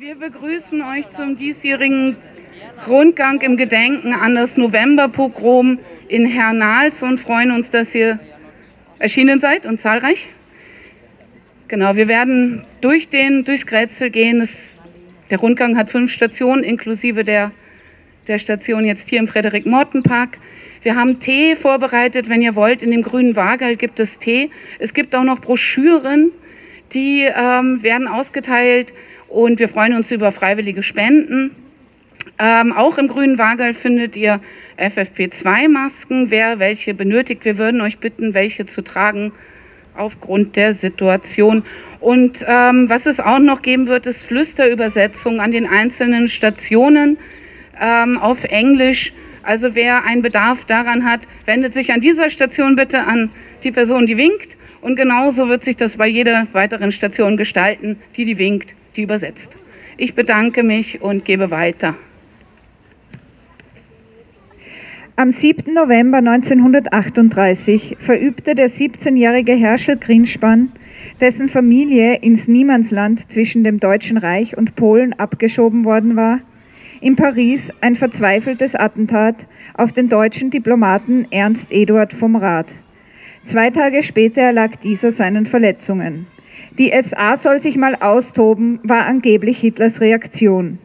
Wir 0.00 0.14
begrüßen 0.14 0.80
euch 0.80 1.10
zum 1.10 1.34
diesjährigen 1.34 2.18
Rundgang 2.86 3.40
im 3.40 3.56
Gedenken 3.56 4.12
an 4.12 4.36
das 4.36 4.56
Novemberpogrom 4.56 5.80
in 6.06 6.24
Hernals 6.24 7.02
und 7.02 7.18
freuen 7.18 7.50
uns, 7.50 7.72
dass 7.72 7.96
ihr 7.96 8.20
erschienen 9.00 9.40
seid 9.40 9.66
und 9.66 9.80
zahlreich. 9.80 10.28
Genau, 11.66 11.96
wir 11.96 12.06
werden 12.06 12.64
durch 12.80 13.08
den, 13.08 13.42
durchs 13.42 13.66
Grätzl 13.66 14.10
gehen. 14.10 14.40
Es, 14.40 14.78
der 15.32 15.40
Rundgang 15.40 15.76
hat 15.76 15.90
fünf 15.90 16.12
Stationen, 16.12 16.62
inklusive 16.62 17.24
der, 17.24 17.50
der 18.28 18.38
Station 18.38 18.84
jetzt 18.84 19.08
hier 19.08 19.18
im 19.18 19.26
Frederik-Morten-Park. 19.26 20.38
Wir 20.82 20.94
haben 20.94 21.18
Tee 21.18 21.56
vorbereitet, 21.56 22.28
wenn 22.28 22.40
ihr 22.40 22.54
wollt. 22.54 22.84
In 22.84 22.92
dem 22.92 23.02
grünen 23.02 23.34
Wagel 23.34 23.74
gibt 23.74 23.98
es 23.98 24.20
Tee. 24.20 24.50
Es 24.78 24.94
gibt 24.94 25.16
auch 25.16 25.24
noch 25.24 25.40
Broschüren, 25.40 26.30
die 26.94 27.22
ähm, 27.22 27.82
werden 27.82 28.06
ausgeteilt 28.06 28.92
und 29.28 29.60
wir 29.60 29.68
freuen 29.68 29.94
uns 29.94 30.10
über 30.10 30.32
freiwillige 30.32 30.82
Spenden. 30.82 31.54
Ähm, 32.38 32.72
auch 32.72 32.98
im 32.98 33.08
grünen 33.08 33.38
Wagel 33.38 33.74
findet 33.74 34.16
ihr 34.16 34.40
FFP2-Masken. 34.78 36.30
Wer 36.30 36.58
welche 36.58 36.94
benötigt, 36.94 37.44
wir 37.44 37.58
würden 37.58 37.80
euch 37.80 37.98
bitten, 37.98 38.34
welche 38.34 38.66
zu 38.66 38.82
tragen 38.82 39.32
aufgrund 39.96 40.56
der 40.56 40.72
Situation. 40.72 41.64
Und 42.00 42.44
ähm, 42.46 42.88
was 42.88 43.06
es 43.06 43.18
auch 43.20 43.40
noch 43.40 43.62
geben 43.62 43.88
wird, 43.88 44.06
ist 44.06 44.22
Flüsterübersetzung 44.22 45.40
an 45.40 45.50
den 45.50 45.66
einzelnen 45.66 46.28
Stationen 46.28 47.18
ähm, 47.80 48.18
auf 48.18 48.44
Englisch. 48.44 49.12
Also 49.42 49.74
wer 49.74 50.04
einen 50.04 50.22
Bedarf 50.22 50.64
daran 50.64 51.04
hat, 51.04 51.20
wendet 51.44 51.74
sich 51.74 51.92
an 51.92 52.00
dieser 52.00 52.30
Station 52.30 52.76
bitte 52.76 53.04
an 53.04 53.30
die 53.64 53.72
Person, 53.72 54.06
die 54.06 54.16
winkt. 54.16 54.56
Und 54.80 54.94
genauso 54.94 55.48
wird 55.48 55.64
sich 55.64 55.76
das 55.76 55.96
bei 55.96 56.06
jeder 56.06 56.46
weiteren 56.52 56.92
Station 56.92 57.36
gestalten, 57.36 57.98
die 58.16 58.24
die 58.24 58.38
winkt, 58.38 58.76
die 58.98 59.02
übersetzt. 59.04 59.56
Ich 59.96 60.14
bedanke 60.14 60.62
mich 60.62 61.00
und 61.00 61.24
gebe 61.24 61.50
weiter. 61.50 61.94
Am 65.16 65.32
7. 65.32 65.74
November 65.74 66.18
1938 66.18 67.96
verübte 67.98 68.54
der 68.54 68.68
17-jährige 68.68 69.54
Herschel 69.54 69.96
Grinspann, 69.96 70.70
dessen 71.20 71.48
Familie 71.48 72.16
ins 72.16 72.46
Niemandsland 72.46 73.32
zwischen 73.32 73.64
dem 73.64 73.80
Deutschen 73.80 74.16
Reich 74.16 74.56
und 74.56 74.76
Polen 74.76 75.14
abgeschoben 75.14 75.84
worden 75.84 76.14
war, 76.14 76.40
in 77.00 77.16
Paris 77.16 77.72
ein 77.80 77.96
verzweifeltes 77.96 78.74
Attentat 78.74 79.46
auf 79.74 79.92
den 79.92 80.08
deutschen 80.08 80.50
Diplomaten 80.50 81.26
Ernst 81.30 81.72
Eduard 81.72 82.12
vom 82.12 82.36
Rath. 82.36 82.72
Zwei 83.44 83.70
Tage 83.70 84.02
später 84.02 84.42
erlag 84.42 84.76
dieser 84.76 85.10
seinen 85.10 85.46
Verletzungen. 85.46 86.26
Die 86.78 86.92
SA 87.02 87.36
soll 87.36 87.58
sich 87.58 87.76
mal 87.76 87.96
austoben, 87.96 88.78
war 88.84 89.06
angeblich 89.06 89.58
Hitlers 89.58 90.00
Reaktion. 90.00 90.78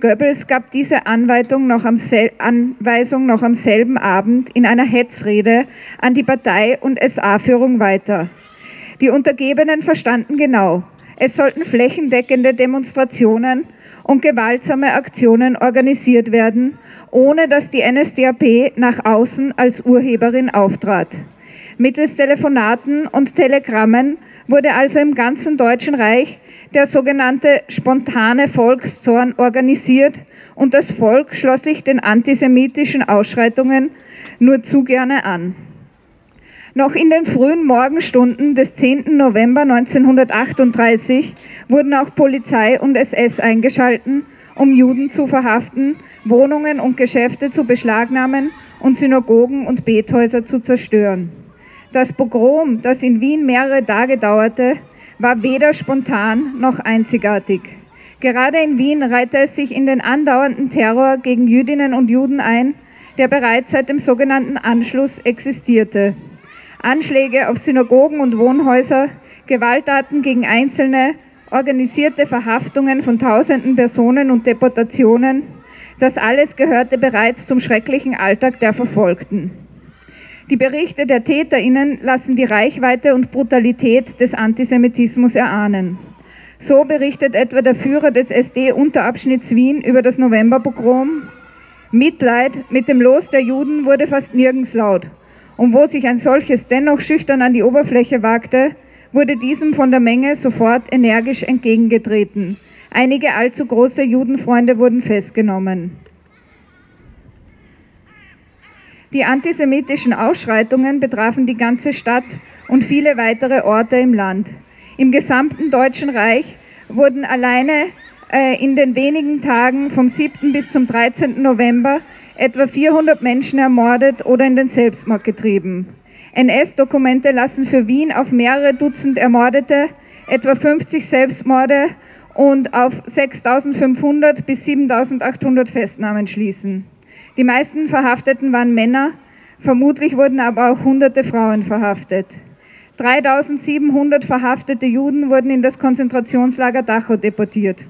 Goebbels 0.00 0.46
gab 0.46 0.70
diese 0.70 1.06
Anweisung 1.06 1.66
noch, 1.66 1.84
am 1.84 1.98
Anweisung 2.38 3.26
noch 3.26 3.42
am 3.42 3.54
selben 3.54 3.98
Abend 3.98 4.48
in 4.54 4.64
einer 4.64 4.86
Hetzrede 4.86 5.66
an 6.00 6.14
die 6.14 6.22
Partei- 6.22 6.78
und 6.80 6.98
SA-Führung 6.98 7.80
weiter. 7.80 8.30
Die 9.02 9.10
Untergebenen 9.10 9.82
verstanden 9.82 10.38
genau, 10.38 10.84
es 11.18 11.36
sollten 11.36 11.66
flächendeckende 11.66 12.54
Demonstrationen 12.54 13.66
und 14.04 14.22
gewaltsame 14.22 14.94
Aktionen 14.94 15.56
organisiert 15.56 16.32
werden, 16.32 16.78
ohne 17.10 17.46
dass 17.46 17.68
die 17.70 17.82
NSDAP 17.82 18.72
nach 18.76 19.04
außen 19.04 19.52
als 19.58 19.82
Urheberin 19.82 20.48
auftrat. 20.48 21.08
Mittels 21.78 22.16
Telefonaten 22.16 23.06
und 23.06 23.36
Telegrammen 23.36 24.16
wurde 24.48 24.72
also 24.72 24.98
im 24.98 25.14
ganzen 25.14 25.58
Deutschen 25.58 25.94
Reich 25.94 26.38
der 26.72 26.86
sogenannte 26.86 27.64
spontane 27.68 28.48
Volkszorn 28.48 29.34
organisiert 29.36 30.14
und 30.54 30.72
das 30.72 30.90
Volk 30.90 31.34
schloss 31.34 31.64
sich 31.64 31.84
den 31.84 32.00
antisemitischen 32.00 33.02
Ausschreitungen 33.02 33.90
nur 34.38 34.62
zu 34.62 34.84
gerne 34.84 35.26
an. 35.26 35.54
Noch 36.72 36.94
in 36.94 37.10
den 37.10 37.26
frühen 37.26 37.66
Morgenstunden 37.66 38.54
des 38.54 38.74
10. 38.76 39.14
November 39.14 39.62
1938 39.62 41.34
wurden 41.68 41.92
auch 41.92 42.14
Polizei 42.14 42.80
und 42.80 42.96
SS 42.96 43.38
eingeschalten, 43.38 44.24
um 44.54 44.72
Juden 44.72 45.10
zu 45.10 45.26
verhaften, 45.26 45.96
Wohnungen 46.24 46.80
und 46.80 46.96
Geschäfte 46.96 47.50
zu 47.50 47.64
beschlagnahmen 47.64 48.50
und 48.80 48.96
Synagogen 48.96 49.66
und 49.66 49.84
Bethäuser 49.84 50.46
zu 50.46 50.60
zerstören. 50.60 51.45
Das 51.96 52.12
Pogrom, 52.12 52.82
das 52.82 53.02
in 53.02 53.22
Wien 53.22 53.46
mehrere 53.46 53.82
Tage 53.82 54.18
dauerte, 54.18 54.74
war 55.18 55.42
weder 55.42 55.72
spontan 55.72 56.60
noch 56.60 56.78
einzigartig. 56.78 57.62
Gerade 58.20 58.58
in 58.58 58.76
Wien 58.76 59.02
reihte 59.02 59.38
es 59.38 59.56
sich 59.56 59.74
in 59.74 59.86
den 59.86 60.02
andauernden 60.02 60.68
Terror 60.68 61.16
gegen 61.16 61.48
Jüdinnen 61.48 61.94
und 61.94 62.10
Juden 62.10 62.38
ein, 62.38 62.74
der 63.16 63.28
bereits 63.28 63.70
seit 63.70 63.88
dem 63.88 63.98
sogenannten 63.98 64.58
Anschluss 64.58 65.20
existierte. 65.20 66.14
Anschläge 66.82 67.48
auf 67.48 67.56
Synagogen 67.56 68.20
und 68.20 68.36
Wohnhäuser, 68.36 69.08
Gewalttaten 69.46 70.20
gegen 70.20 70.44
Einzelne, 70.44 71.14
organisierte 71.50 72.26
Verhaftungen 72.26 73.02
von 73.02 73.18
tausenden 73.18 73.74
Personen 73.74 74.30
und 74.30 74.46
Deportationen, 74.46 75.44
das 75.98 76.18
alles 76.18 76.56
gehörte 76.56 76.98
bereits 76.98 77.46
zum 77.46 77.58
schrecklichen 77.58 78.14
Alltag 78.14 78.60
der 78.60 78.74
Verfolgten. 78.74 79.65
Die 80.48 80.56
Berichte 80.56 81.06
der 81.06 81.24
Täterinnen 81.24 81.98
lassen 82.02 82.36
die 82.36 82.44
Reichweite 82.44 83.16
und 83.16 83.32
Brutalität 83.32 84.20
des 84.20 84.32
Antisemitismus 84.32 85.34
erahnen. 85.34 85.98
So 86.60 86.84
berichtet 86.84 87.34
etwa 87.34 87.62
der 87.62 87.74
Führer 87.74 88.12
des 88.12 88.30
SD-Unterabschnitts 88.30 89.56
Wien 89.56 89.82
über 89.82 90.02
das 90.02 90.18
Novemberpogrom. 90.18 91.22
Mitleid 91.90 92.70
mit 92.70 92.86
dem 92.86 93.00
Los 93.00 93.28
der 93.28 93.42
Juden 93.42 93.86
wurde 93.86 94.06
fast 94.06 94.36
nirgends 94.36 94.72
laut. 94.72 95.10
Und 95.56 95.72
wo 95.72 95.88
sich 95.88 96.06
ein 96.06 96.16
solches 96.16 96.68
dennoch 96.68 97.00
schüchtern 97.00 97.42
an 97.42 97.52
die 97.52 97.64
Oberfläche 97.64 98.22
wagte, 98.22 98.76
wurde 99.12 99.36
diesem 99.36 99.74
von 99.74 99.90
der 99.90 100.00
Menge 100.00 100.36
sofort 100.36 100.84
energisch 100.92 101.42
entgegengetreten. 101.42 102.56
Einige 102.90 103.34
allzu 103.34 103.66
große 103.66 104.04
Judenfreunde 104.04 104.78
wurden 104.78 105.02
festgenommen. 105.02 106.05
Die 109.12 109.24
antisemitischen 109.24 110.12
Ausschreitungen 110.12 110.98
betrafen 110.98 111.46
die 111.46 111.56
ganze 111.56 111.92
Stadt 111.92 112.24
und 112.68 112.82
viele 112.82 113.16
weitere 113.16 113.62
Orte 113.62 113.96
im 113.96 114.12
Land. 114.12 114.50
Im 114.96 115.12
gesamten 115.12 115.70
Deutschen 115.70 116.10
Reich 116.10 116.56
wurden 116.88 117.24
alleine 117.24 117.86
äh, 118.32 118.62
in 118.62 118.74
den 118.74 118.96
wenigen 118.96 119.40
Tagen 119.42 119.90
vom 119.90 120.08
7. 120.08 120.52
bis 120.52 120.70
zum 120.70 120.88
13. 120.88 121.40
November 121.40 122.00
etwa 122.34 122.66
400 122.66 123.22
Menschen 123.22 123.60
ermordet 123.60 124.26
oder 124.26 124.44
in 124.44 124.56
den 124.56 124.68
Selbstmord 124.68 125.22
getrieben. 125.22 125.86
NS-Dokumente 126.32 127.30
lassen 127.30 127.64
für 127.64 127.86
Wien 127.86 128.12
auf 128.12 128.32
mehrere 128.32 128.74
Dutzend 128.74 129.18
Ermordete, 129.18 129.88
etwa 130.26 130.56
50 130.56 131.06
Selbstmorde 131.06 131.90
und 132.34 132.74
auf 132.74 133.02
6500 133.06 134.44
bis 134.44 134.64
7800 134.64 135.68
Festnahmen 135.68 136.26
schließen. 136.26 136.84
Die 137.36 137.44
meisten 137.44 137.86
Verhafteten 137.88 138.50
waren 138.54 138.72
Männer, 138.72 139.12
vermutlich 139.60 140.16
wurden 140.16 140.40
aber 140.40 140.70
auch 140.70 140.84
hunderte 140.84 141.22
Frauen 141.22 141.64
verhaftet. 141.64 142.26
3700 142.96 144.24
verhaftete 144.24 144.86
Juden 144.86 145.28
wurden 145.28 145.50
in 145.50 145.60
das 145.60 145.78
Konzentrationslager 145.78 146.82
Dachau 146.82 147.16
deportiert. 147.16 147.86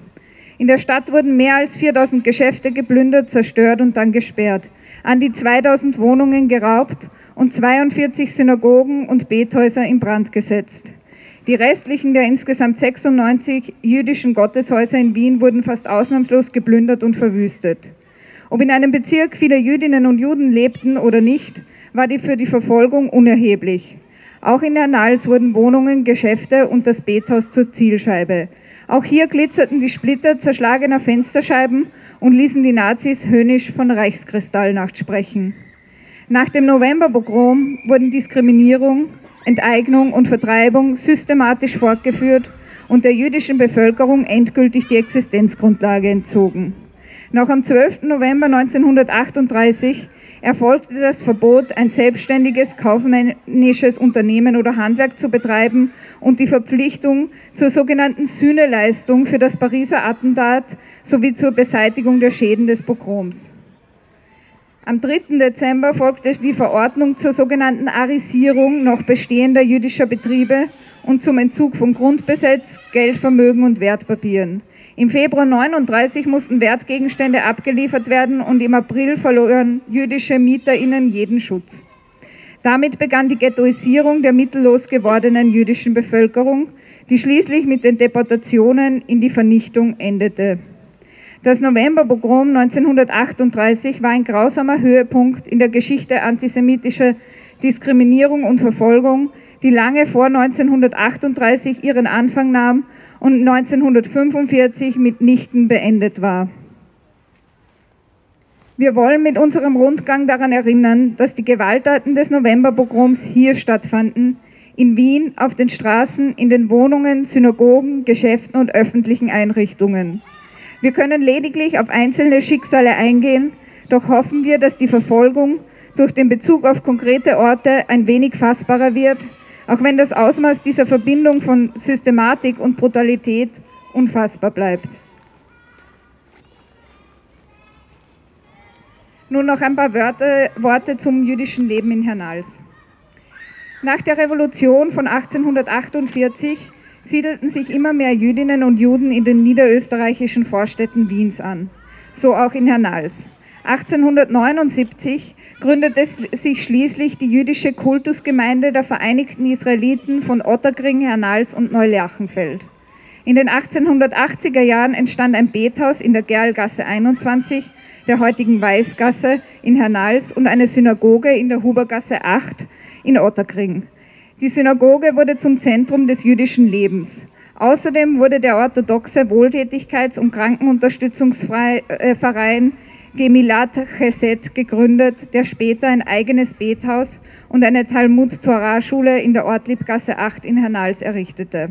In 0.59 0.67
der 0.67 0.79
Stadt 0.79 1.13
wurden 1.13 1.37
mehr 1.37 1.55
als 1.55 1.77
4000 1.77 2.25
Geschäfte 2.25 2.73
geplündert, 2.73 3.31
zerstört 3.31 3.81
und 3.81 3.97
dann 3.97 4.11
gesperrt, 4.11 4.69
an 5.05 5.21
die 5.21 5.31
2000 5.31 5.97
Wohnungen 6.01 6.49
geraubt 6.49 7.09
und 7.37 7.53
42 7.53 8.35
Synagogen 8.35 9.09
und 9.09 9.29
Bethäuser 9.29 9.85
in 9.85 10.01
Brand 10.01 10.33
gesetzt. 10.33 10.93
Die 11.47 11.55
restlichen 11.55 12.15
der 12.15 12.25
insgesamt 12.25 12.79
96 12.79 13.75
jüdischen 13.83 14.35
Gotteshäuser 14.35 14.99
in 14.99 15.15
Wien 15.15 15.41
wurden 15.41 15.63
fast 15.63 15.89
ausnahmslos 15.89 16.51
geplündert 16.51 17.05
und 17.05 17.17
verwüstet. 17.17 17.93
Ob 18.57 18.63
in 18.63 18.71
einem 18.71 18.91
Bezirk 18.91 19.37
viele 19.37 19.59
Jüdinnen 19.59 20.07
und 20.07 20.17
Juden 20.17 20.51
lebten 20.51 20.97
oder 20.97 21.21
nicht, 21.21 21.61
war 21.93 22.07
die 22.07 22.19
für 22.19 22.39
die 22.39 22.47
Verfolgung 22.47 23.11
unerheblich. 23.11 23.99
Auch 24.41 24.63
in 24.63 24.77
Ernals 24.77 25.29
wurden 25.29 25.53
Wohnungen, 25.53 26.05
Geschäfte 26.05 26.67
und 26.67 26.87
das 26.87 27.03
Bethaus 27.03 27.51
zur 27.51 27.71
Zielscheibe. 27.71 28.49
Auch 28.89 29.05
hier 29.05 29.27
glitzerten 29.27 29.81
die 29.81 29.91
Splitter 29.91 30.39
zerschlagener 30.39 31.01
Fensterscheiben 31.01 31.89
und 32.19 32.33
ließen 32.33 32.63
die 32.63 32.73
Nazis 32.73 33.27
höhnisch 33.27 33.73
von 33.73 33.91
Reichskristallnacht 33.91 34.97
sprechen. 34.97 35.53
Nach 36.31 36.49
dem 36.49 36.65
Novemberpogrom 36.65 37.81
wurden 37.89 38.11
Diskriminierung, 38.11 39.11
Enteignung 39.45 40.15
und 40.15 40.29
Vertreibung 40.29 40.97
systematisch 40.97 41.77
fortgeführt 41.77 42.51
und 42.89 43.05
der 43.05 43.13
jüdischen 43.13 43.59
Bevölkerung 43.59 44.25
endgültig 44.25 44.87
die 44.87 44.97
Existenzgrundlage 44.97 46.09
entzogen. 46.09 46.86
Noch 47.37 47.51
am 47.51 47.63
12. 47.63 48.05
November 48.05 48.47
1938 48.47 50.09
erfolgte 50.41 50.99
das 50.99 51.21
Verbot, 51.21 51.77
ein 51.77 51.91
selbstständiges 51.91 52.79
kaufmännisches 52.79 53.99
Unternehmen 53.99 54.57
oder 54.57 54.77
Handwerk 54.77 55.19
zu 55.19 55.29
betreiben 55.29 55.91
und 56.19 56.41
die 56.41 56.47
Verpflichtung 56.47 57.29
zur 57.53 57.69
sogenannten 57.69 58.25
Sühneleistung 58.25 59.27
für 59.27 59.39
das 59.39 59.59
Pariser 59.59 60.03
Attentat 60.03 60.65
sowie 61.03 61.35
zur 61.35 61.51
Beseitigung 61.51 62.21
der 62.21 62.31
Schäden 62.31 62.67
des 62.67 62.83
Pogroms. 62.83 63.53
Am 64.87 65.03
3. 65.03 65.37
Dezember 65.39 65.93
folgte 65.93 66.33
die 66.41 66.55
Verordnung 66.55 67.19
zur 67.19 67.35
sogenannten 67.35 67.89
Arisierung 67.89 68.83
noch 68.83 69.03
bestehender 69.03 69.61
jüdischer 69.61 70.07
Betriebe 70.07 70.71
und 71.03 71.23
zum 71.23 71.37
Entzug 71.37 71.77
von 71.77 71.93
Grundbesitz, 71.93 72.79
Geldvermögen 72.93 73.63
und 73.63 73.79
Wertpapieren. 73.79 74.63
Im 74.99 75.11
Februar 75.11 75.45
39 75.45 76.25
mussten 76.25 76.63
Wertgegenstände 76.63 77.45
abgeliefert 77.45 78.09
werden 78.09 78.41
und 78.41 78.63
im 78.63 78.73
April 78.73 79.19
verloren 79.19 79.83
jüdische 79.91 80.39
MieterInnen 80.39 81.11
jeden 81.11 81.39
Schutz. 81.39 81.85
Damit 82.63 82.99
begann 82.99 83.29
die 83.29 83.37
Ghettoisierung 83.37 84.23
der 84.23 84.33
mittellos 84.33 84.89
gewordenen 84.89 85.53
jüdischen 85.53 85.93
Bevölkerung, 85.93 86.69
die 87.11 87.19
schließlich 87.19 87.67
mit 87.67 87.85
den 87.85 87.99
Deportationen 87.99 89.03
in 89.07 89.21
die 89.21 89.29
Vernichtung 89.29 89.97
endete. 89.99 90.61
Das 91.43 91.61
Novemberpogrom 91.61 92.57
1938 92.57 94.03
war 94.03 94.11
ein 94.11 94.25
grausamer 94.25 94.81
Höhepunkt 94.81 95.47
in 95.47 95.59
der 95.59 95.69
Geschichte 95.69 96.23
antisemitischer 96.23 97.17
Diskriminierung 97.63 98.45
und 98.45 98.63
Verfolgung, 98.63 99.29
die 99.63 99.71
lange 99.71 100.07
vor 100.07 100.27
1938 100.27 101.85
ihren 101.85 102.07
Anfang 102.07 102.51
nahm 102.51 102.85
und 103.27 103.41
1945 103.41 104.95
mitnichten 104.95 105.67
beendet 105.67 106.23
war. 106.23 106.49
Wir 108.77 108.95
wollen 108.95 109.25
mit 109.25 109.37
unserem 109.37 109.75
Rundgang 109.75 110.29
daran 110.29 110.53
erinnern, 110.53 111.17
dass 111.17 111.35
die 111.35 111.45
Gewalttaten 111.45 112.15
des 112.15 112.31
Novemberpogroms 112.31 113.25
hier 113.25 113.57
stattfanden, 113.57 114.37
in 114.77 114.97
Wien, 114.97 115.33
auf 115.37 115.57
den 115.57 115.69
Straßen, 115.69 116.35
in 116.35 116.51
den 116.51 116.71
Wohnungen, 116.71 117.25
Synagogen, 117.25 118.05
Geschäften 118.05 118.61
und 118.61 118.73
öffentlichen 118.77 119.29
Einrichtungen. 119.29 120.23
Wir 120.81 120.93
können 120.93 121.21
lediglich 121.21 121.81
auf 121.81 121.91
einzelne 121.91 122.41
Schicksale 122.41 122.95
eingehen, 122.95 123.55
doch 123.89 124.07
hoffen 124.07 124.45
wir, 124.45 124.59
dass 124.59 124.77
die 124.77 124.87
Verfolgung 124.87 125.59
durch 125.97 126.13
den 126.13 126.29
Bezug 126.29 126.65
auf 126.65 126.85
konkrete 126.85 127.39
Orte 127.39 127.89
ein 127.89 128.07
wenig 128.07 128.37
fassbarer 128.37 128.95
wird 128.95 129.19
auch 129.67 129.83
wenn 129.83 129.97
das 129.97 130.13
Ausmaß 130.13 130.61
dieser 130.63 130.87
Verbindung 130.87 131.43
von 131.43 131.73
Systematik 131.75 132.59
und 132.59 132.77
Brutalität 132.77 133.51
unfassbar 133.93 134.51
bleibt. 134.51 134.89
Nun 139.29 139.47
noch 139.47 139.61
ein 139.61 139.75
paar 139.75 139.93
Wörter, 139.93 140.51
Worte 140.57 140.97
zum 140.97 141.25
jüdischen 141.25 141.67
Leben 141.67 141.91
in 141.91 142.03
Hernals. 142.03 142.61
Nach 143.83 144.01
der 144.01 144.17
Revolution 144.19 144.93
von 144.93 145.09
1848 145.09 146.59
siedelten 147.03 147.51
sich 147.51 147.71
immer 147.71 147.93
mehr 147.93 148.15
Jüdinnen 148.15 148.63
und 148.63 148.79
Juden 148.79 149.11
in 149.11 149.25
den 149.25 149.43
niederösterreichischen 149.43 150.45
Vorstädten 150.45 151.11
Wiens 151.11 151.41
an, 151.41 151.71
so 152.15 152.35
auch 152.35 152.53
in 152.53 152.67
Hernals. 152.67 153.29
1879 153.67 155.35
gründete 155.61 156.07
sich 156.07 156.63
schließlich 156.63 157.19
die 157.19 157.27
jüdische 157.27 157.73
Kultusgemeinde 157.73 158.71
der 158.71 158.85
Vereinigten 158.85 159.51
Israeliten 159.51 160.23
von 160.23 160.41
Otterkring, 160.41 161.01
Hernals 161.01 161.53
und 161.53 161.73
Neulerchenfeld. 161.73 162.65
In 163.25 163.35
den 163.35 163.49
1880er 163.49 164.61
Jahren 164.61 164.95
entstand 164.95 165.35
ein 165.35 165.51
Bethaus 165.51 166.01
in 166.01 166.13
der 166.13 166.23
Gerlgasse 166.23 166.87
21, 166.87 167.65
der 168.07 168.21
heutigen 168.21 168.61
Weißgasse 168.61 169.41
in 169.63 169.75
Hernals 169.75 170.31
und 170.31 170.47
eine 170.47 170.69
Synagoge 170.69 171.33
in 171.33 171.49
der 171.49 171.65
Hubergasse 171.65 172.25
8 172.25 172.67
in 173.03 173.19
Otterkring. 173.19 173.89
Die 174.41 174.49
Synagoge 174.49 175.17
wurde 175.17 175.39
zum 175.39 175.59
Zentrum 175.59 176.07
des 176.07 176.23
jüdischen 176.23 176.69
Lebens. 176.69 177.27
Außerdem 177.57 178.21
wurde 178.21 178.39
der 178.39 178.59
orthodoxe 178.59 179.23
Wohltätigkeits- 179.23 180.21
und 180.21 180.31
Krankenunterstützungsverein 180.31 182.75
Gemilat 183.17 183.71
Chesed 183.97 184.55
gegründet, 184.55 185.33
der 185.33 185.45
später 185.45 185.89
ein 185.89 186.03
eigenes 186.03 186.53
Bethaus 186.53 187.19
und 187.49 187.65
eine 187.65 187.87
Talmud-Torah-Schule 187.87 189.21
in 189.21 189.33
der 189.33 189.47
Ortliebgasse 189.47 190.19
8 190.19 190.45
in 190.45 190.59
Hernals 190.59 191.01
errichtete. 191.01 191.71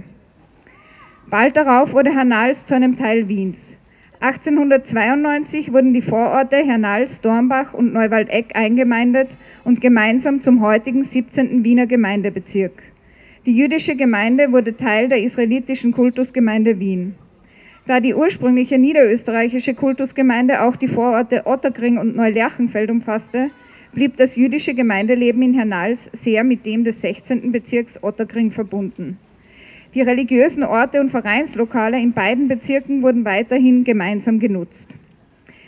Bald 1.30 1.56
darauf 1.56 1.94
wurde 1.94 2.16
Hernals 2.16 2.66
zu 2.66 2.76
einem 2.76 2.98
Teil 2.98 3.28
Wiens. 3.28 3.78
1892 4.22 5.72
wurden 5.72 5.94
die 5.94 6.02
Vororte 6.02 6.58
Hernals, 6.58 7.22
Dornbach 7.22 7.74
und 7.74 7.94
Neuwaldeck 7.94 8.56
eingemeindet 8.56 9.30
und 9.64 9.82
gemeinsam 9.82 10.42
zum 10.42 10.62
heutigen 10.62 11.04
17. 11.04 11.64
Wiener 11.64 11.86
Gemeindebezirk. 11.86 12.82
Die 13.46 13.56
jüdische 13.56 13.96
Gemeinde 13.96 14.52
wurde 14.52 14.76
Teil 14.76 15.10
der 15.10 15.22
israelitischen 15.22 15.92
Kultusgemeinde 15.92 16.80
Wien. 16.80 17.14
Da 17.88 18.00
die 18.00 18.16
ursprüngliche 18.16 18.80
niederösterreichische 18.80 19.76
Kultusgemeinde 19.76 20.64
auch 20.64 20.76
die 20.76 20.88
Vororte 20.88 21.46
Otterkring 21.46 22.00
und 22.00 22.16
Neulerchenfeld 22.16 22.90
umfasste, 22.90 23.52
blieb 23.94 24.18
das 24.18 24.36
jüdische 24.36 24.74
Gemeindeleben 24.74 25.44
in 25.44 25.54
Hernals 25.54 26.10
sehr 26.12 26.44
mit 26.44 26.66
dem 26.66 26.84
des 26.84 27.02
16. 27.02 27.52
Bezirks 27.52 28.02
Otterkring 28.02 28.52
verbunden. 28.52 29.20
Die 29.94 30.02
religiösen 30.02 30.64
Orte 30.64 31.00
und 31.00 31.12
Vereinslokale 31.12 32.02
in 32.02 32.12
beiden 32.12 32.48
Bezirken 32.48 33.04
wurden 33.04 33.24
weiterhin 33.24 33.84
gemeinsam 33.84 34.40
genutzt. 34.40 34.90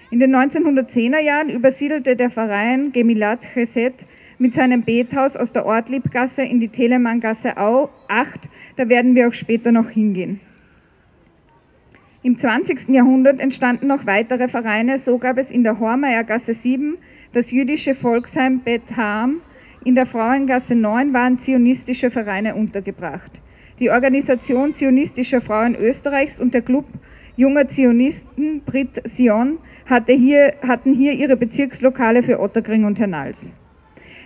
In 0.10 0.20
den 0.20 0.36
1910er 0.36 1.20
Jahren 1.20 1.50
übersiedelte 1.50 2.16
der 2.16 2.32
Verein 2.32 2.92
Gemilat 2.94 3.42
Chesed 3.54 4.06
mit 4.40 4.56
seinem 4.56 4.82
Bethaus 4.82 5.36
aus 5.36 5.52
der 5.52 5.68
Ortliebgasse 5.68 6.42
in 6.42 6.60
die 6.60 6.70
Telemanngasse 6.70 7.58
8. 7.58 8.00
Da 8.76 8.90
werden 8.90 9.14
wir 9.14 9.28
auch 9.28 9.34
später 9.34 9.72
noch 9.72 9.90
hingehen. 9.90 10.40
Im 12.28 12.38
20. 12.38 12.90
Jahrhundert 12.90 13.40
entstanden 13.40 13.88
noch 13.88 14.06
weitere 14.06 14.50
Vereine, 14.50 15.00
so 15.00 15.18
gab 15.18 15.38
es 15.38 15.50
in 15.50 15.64
der 15.64 15.80
Hormeiergasse 15.80 16.54
7 16.54 16.98
das 17.32 17.52
jüdische 17.52 17.96
Volksheim 17.96 18.60
Bet 18.60 18.98
Ham, 18.98 19.40
in 19.86 19.96
der 19.96 20.06
Frauengasse 20.06 20.76
9 20.76 21.14
waren 21.14 21.40
zionistische 21.40 22.12
Vereine 22.12 22.56
untergebracht. 22.56 23.32
Die 23.80 23.90
Organisation 23.92 24.74
zionistischer 24.74 25.40
Frauen 25.40 25.74
Österreichs 25.76 26.38
und 26.38 26.54
der 26.54 26.64
Club 26.64 26.84
junger 27.38 27.70
Zionisten 27.70 28.60
Brit 28.66 29.02
Sion 29.06 29.60
hatte 29.86 30.12
hier, 30.12 30.56
hatten 30.68 30.94
hier 30.94 31.14
ihre 31.14 31.38
Bezirkslokale 31.38 32.24
für 32.24 32.42
Otterkring 32.42 32.84
und 32.84 33.00
Hernals. 33.00 33.54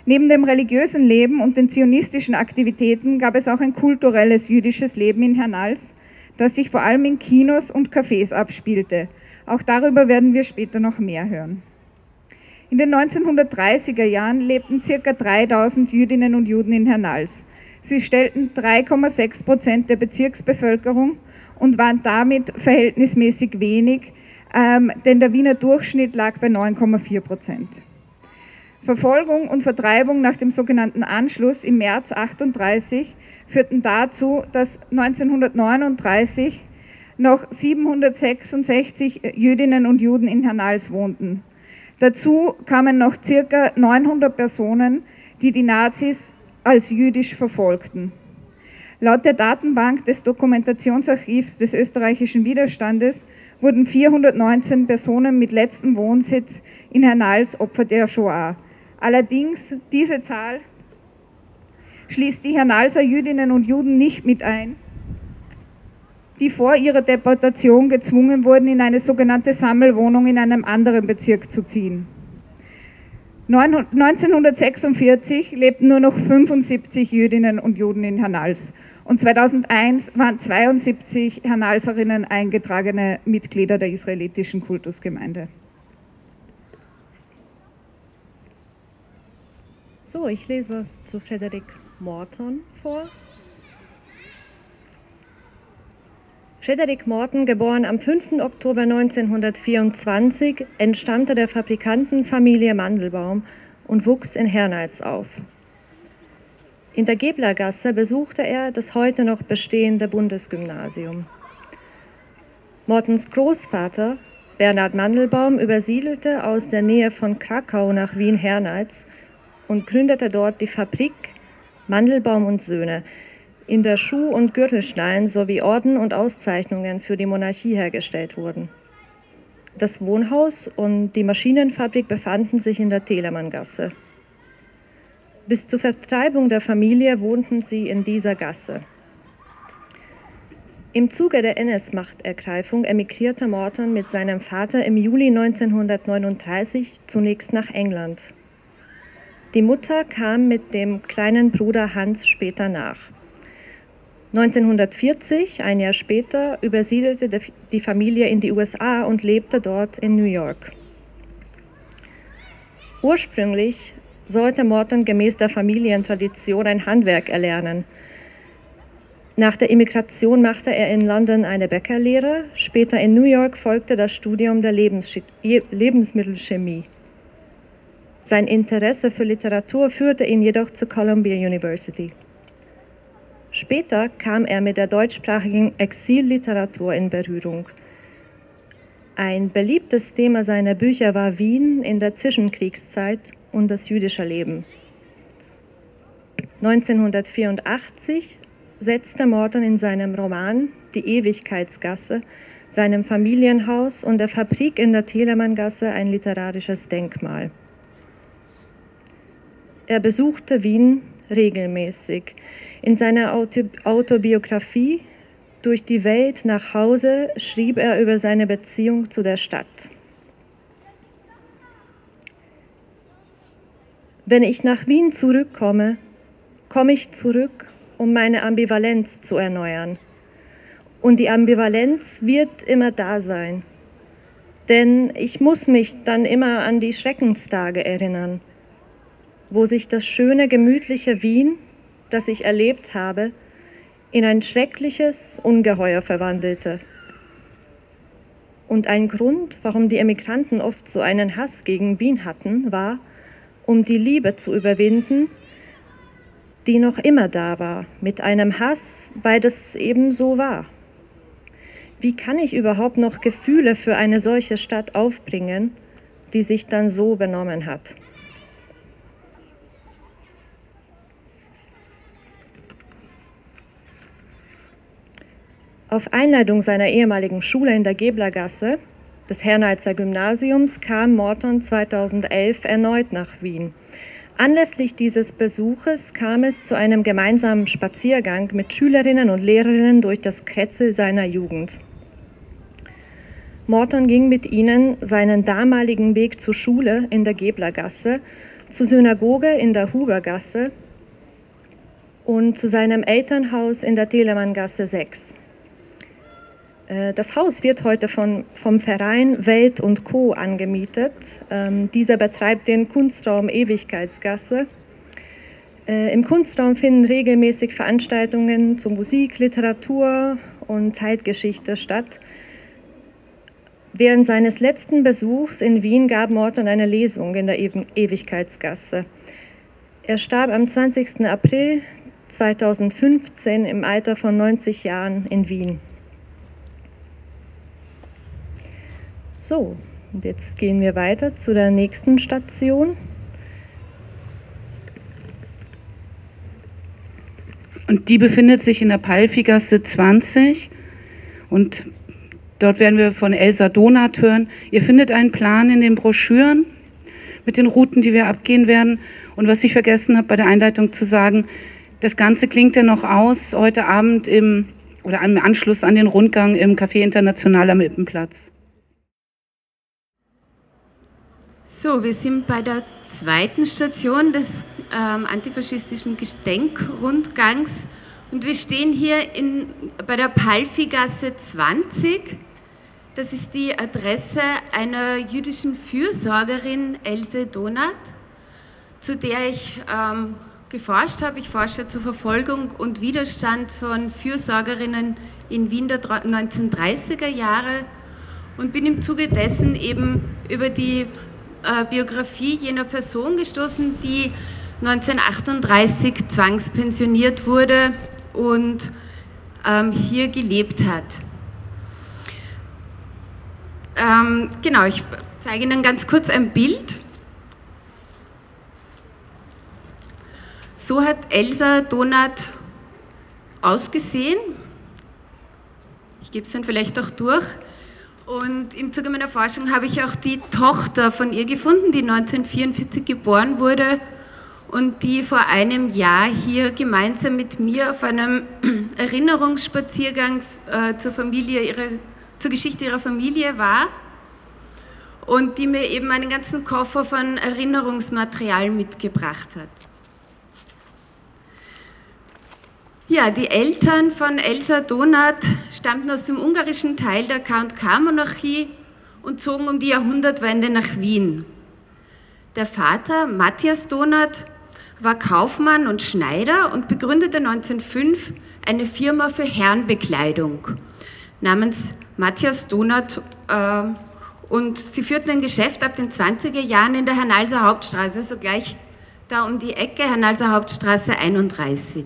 Neben 0.07 0.27
dem 0.27 0.43
religiösen 0.43 1.03
Leben 1.03 1.39
und 1.39 1.55
den 1.55 1.69
zionistischen 1.69 2.33
Aktivitäten 2.33 3.19
gab 3.19 3.35
es 3.35 3.47
auch 3.47 3.59
ein 3.59 3.75
kulturelles 3.75 4.49
jüdisches 4.49 4.95
Leben 4.95 5.21
in 5.21 5.35
Hernals, 5.35 5.93
das 6.41 6.55
sich 6.55 6.71
vor 6.71 6.81
allem 6.81 7.05
in 7.05 7.19
Kinos 7.19 7.69
und 7.69 7.93
Cafés 7.93 8.33
abspielte. 8.33 9.07
Auch 9.45 9.61
darüber 9.61 10.07
werden 10.07 10.33
wir 10.33 10.43
später 10.43 10.79
noch 10.79 10.97
mehr 10.97 11.29
hören. 11.29 11.61
In 12.71 12.79
den 12.79 12.95
1930er 12.95 14.05
Jahren 14.05 14.39
lebten 14.39 14.81
ca. 14.81 15.13
3000 15.13 15.91
Jüdinnen 15.91 16.33
und 16.33 16.47
Juden 16.47 16.73
in 16.73 16.87
Hernals. 16.87 17.43
Sie 17.83 18.01
stellten 18.01 18.51
3,6 18.55 19.45
Prozent 19.45 19.89
der 19.91 19.97
Bezirksbevölkerung 19.97 21.17
und 21.59 21.77
waren 21.77 22.01
damit 22.01 22.51
verhältnismäßig 22.57 23.59
wenig, 23.59 24.11
ähm, 24.51 24.91
denn 25.05 25.19
der 25.19 25.33
Wiener 25.33 25.53
Durchschnitt 25.53 26.15
lag 26.15 26.39
bei 26.39 26.47
9,4 26.47 27.21
Prozent. 27.21 27.69
Verfolgung 28.83 29.47
und 29.47 29.61
Vertreibung 29.61 30.21
nach 30.21 30.37
dem 30.37 30.49
sogenannten 30.49 31.03
Anschluss 31.03 31.63
im 31.63 31.77
März 31.77 32.11
38 32.11 33.13
führten 33.51 33.81
dazu, 33.81 34.43
dass 34.51 34.79
1939 34.91 36.61
noch 37.17 37.45
766 37.51 39.21
Jüdinnen 39.35 39.85
und 39.85 40.01
Juden 40.01 40.27
in 40.27 40.43
Hernals 40.43 40.89
wohnten. 40.89 41.43
Dazu 41.99 42.55
kamen 42.65 42.97
noch 42.97 43.15
circa 43.21 43.71
900 43.75 44.35
Personen, 44.35 45.03
die 45.41 45.51
die 45.51 45.63
Nazis 45.63 46.31
als 46.63 46.89
jüdisch 46.89 47.35
verfolgten. 47.35 48.11
Laut 48.99 49.25
der 49.25 49.33
Datenbank 49.33 50.05
des 50.05 50.23
Dokumentationsarchivs 50.23 51.57
des 51.57 51.73
österreichischen 51.73 52.45
Widerstandes 52.45 53.23
wurden 53.59 53.85
419 53.85 54.87
Personen 54.87 55.37
mit 55.37 55.51
letztem 55.51 55.95
Wohnsitz 55.95 56.61
in 56.91 57.03
Hernals 57.03 57.59
Opfer 57.59 57.85
der 57.85 58.07
Shoah. 58.07 58.55
Allerdings 58.99 59.75
diese 59.91 60.21
Zahl 60.21 60.59
schließt 62.11 62.43
die 62.43 62.55
Hernalser 62.55 63.01
Jüdinnen 63.01 63.51
und 63.51 63.63
Juden 63.63 63.97
nicht 63.97 64.25
mit 64.25 64.43
ein, 64.43 64.75
die 66.39 66.49
vor 66.49 66.75
ihrer 66.75 67.01
Deportation 67.01 67.87
gezwungen 67.87 68.43
wurden, 68.43 68.67
in 68.67 68.81
eine 68.81 68.99
sogenannte 68.99 69.53
Sammelwohnung 69.53 70.27
in 70.27 70.37
einem 70.37 70.65
anderen 70.65 71.07
Bezirk 71.07 71.49
zu 71.49 71.63
ziehen. 71.63 72.05
1946 73.47 75.51
lebten 75.51 75.87
nur 75.87 76.01
noch 76.01 76.17
75 76.17 77.11
Jüdinnen 77.11 77.59
und 77.59 77.77
Juden 77.77 78.03
in 78.03 78.17
Hernals 78.17 78.73
und 79.03 79.19
2001 79.19 80.11
waren 80.15 80.39
72 80.39 81.41
Hernalserinnen 81.43 82.25
eingetragene 82.25 83.19
Mitglieder 83.25 83.77
der 83.77 83.89
israelitischen 83.89 84.61
Kultusgemeinde. 84.61 85.49
So, 90.05 90.27
ich 90.27 90.47
lese 90.47 90.79
was 90.79 91.03
zu 91.05 91.19
Frederik 91.19 91.63
Morton 92.01 92.61
vor. 92.81 93.07
Frederick 96.59 97.05
Morton, 97.05 97.45
geboren 97.45 97.85
am 97.85 97.99
5. 97.99 98.39
Oktober 98.41 98.81
1924, 98.81 100.65
entstammte 100.79 101.35
der 101.35 101.47
Fabrikantenfamilie 101.47 102.73
Mandelbaum 102.73 103.43
und 103.85 104.07
wuchs 104.07 104.35
in 104.35 104.47
Hernals 104.47 105.03
auf. 105.03 105.27
In 106.95 107.05
der 107.05 107.17
Geblergasse 107.17 107.93
besuchte 107.93 108.41
er 108.41 108.71
das 108.71 108.95
heute 108.95 109.23
noch 109.23 109.43
bestehende 109.43 110.07
Bundesgymnasium. 110.07 111.25
Mortens 112.87 113.29
Großvater, 113.29 114.17
Bernhard 114.57 114.95
Mandelbaum, 114.95 115.59
übersiedelte 115.59 116.43
aus 116.45 116.67
der 116.67 116.81
Nähe 116.81 117.11
von 117.11 117.37
Krakau 117.37 117.93
nach 117.93 118.15
Wien-Hernals 118.15 119.05
und 119.67 119.85
gründete 119.85 120.29
dort 120.29 120.61
die 120.61 120.67
Fabrik 120.67 121.13
Mandelbaum 121.87 122.45
und 122.45 122.61
Söhne, 122.61 123.03
in 123.67 123.83
der 123.83 123.97
Schuh- 123.97 124.33
und 124.33 124.53
Gürtelschneiden 124.53 125.27
sowie 125.27 125.61
Orden 125.61 125.97
und 125.97 126.13
Auszeichnungen 126.13 126.99
für 126.99 127.15
die 127.15 127.25
Monarchie 127.25 127.75
hergestellt 127.75 128.37
wurden. 128.37 128.69
Das 129.77 130.01
Wohnhaus 130.01 130.69
und 130.75 131.13
die 131.13 131.23
Maschinenfabrik 131.23 132.07
befanden 132.07 132.59
sich 132.59 132.79
in 132.79 132.89
der 132.89 133.05
Telemanngasse. 133.05 133.91
Bis 135.47 135.65
zur 135.67 135.79
Vertreibung 135.79 136.49
der 136.49 136.61
Familie 136.61 137.19
wohnten 137.19 137.61
sie 137.61 137.89
in 137.89 138.03
dieser 138.03 138.35
Gasse. 138.35 138.81
Im 140.93 141.09
Zuge 141.09 141.41
der 141.41 141.57
NS-Machtergreifung 141.57 142.83
emigrierte 142.83 143.47
Morton 143.47 143.93
mit 143.93 144.09
seinem 144.09 144.41
Vater 144.41 144.83
im 144.83 144.97
Juli 144.97 145.27
1939 145.27 146.99
zunächst 147.07 147.53
nach 147.53 147.69
England. 147.69 148.19
Die 149.53 149.61
Mutter 149.61 150.05
kam 150.05 150.47
mit 150.47 150.73
dem 150.73 151.03
kleinen 151.03 151.51
Bruder 151.51 151.93
Hans 151.93 152.25
später 152.25 152.69
nach. 152.69 152.97
1940, 154.33 155.61
ein 155.61 155.81
Jahr 155.81 155.91
später, 155.91 156.57
übersiedelte 156.61 157.27
die 157.73 157.79
Familie 157.81 158.29
in 158.29 158.39
die 158.39 158.53
USA 158.53 159.03
und 159.03 159.23
lebte 159.23 159.59
dort 159.59 159.97
in 159.97 160.15
New 160.15 160.23
York. 160.23 160.71
Ursprünglich 163.01 163.93
sollte 164.25 164.63
Morton 164.63 165.03
gemäß 165.03 165.35
der 165.35 165.49
Familientradition 165.49 166.65
ein 166.65 166.85
Handwerk 166.85 167.27
erlernen. 167.27 167.83
Nach 169.35 169.57
der 169.57 169.69
Immigration 169.69 170.41
machte 170.41 170.73
er 170.73 170.93
in 170.93 171.01
London 171.01 171.43
eine 171.43 171.67
Bäckerlehre, 171.67 172.45
später 172.53 173.01
in 173.01 173.15
New 173.15 173.25
York 173.25 173.57
folgte 173.57 173.97
das 173.97 174.13
Studium 174.13 174.61
der 174.61 174.71
Lebens 174.71 175.19
Lebensmittelchemie. 175.41 176.85
Sein 178.31 178.47
Interesse 178.47 179.11
für 179.11 179.25
Literatur 179.25 179.89
führte 179.89 180.23
ihn 180.23 180.41
jedoch 180.41 180.71
zur 180.71 180.87
Columbia 180.87 181.35
University. 181.35 182.13
Später 183.51 184.07
kam 184.07 184.45
er 184.45 184.61
mit 184.61 184.77
der 184.77 184.87
deutschsprachigen 184.87 185.73
Exilliteratur 185.77 186.93
in 186.93 187.09
Berührung. 187.09 187.65
Ein 189.17 189.49
beliebtes 189.49 190.13
Thema 190.13 190.45
seiner 190.45 190.75
Bücher 190.75 191.13
war 191.13 191.39
Wien 191.39 191.83
in 191.83 191.99
der 191.99 192.15
Zwischenkriegszeit 192.15 193.31
und 193.51 193.67
das 193.67 193.89
jüdische 193.89 194.23
Leben. 194.23 194.63
1984 196.61 198.39
setzte 198.79 199.25
Morton 199.25 199.61
in 199.61 199.77
seinem 199.77 200.15
Roman 200.15 200.69
Die 200.95 201.05
Ewigkeitsgasse 201.05 202.21
seinem 202.69 203.03
Familienhaus 203.03 204.05
und 204.05 204.19
der 204.19 204.29
Fabrik 204.29 204.79
in 204.79 204.93
der 204.93 205.05
Telemanngasse 205.05 205.89
ein 205.89 206.07
literarisches 206.07 206.87
Denkmal. 206.87 207.51
Er 209.87 209.99
besuchte 209.99 210.63
Wien 210.63 211.01
regelmäßig. 211.29 212.35
In 212.81 212.95
seiner 212.95 213.33
Autobiografie 213.33 215.01
Durch 215.61 215.83
die 215.83 216.03
Welt 216.03 216.43
nach 216.43 216.73
Hause 216.73 217.29
schrieb 217.37 217.77
er 217.77 218.01
über 218.01 218.17
seine 218.17 218.47
Beziehung 218.47 219.11
zu 219.11 219.21
der 219.21 219.37
Stadt. 219.37 219.67
Wenn 224.25 224.41
ich 224.41 224.63
nach 224.63 224.87
Wien 224.87 225.11
zurückkomme, 225.11 225.97
komme 226.67 226.93
ich 226.93 227.11
zurück, 227.11 227.67
um 227.99 228.13
meine 228.13 228.41
Ambivalenz 228.41 229.21
zu 229.21 229.37
erneuern. 229.37 229.99
Und 231.01 231.17
die 231.17 231.29
Ambivalenz 231.29 232.21
wird 232.23 232.63
immer 232.63 232.91
da 232.91 233.21
sein. 233.21 233.61
Denn 234.69 235.11
ich 235.15 235.41
muss 235.41 235.67
mich 235.67 235.95
dann 236.05 236.25
immer 236.25 236.59
an 236.59 236.79
die 236.79 236.93
Schreckenstage 236.93 237.83
erinnern, 237.85 238.41
wo 239.51 239.67
sich 239.67 239.87
das 239.87 240.05
schöne, 240.05 240.47
gemütliche 240.47 241.21
Wien 241.21 241.59
das 242.11 242.27
ich 242.27 242.45
erlebt 242.45 242.93
habe, 242.93 243.31
in 244.11 244.25
ein 244.25 244.41
schreckliches 244.41 245.39
Ungeheuer 245.41 246.01
verwandelte. 246.01 246.79
Und 248.67 248.87
ein 248.87 249.07
Grund, 249.07 249.57
warum 249.63 249.89
die 249.89 249.97
Emigranten 249.97 250.61
oft 250.61 250.87
so 250.87 251.01
einen 251.01 251.35
Hass 251.35 251.63
gegen 251.63 251.99
Wien 251.99 252.23
hatten, 252.23 252.71
war, 252.71 252.99
um 253.65 253.83
die 253.83 253.97
Liebe 253.97 254.35
zu 254.35 254.53
überwinden, 254.53 255.29
die 256.67 256.79
noch 256.79 256.97
immer 256.99 257.27
da 257.27 257.59
war, 257.59 257.85
mit 258.01 258.21
einem 258.21 258.59
Hass, 258.59 259.09
weil 259.21 259.39
das 259.39 259.75
eben 259.75 260.11
so 260.11 260.37
war. 260.37 260.65
Wie 261.99 262.15
kann 262.15 262.39
ich 262.39 262.53
überhaupt 262.53 262.97
noch 262.97 263.21
Gefühle 263.21 263.75
für 263.75 263.95
eine 263.95 264.19
solche 264.19 264.57
Stadt 264.57 264.95
aufbringen, 264.95 265.71
die 266.33 266.41
sich 266.41 266.67
dann 266.67 266.89
so 266.89 267.15
benommen 267.15 267.65
hat? 267.65 267.95
Auf 275.93 276.13
Einladung 276.13 276.61
seiner 276.61 276.87
ehemaligen 276.87 277.41
Schule 277.41 277.75
in 277.75 277.83
der 277.83 277.95
Geblergasse, 277.95 278.79
des 279.29 279.43
Hernalzer 279.43 279.93
Gymnasiums, 279.93 280.79
kam 280.79 281.17
Morton 281.17 281.61
2011 281.61 282.63
erneut 282.63 283.11
nach 283.11 283.27
Wien. 283.41 283.73
Anlässlich 284.37 284.95
dieses 284.95 285.33
Besuches 285.33 286.13
kam 286.13 286.45
es 286.45 286.63
zu 286.63 286.75
einem 286.75 287.03
gemeinsamen 287.03 287.67
Spaziergang 287.67 288.51
mit 288.53 288.73
Schülerinnen 288.73 289.29
und 289.29 289.43
Lehrerinnen 289.43 289.99
durch 289.99 290.21
das 290.21 290.45
Kretzel 290.45 290.93
seiner 290.93 291.25
Jugend. 291.25 291.77
Morton 293.67 294.07
ging 294.07 294.29
mit 294.29 294.49
ihnen 294.49 294.95
seinen 295.01 295.43
damaligen 295.43 296.15
Weg 296.15 296.39
zur 296.39 296.53
Schule 296.53 297.05
in 297.09 297.25
der 297.25 297.33
Geblergasse, 297.33 298.21
zur 298.69 298.85
Synagoge 298.85 299.55
in 299.55 299.73
der 299.73 299.91
Hubergasse 299.91 300.71
und 302.23 302.57
zu 302.57 302.69
seinem 302.69 303.03
Elternhaus 303.03 303.83
in 303.83 303.97
der 303.97 304.07
Telemanngasse 304.07 304.87
6. 304.87 305.33
Äh, 306.91 307.13
das 307.13 307.35
Haus 307.35 307.63
wird 307.63 307.83
heute 307.83 308.07
von, 308.07 308.43
vom 308.53 308.79
Verein 308.79 309.45
Welt 309.45 309.79
und 309.79 310.03
Co. 310.03 310.33
angemietet. 310.33 311.13
Ähm, 311.49 311.89
dieser 311.91 312.17
betreibt 312.17 312.67
den 312.67 312.89
Kunstraum 312.89 313.49
Ewigkeitsgasse. 313.49 314.67
Äh, 315.87 316.13
Im 316.13 316.25
Kunstraum 316.25 316.75
finden 316.75 317.05
regelmäßig 317.05 317.73
Veranstaltungen 317.73 318.77
zu 318.77 318.89
Musik, 318.89 319.39
Literatur 319.39 320.37
und 320.67 320.95
Zeitgeschichte 320.95 321.77
statt. 321.77 322.19
Während 323.93 324.25
seines 324.25 324.59
letzten 324.59 325.03
Besuchs 325.03 325.61
in 325.61 325.83
Wien 325.83 326.07
gab 326.07 326.29
Morton 326.29 326.67
eine 326.67 326.85
Lesung 326.85 327.35
in 327.35 327.47
der 327.47 327.59
Ewigkeitsgasse. 327.59 329.05
Er 330.03 330.17
starb 330.17 330.49
am 330.49 330.67
20. 330.67 331.25
April 331.25 331.81
2015 332.29 333.65
im 333.65 333.83
Alter 333.83 334.15
von 334.15 334.37
90 334.37 334.85
Jahren 334.85 335.25
in 335.29 335.49
Wien. 335.49 335.79
So, 339.41 339.75
und 340.13 340.23
jetzt 340.23 340.55
gehen 340.59 340.81
wir 340.81 340.93
weiter 340.93 341.33
zu 341.33 341.51
der 341.51 341.71
nächsten 341.71 342.19
Station. 342.19 342.95
Und 347.87 348.07
die 348.07 348.19
befindet 348.19 348.63
sich 348.63 348.83
in 348.83 348.89
der 348.89 348.99
Palfigasse 348.99 349.81
20 349.81 350.69
und 351.49 351.87
dort 352.59 352.79
werden 352.79 352.99
wir 352.99 353.13
von 353.13 353.33
Elsa 353.33 353.67
Donat 353.67 354.21
hören. 354.21 354.47
Ihr 354.69 354.83
findet 354.83 355.11
einen 355.11 355.31
Plan 355.31 355.71
in 355.71 355.81
den 355.81 355.95
Broschüren 355.95 356.67
mit 357.43 357.57
den 357.57 357.65
Routen, 357.65 358.03
die 358.03 358.13
wir 358.13 358.27
abgehen 358.27 358.67
werden. 358.67 358.99
Und 359.35 359.47
was 359.47 359.63
ich 359.63 359.73
vergessen 359.73 360.17
habe 360.17 360.27
bei 360.27 360.35
der 360.35 360.45
Einleitung 360.45 360.93
zu 360.93 361.03
sagen, 361.03 361.45
das 361.99 362.15
Ganze 362.15 362.47
klingt 362.47 362.75
ja 362.75 362.83
noch 362.83 363.03
aus 363.03 363.55
heute 363.55 363.85
Abend 363.85 364.27
im 364.27 364.67
oder 365.01 365.19
im 365.23 365.39
Anschluss 365.39 365.83
an 365.83 365.95
den 365.95 366.05
Rundgang 366.05 366.53
im 366.53 366.75
Café 366.75 367.01
International 367.01 367.71
am 367.71 367.81
Ippenplatz. 367.81 368.51
So, 371.81 372.03
wir 372.03 372.13
sind 372.13 372.45
bei 372.45 372.61
der 372.61 372.83
zweiten 373.01 373.65
Station 373.65 374.31
des 374.33 374.63
ähm, 374.93 375.25
antifaschistischen 375.25 376.15
Gedenkrundgangs 376.15 377.71
und 378.29 378.45
wir 378.45 378.53
stehen 378.53 378.93
hier 378.93 379.33
in, 379.33 379.65
bei 380.05 380.15
der 380.15 380.29
Palfigasse 380.29 381.35
20. 381.35 382.37
Das 383.15 383.33
ist 383.33 383.55
die 383.55 383.79
Adresse 383.79 384.43
einer 384.71 385.17
jüdischen 385.17 385.73
Fürsorgerin, 385.73 386.99
Else 387.03 387.47
Donat. 387.47 387.95
zu 388.99 389.17
der 389.17 389.49
ich 389.49 389.81
ähm, 389.91 390.35
geforscht 390.69 391.23
habe. 391.23 391.39
Ich 391.39 391.49
forsche 391.49 391.87
zur 391.87 392.01
Verfolgung 392.01 392.69
und 392.77 393.01
Widerstand 393.01 393.71
von 393.71 394.11
Fürsorgerinnen 394.11 395.15
in 395.49 395.71
Wien 395.71 395.87
der 395.87 395.99
1930er 395.99 397.25
Jahre 397.25 397.85
und 398.57 398.71
bin 398.71 398.85
im 398.85 399.01
Zuge 399.01 399.27
dessen 399.27 399.75
eben 399.75 400.21
über 400.47 400.69
die 400.69 401.07
äh, 401.63 401.85
Biografie 401.85 402.55
jener 402.55 402.83
Person 402.83 403.37
gestoßen, 403.37 403.99
die 404.01 404.31
1938 404.83 406.27
zwangspensioniert 406.27 407.45
wurde 407.45 407.93
und 408.33 408.91
ähm, 409.65 409.91
hier 409.91 410.27
gelebt 410.27 410.81
hat. 410.87 411.03
Ähm, 413.95 414.49
genau, 414.61 414.85
ich 414.85 415.03
zeige 415.41 415.63
Ihnen 415.63 415.83
ganz 415.83 416.07
kurz 416.07 416.29
ein 416.29 416.51
Bild. 416.51 416.95
So 420.75 421.01
hat 421.01 421.17
Elsa 421.29 421.81
Donat 421.81 422.53
ausgesehen. 423.61 424.39
Ich 426.21 426.31
gebe 426.31 426.45
es 426.45 426.51
dann 426.51 426.63
vielleicht 426.63 426.97
auch 426.97 427.09
durch. 427.11 427.45
Und 428.31 428.75
im 428.75 428.93
Zuge 428.93 429.09
meiner 429.09 429.27
Forschung 429.27 429.71
habe 429.71 429.85
ich 429.85 430.01
auch 430.05 430.15
die 430.15 430.39
Tochter 430.51 431.11
von 431.11 431.33
ihr 431.33 431.43
gefunden, 431.43 431.91
die 431.91 431.99
1944 431.99 433.03
geboren 433.03 433.59
wurde 433.59 433.99
und 434.69 435.03
die 435.03 435.21
vor 435.21 435.47
einem 435.47 435.89
Jahr 435.89 436.27
hier 436.27 436.71
gemeinsam 436.71 437.35
mit 437.35 437.59
mir 437.59 437.91
auf 437.91 438.03
einem 438.05 438.43
Erinnerungsspaziergang 438.97 440.43
äh, 440.67 440.95
zur 440.95 441.11
Familie 441.11 441.61
ihrer, 441.61 441.99
zur 442.39 442.51
Geschichte 442.51 442.85
ihrer 442.85 442.99
Familie 442.99 443.57
war 443.57 443.87
und 445.25 445.57
die 445.57 445.67
mir 445.67 445.89
eben 445.89 446.09
einen 446.09 446.29
ganzen 446.29 446.63
Koffer 446.63 447.03
von 447.03 447.37
Erinnerungsmaterial 447.37 448.69
mitgebracht 448.69 449.49
hat. 449.57 449.90
Ja, 453.13 453.29
die 453.29 453.49
Eltern 453.49 454.09
von 454.09 454.37
Elsa 454.37 454.79
Donat 454.79 455.35
stammten 455.69 456.09
aus 456.09 456.23
dem 456.23 456.39
ungarischen 456.39 456.95
Teil 456.95 457.27
der 457.27 457.41
K&K-Monarchie 457.41 458.69
und 459.21 459.41
zogen 459.41 459.67
um 459.67 459.79
die 459.79 459.89
Jahrhundertwende 459.89 460.69
nach 460.69 460.95
Wien. 460.95 461.43
Der 462.55 462.65
Vater, 462.65 463.27
Matthias 463.27 463.89
Donat, 463.89 464.45
war 465.01 465.15
Kaufmann 465.15 465.87
und 465.87 466.01
Schneider 466.01 466.71
und 466.71 466.87
begründete 466.87 467.39
1905 467.39 468.31
eine 468.65 468.85
Firma 468.85 469.27
für 469.27 469.43
Herrenbekleidung 469.43 470.77
namens 471.41 471.89
Matthias 472.15 472.67
Donat 472.67 473.21
äh, 473.49 473.83
und 474.47 474.77
sie 474.77 475.03
führten 475.03 475.31
ein 475.31 475.41
Geschäft 475.41 475.83
ab 475.83 475.97
den 475.97 476.11
20er 476.11 476.61
Jahren 476.61 476.95
in 476.95 477.05
der 477.05 477.17
Hernalser 477.17 477.63
Hauptstraße, 477.63 478.19
also 478.19 478.37
gleich 478.37 478.77
da 479.27 479.43
um 479.43 479.59
die 479.59 479.73
Ecke, 479.73 480.03
Hernalser 480.03 480.53
Hauptstraße 480.53 481.17
31. 481.17 482.05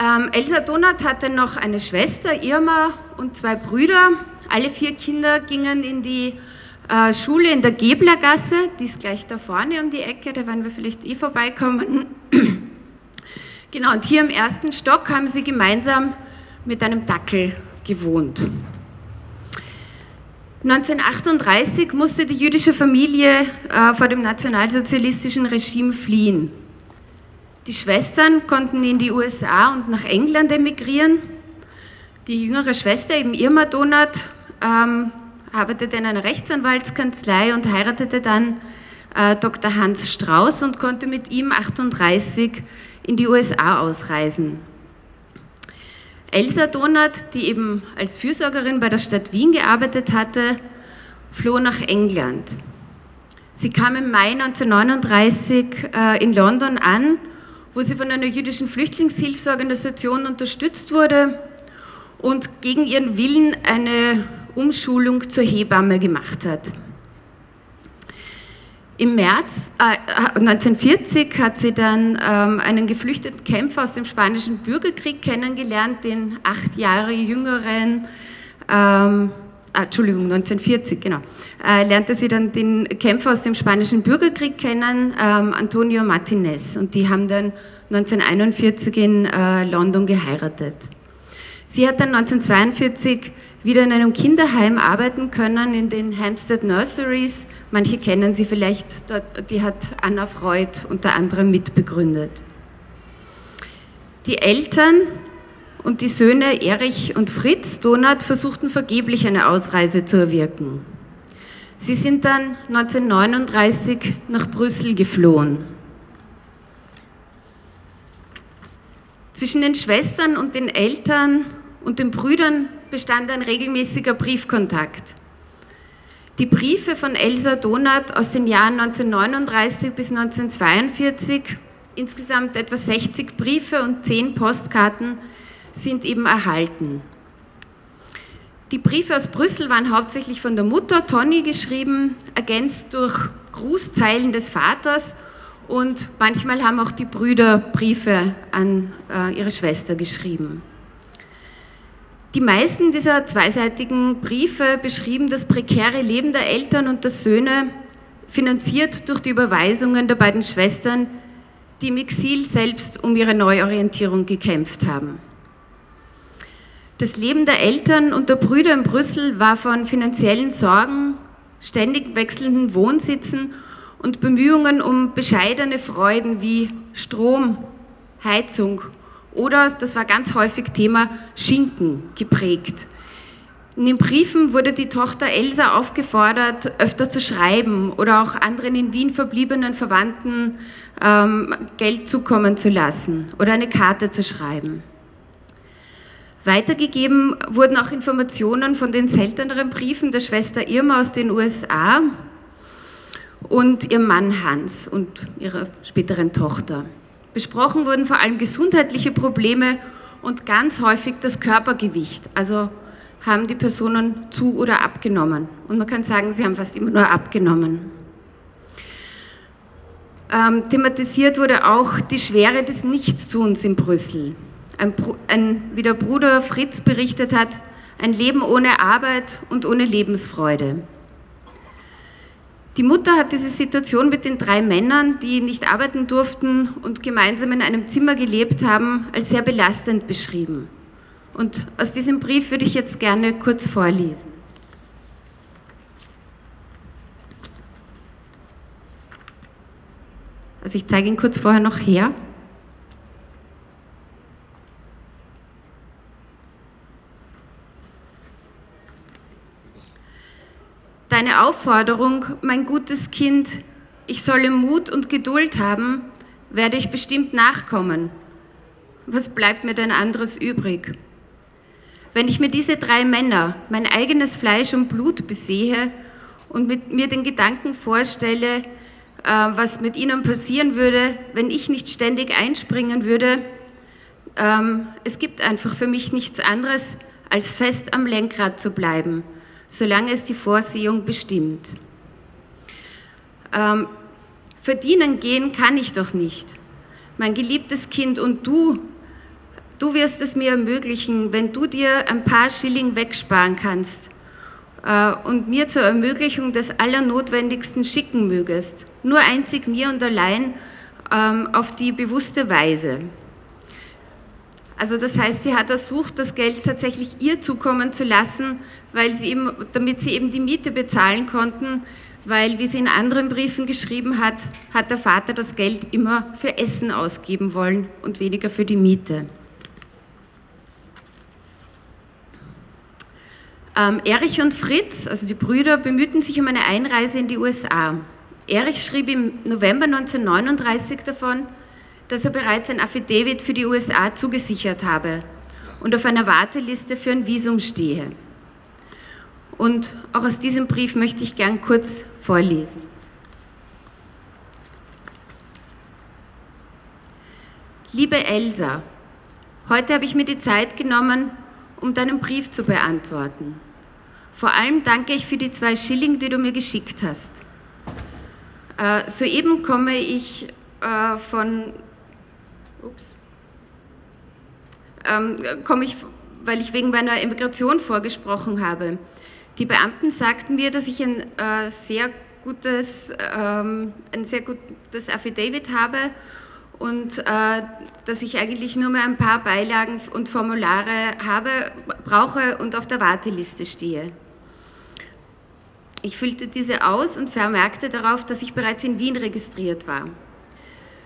Ähm, 0.00 0.30
Elsa 0.32 0.60
Donat 0.60 1.04
hatte 1.04 1.28
noch 1.28 1.58
eine 1.58 1.78
Schwester, 1.78 2.42
Irma, 2.42 2.94
und 3.18 3.36
zwei 3.36 3.54
Brüder. 3.54 4.12
Alle 4.48 4.70
vier 4.70 4.94
Kinder 4.94 5.40
gingen 5.40 5.82
in 5.84 6.00
die 6.02 6.32
äh, 6.88 7.12
Schule 7.12 7.50
in 7.50 7.60
der 7.60 7.72
Geblergasse, 7.72 8.54
die 8.78 8.84
ist 8.84 9.00
gleich 9.00 9.26
da 9.26 9.36
vorne 9.36 9.82
um 9.82 9.90
die 9.90 10.00
Ecke, 10.00 10.32
da 10.32 10.46
werden 10.46 10.64
wir 10.64 10.70
vielleicht 10.70 11.04
eh 11.04 11.14
vorbeikommen. 11.14 12.06
genau, 13.70 13.92
und 13.92 14.06
hier 14.06 14.22
im 14.22 14.30
ersten 14.30 14.72
Stock 14.72 15.10
haben 15.10 15.28
sie 15.28 15.44
gemeinsam 15.44 16.14
mit 16.64 16.82
einem 16.82 17.04
Dackel 17.04 17.54
gewohnt. 17.86 18.40
1938 20.64 21.92
musste 21.92 22.24
die 22.24 22.36
jüdische 22.36 22.72
Familie 22.72 23.42
äh, 23.68 23.94
vor 23.94 24.08
dem 24.08 24.22
nationalsozialistischen 24.22 25.44
Regime 25.44 25.92
fliehen. 25.92 26.50
Die 27.66 27.74
Schwestern 27.74 28.46
konnten 28.46 28.82
in 28.84 28.98
die 28.98 29.10
USA 29.10 29.74
und 29.74 29.90
nach 29.90 30.04
England 30.04 30.50
emigrieren. 30.50 31.18
Die 32.26 32.46
jüngere 32.46 32.72
Schwester, 32.72 33.14
eben 33.14 33.34
Irma 33.34 33.66
Donat, 33.66 34.24
ähm, 34.62 35.12
arbeitete 35.52 35.96
in 35.98 36.06
einer 36.06 36.24
Rechtsanwaltskanzlei 36.24 37.52
und 37.52 37.70
heiratete 37.70 38.22
dann 38.22 38.60
äh, 39.14 39.36
Dr. 39.36 39.76
Hans 39.76 40.10
Strauß 40.10 40.62
und 40.62 40.78
konnte 40.78 41.06
mit 41.06 41.30
ihm 41.30 41.52
38 41.52 42.62
in 43.06 43.16
die 43.16 43.28
USA 43.28 43.80
ausreisen. 43.80 44.60
Elsa 46.30 46.66
Donat, 46.66 47.34
die 47.34 47.46
eben 47.46 47.82
als 47.94 48.16
Fürsorgerin 48.16 48.80
bei 48.80 48.88
der 48.88 48.98
Stadt 48.98 49.32
Wien 49.32 49.52
gearbeitet 49.52 50.12
hatte, 50.12 50.58
floh 51.30 51.58
nach 51.58 51.82
England. 51.82 52.52
Sie 53.54 53.70
kam 53.70 53.96
im 53.96 54.10
Mai 54.10 54.30
1939 54.30 55.90
äh, 55.92 56.22
in 56.24 56.32
London 56.32 56.78
an 56.78 57.18
wo 57.74 57.82
sie 57.82 57.94
von 57.94 58.10
einer 58.10 58.26
jüdischen 58.26 58.68
Flüchtlingshilfsorganisation 58.68 60.26
unterstützt 60.26 60.92
wurde 60.92 61.38
und 62.18 62.60
gegen 62.60 62.86
ihren 62.86 63.16
Willen 63.16 63.56
eine 63.64 64.24
Umschulung 64.54 65.28
zur 65.30 65.44
Hebamme 65.44 65.98
gemacht 65.98 66.44
hat. 66.44 66.72
Im 69.00 69.14
März 69.14 69.70
äh, 69.78 69.96
1940 70.38 71.38
hat 71.38 71.56
sie 71.56 71.72
dann 71.72 72.18
ähm, 72.22 72.60
einen 72.60 72.86
geflüchteten 72.86 73.44
Kämpfer 73.44 73.84
aus 73.84 73.92
dem 73.94 74.04
spanischen 74.04 74.58
Bürgerkrieg 74.58 75.22
kennengelernt, 75.22 76.04
den 76.04 76.38
acht 76.42 76.76
Jahre 76.76 77.12
jüngeren 77.12 78.06
ähm, 78.68 79.30
ah, 79.72 79.84
Entschuldigung, 79.84 80.24
1940, 80.24 81.00
genau, 81.00 81.18
äh, 81.66 81.86
lernte 81.86 82.14
sie 82.14 82.28
dann 82.28 82.52
den 82.52 82.88
Kämpfer 82.98 83.32
aus 83.32 83.42
dem 83.42 83.54
Spanischen 83.54 84.02
Bürgerkrieg 84.02 84.58
kennen, 84.58 85.14
ähm, 85.20 85.52
Antonio 85.54 86.02
Martinez. 86.04 86.76
Und 86.76 86.94
die 86.94 87.08
haben 87.08 87.28
dann 87.28 87.52
1941 87.90 88.96
in 88.96 89.26
äh, 89.26 89.64
London 89.64 90.06
geheiratet. 90.06 90.74
Sie 91.66 91.86
hat 91.86 92.00
dann 92.00 92.14
1942 92.14 93.32
wieder 93.62 93.82
in 93.82 93.92
einem 93.92 94.12
Kinderheim 94.12 94.78
arbeiten 94.78 95.30
können, 95.30 95.74
in 95.74 95.88
den 95.88 96.18
Hampstead 96.18 96.64
Nurseries. 96.64 97.46
Manche 97.70 97.98
kennen 97.98 98.34
sie 98.34 98.44
vielleicht, 98.44 99.10
dort, 99.10 99.50
die 99.50 99.62
hat 99.62 99.76
Anna 100.00 100.26
Freud 100.26 100.70
unter 100.88 101.14
anderem 101.14 101.50
mitbegründet. 101.50 102.30
Die 104.26 104.38
Eltern 104.38 104.94
und 105.82 106.00
die 106.00 106.08
Söhne 106.08 106.62
Erich 106.62 107.16
und 107.16 107.30
Fritz 107.30 107.80
Donat 107.80 108.22
versuchten 108.22 108.70
vergeblich 108.70 109.26
eine 109.26 109.48
Ausreise 109.48 110.04
zu 110.04 110.16
erwirken. 110.16 110.84
Sie 111.78 111.94
sind 111.94 112.24
dann 112.24 112.56
1939 112.68 114.14
nach 114.28 114.50
Brüssel 114.50 114.94
geflohen. 114.94 115.58
Zwischen 119.32 119.62
den 119.62 119.74
Schwestern 119.74 120.36
und 120.36 120.54
den 120.54 120.68
Eltern 120.68 121.46
und 121.82 121.98
den 121.98 122.10
Brüdern 122.10 122.68
bestand 122.90 123.30
ein 123.30 123.40
regelmäßiger 123.40 124.12
Briefkontakt. 124.12 125.14
Die 126.38 126.46
Briefe 126.46 126.96
von 126.96 127.14
Elsa 127.14 127.56
Donat 127.56 128.16
aus 128.16 128.32
den 128.32 128.46
Jahren 128.46 128.80
1939 128.80 129.92
bis 129.92 130.10
1942, 130.10 131.56
insgesamt 131.94 132.56
etwa 132.56 132.76
60 132.76 133.36
Briefe 133.36 133.82
und 133.82 134.04
10 134.04 134.34
Postkarten, 134.34 135.18
sind 135.72 136.04
eben 136.04 136.26
erhalten. 136.26 137.02
Die 138.72 138.78
Briefe 138.78 139.16
aus 139.16 139.26
Brüssel 139.26 139.68
waren 139.68 139.94
hauptsächlich 139.94 140.40
von 140.40 140.54
der 140.54 140.64
Mutter 140.64 141.06
Toni 141.06 141.42
geschrieben, 141.42 142.14
ergänzt 142.34 142.94
durch 142.94 143.28
Grußzeilen 143.52 144.32
des 144.32 144.48
Vaters 144.48 145.16
und 145.66 146.08
manchmal 146.18 146.62
haben 146.62 146.78
auch 146.78 146.92
die 146.92 147.04
Brüder 147.04 147.58
Briefe 147.58 148.34
an 148.52 148.92
äh, 149.12 149.36
ihre 149.36 149.50
Schwester 149.50 149.96
geschrieben. 149.96 150.62
Die 152.34 152.40
meisten 152.40 152.92
dieser 152.92 153.26
zweiseitigen 153.26 154.20
Briefe 154.20 154.78
beschrieben 154.80 155.28
das 155.28 155.46
prekäre 155.46 156.00
Leben 156.00 156.32
der 156.32 156.48
Eltern 156.48 156.86
und 156.86 157.02
der 157.02 157.10
Söhne, 157.10 157.70
finanziert 158.28 159.08
durch 159.08 159.18
die 159.18 159.30
Überweisungen 159.30 160.06
der 160.06 160.14
beiden 160.14 160.42
Schwestern, 160.44 161.08
die 161.80 161.88
im 161.88 161.96
Exil 161.96 162.44
selbst 162.44 163.02
um 163.02 163.16
ihre 163.16 163.34
Neuorientierung 163.34 164.26
gekämpft 164.26 164.86
haben. 164.86 165.18
Das 167.00 167.16
Leben 167.16 167.46
der 167.46 167.60
Eltern 167.60 168.12
und 168.12 168.28
der 168.28 168.36
Brüder 168.36 168.74
in 168.74 168.82
Brüssel 168.82 169.40
war 169.40 169.56
von 169.56 169.86
finanziellen 169.86 170.50
Sorgen, 170.50 171.14
ständig 171.58 172.14
wechselnden 172.14 172.74
Wohnsitzen 172.74 173.54
und 174.00 174.20
Bemühungen 174.20 174.82
um 174.82 175.14
bescheidene 175.14 175.78
Freuden 175.78 176.42
wie 176.42 176.68
Strom, 176.92 177.56
Heizung 178.22 178.82
oder, 179.32 179.70
das 179.70 179.96
war 179.96 180.04
ganz 180.04 180.34
häufig 180.34 180.72
Thema, 180.74 181.08
Schinken 181.36 182.02
geprägt. 182.16 182.86
In 183.76 183.86
den 183.86 183.96
Briefen 183.96 184.52
wurde 184.52 184.74
die 184.74 184.90
Tochter 184.90 185.24
Elsa 185.24 185.78
aufgefordert, 185.78 186.78
öfter 186.78 187.08
zu 187.08 187.22
schreiben 187.22 187.94
oder 187.94 188.20
auch 188.20 188.34
anderen 188.34 188.74
in 188.74 188.92
Wien 188.92 189.08
verbliebenen 189.08 189.72
Verwandten 189.72 190.58
ähm, 191.02 191.54
Geld 191.78 192.10
zukommen 192.10 192.58
zu 192.58 192.68
lassen 192.68 193.32
oder 193.38 193.54
eine 193.54 193.70
Karte 193.70 194.10
zu 194.10 194.22
schreiben. 194.22 194.82
Weitergegeben 196.44 197.36
wurden 197.48 197.76
auch 197.76 197.92
Informationen 197.92 198.74
von 198.74 198.92
den 198.92 199.08
selteneren 199.08 199.68
Briefen 199.68 200.10
der 200.10 200.20
Schwester 200.20 200.68
Irma 200.68 201.00
aus 201.00 201.12
den 201.12 201.30
USA. 201.30 202.00
und 203.48 203.90
ihrem 203.90 204.06
Mann 204.06 204.44
Hans 204.44 204.86
und 204.86 205.08
ihrer 205.38 205.66
späteren 205.82 206.32
Tochter. 206.32 206.84
Besprochen 207.32 207.86
wurden 207.86 208.06
vor 208.06 208.20
allem 208.20 208.38
gesundheitliche 208.38 209.12
Probleme 209.12 209.78
und 210.22 210.46
ganz 210.46 210.80
häufig 210.80 211.14
das 211.20 211.40
Körpergewicht. 211.40 212.28
Also 212.34 212.68
haben 213.24 213.46
die 213.46 213.54
Personen 213.54 214.26
zu 214.30 214.56
oder 214.56 214.82
abgenommen. 214.82 215.48
Und 215.68 215.78
man 215.78 215.86
kann 215.86 216.02
sagen, 216.02 216.32
sie 216.32 216.44
haben 216.44 216.56
fast 216.56 216.76
immer 216.76 216.90
nur 216.90 217.10
abgenommen. 217.10 217.90
Ähm, 220.32 220.68
thematisiert 220.68 221.38
wurde 221.38 221.66
auch 221.66 222.00
die 222.00 222.18
Schwere 222.18 222.62
des 222.62 222.84
Nichtstuns 222.84 223.64
in 223.64 223.74
Brüssel. 223.74 224.36
Ein, 224.80 224.94
ein, 225.28 225.70
wie 225.74 225.82
der 225.82 225.92
Bruder 225.92 226.40
Fritz 226.40 226.80
berichtet 226.80 227.34
hat, 227.34 227.50
ein 228.00 228.14
Leben 228.14 228.40
ohne 228.40 228.80
Arbeit 228.80 229.40
und 229.50 229.66
ohne 229.66 229.84
Lebensfreude. 229.84 230.82
Die 232.78 232.82
Mutter 232.82 233.18
hat 233.18 233.32
diese 233.32 233.50
Situation 233.50 234.08
mit 234.08 234.24
den 234.24 234.38
drei 234.38 234.62
Männern, 234.62 235.18
die 235.20 235.42
nicht 235.42 235.70
arbeiten 235.70 236.06
durften 236.06 236.70
und 236.80 237.02
gemeinsam 237.02 237.52
in 237.52 237.60
einem 237.60 237.88
Zimmer 237.88 238.14
gelebt 238.14 238.64
haben, 238.64 239.08
als 239.12 239.28
sehr 239.28 239.42
belastend 239.42 240.06
beschrieben. 240.06 240.70
Und 241.34 241.66
aus 241.76 241.92
diesem 241.92 242.18
Brief 242.18 242.50
würde 242.50 242.64
ich 242.64 242.72
jetzt 242.72 242.98
gerne 242.98 243.34
kurz 243.34 243.68
vorlesen. 243.68 244.32
Also 250.62 250.76
ich 250.76 250.86
zeige 250.86 251.08
ihn 251.08 251.18
kurz 251.18 251.38
vorher 251.38 251.60
noch 251.60 251.78
her. 251.78 252.14
Aufforderung, 261.40 262.26
mein 262.42 262.66
gutes 262.66 263.10
Kind, 263.10 263.48
ich 264.06 264.22
solle 264.24 264.50
Mut 264.50 264.90
und 264.90 265.08
Geduld 265.08 265.58
haben, 265.58 266.02
werde 266.50 266.76
ich 266.76 266.90
bestimmt 266.90 267.32
nachkommen. 267.32 268.10
Was 269.06 269.30
bleibt 269.30 269.64
mir 269.64 269.72
denn 269.72 269.90
anderes 269.90 270.36
übrig? 270.36 270.98
Wenn 272.12 272.28
ich 272.28 272.40
mir 272.40 272.50
diese 272.50 272.76
drei 272.76 273.06
Männer, 273.06 273.56
mein 273.70 273.86
eigenes 273.86 274.36
Fleisch 274.36 274.74
und 274.74 274.88
Blut 274.88 275.26
besehe 275.26 275.90
und 276.50 276.68
mit 276.68 276.92
mir 276.92 277.08
den 277.08 277.24
Gedanken 277.24 277.72
vorstelle, 277.72 278.56
äh, 278.56 278.62
was 279.24 279.80
mit 279.80 279.96
ihnen 279.96 280.22
passieren 280.22 280.76
würde, 280.76 281.14
wenn 281.32 281.50
ich 281.50 281.70
nicht 281.70 281.88
ständig 281.88 282.36
einspringen 282.36 283.06
würde, 283.06 283.38
ähm, 284.36 284.88
es 285.04 285.18
gibt 285.18 285.40
einfach 285.40 285.74
für 285.74 285.86
mich 285.86 286.12
nichts 286.12 286.38
anderes, 286.38 286.98
als 287.30 287.54
fest 287.54 287.94
am 287.94 288.04
Lenkrad 288.04 288.60
zu 288.60 288.72
bleiben, 288.72 289.24
solange 289.70 290.12
es 290.12 290.24
die 290.24 290.34
Vorsehung 290.34 291.04
bestimmt. 291.06 291.68
Ähm, 293.52 293.86
verdienen 294.60 295.20
gehen 295.20 295.52
kann 295.52 295.78
ich 295.78 295.92
doch 295.92 296.12
nicht. 296.12 296.46
Mein 297.16 297.34
geliebtes 297.34 297.88
Kind 297.88 298.18
und 298.18 298.46
du 298.46 298.80
Du 299.80 299.94
wirst 299.94 300.20
es 300.20 300.36
mir 300.36 300.50
ermöglichen, 300.50 301.32
wenn 301.32 301.54
du 301.54 301.66
dir 301.66 302.06
ein 302.06 302.22
paar 302.22 302.50
Schilling 302.50 302.96
wegsparen 302.96 303.56
kannst 303.56 304.10
äh, 304.84 305.12
und 305.24 305.48
mir 305.48 305.68
zur 305.68 305.80
Ermöglichung 305.80 306.52
des 306.52 306.78
Allernotwendigsten 306.78 307.82
schicken 307.82 308.28
mögest. 308.28 308.84
Nur 309.02 309.20
einzig 309.20 309.66
mir 309.66 309.88
und 309.88 310.02
allein 310.02 310.52
ähm, 311.10 311.48
auf 311.54 311.74
die 311.74 311.92
bewusste 311.92 312.50
Weise. 312.50 313.00
Also 314.80 314.96
das 314.96 315.18
heißt, 315.18 315.42
sie 315.42 315.54
hat 315.54 315.68
ersucht, 315.68 316.18
das 316.18 316.34
Geld 316.34 316.64
tatsächlich 316.64 317.16
ihr 317.20 317.42
zukommen 317.42 317.92
zu 317.92 318.02
lassen, 318.02 318.60
weil 318.94 319.12
sie 319.12 319.28
eben, 319.28 319.52
damit 319.72 320.00
sie 320.00 320.12
eben 320.12 320.30
die 320.30 320.40
Miete 320.40 320.70
bezahlen 320.70 321.26
konnten, 321.26 321.82
weil, 322.24 322.58
wie 322.58 322.66
sie 322.66 322.78
in 322.78 322.88
anderen 322.88 323.28
Briefen 323.28 323.66
geschrieben 323.66 324.18
hat, 324.18 324.36
hat 324.72 324.90
der 324.90 324.96
Vater 324.96 325.34
das 325.34 325.54
Geld 325.54 325.88
immer 325.92 326.32
für 326.38 326.56
Essen 326.56 326.90
ausgeben 326.90 327.52
wollen 327.52 327.88
und 328.00 328.20
weniger 328.20 328.48
für 328.48 328.64
die 328.64 328.76
Miete. 328.76 329.26
Ähm, 333.76 334.00
Erich 334.06 334.40
und 334.40 334.54
Fritz, 334.54 335.06
also 335.06 335.26
die 335.26 335.34
Brüder, 335.34 335.76
bemühten 335.76 336.22
sich 336.22 336.40
um 336.40 336.48
eine 336.48 336.64
Einreise 336.64 337.18
in 337.18 337.28
die 337.28 337.36
USA. 337.36 337.98
Erich 338.46 338.82
schrieb 338.82 339.10
im 339.10 339.40
November 339.44 339.84
1939 339.84 341.00
davon, 341.00 341.48
dass 342.10 342.24
er 342.24 342.32
bereits 342.32 342.68
ein 342.68 342.80
Affidavit 342.80 343.40
für 343.40 343.54
die 343.54 343.64
USA 343.64 344.12
zugesichert 344.12 344.82
habe 344.82 345.22
und 345.78 345.94
auf 345.94 346.04
einer 346.04 346.26
Warteliste 346.26 346.96
für 346.96 347.12
ein 347.12 347.24
Visum 347.24 347.60
stehe. 347.60 348.10
Und 349.56 349.94
auch 350.12 350.24
aus 350.24 350.40
diesem 350.40 350.66
Brief 350.66 350.96
möchte 350.96 351.22
ich 351.22 351.36
gern 351.36 351.60
kurz 351.60 352.04
vorlesen. 352.20 352.82
Liebe 357.92 358.24
Elsa, 358.24 358.82
heute 359.68 359.94
habe 359.94 360.04
ich 360.04 360.16
mir 360.16 360.24
die 360.24 360.38
Zeit 360.40 360.76
genommen, 360.76 361.30
um 361.80 361.94
deinen 361.94 362.18
Brief 362.18 362.50
zu 362.50 362.64
beantworten. 362.64 363.60
Vor 364.32 364.52
allem 364.52 364.82
danke 364.82 365.12
ich 365.12 365.26
für 365.26 365.36
die 365.36 365.52
zwei 365.52 365.76
Schilling, 365.76 366.18
die 366.18 366.28
du 366.28 366.38
mir 366.38 366.52
geschickt 366.52 367.04
hast. 367.04 367.42
Äh, 368.78 369.08
soeben 369.08 369.62
komme 369.62 369.96
ich 369.96 370.48
äh, 370.80 371.16
von, 371.18 371.74
ups, 372.82 373.14
ähm, 375.04 375.36
komme 375.64 375.84
ich, 375.84 375.96
weil 376.44 376.60
ich 376.60 376.72
wegen 376.72 376.90
meiner 376.90 377.20
Emigration 377.20 377.80
vorgesprochen 377.80 378.66
habe. 378.66 378.98
Die 379.58 379.66
Beamten 379.66 380.10
sagten 380.10 380.56
mir, 380.56 380.70
dass 380.70 380.86
ich 380.86 381.02
ein 381.02 381.20
äh, 381.38 381.70
sehr 381.70 382.10
gutes, 382.44 383.12
ähm, 383.36 383.92
ein 384.14 384.24
sehr 384.24 384.40
gutes 384.40 385.08
Affidavit 385.08 385.70
habe 385.74 385.98
und 386.78 387.18
äh, 387.18 387.62
dass 388.06 388.22
ich 388.22 388.38
eigentlich 388.38 388.76
nur 388.76 388.90
mehr 388.90 389.04
ein 389.04 389.18
paar 389.18 389.44
Beilagen 389.44 390.00
und 390.12 390.28
Formulare 390.28 391.18
habe, 391.24 391.50
brauche 392.04 392.56
und 392.58 392.74
auf 392.74 392.86
der 392.86 393.00
Warteliste 393.00 393.66
stehe. 393.66 394.12
Ich 396.02 396.16
füllte 396.16 396.48
diese 396.48 396.86
aus 396.86 397.18
und 397.18 397.28
vermerkte 397.28 397.90
darauf, 397.90 398.24
dass 398.24 398.40
ich 398.40 398.54
bereits 398.54 398.82
in 398.84 398.98
Wien 398.98 399.16
registriert 399.16 399.86
war. 399.86 400.06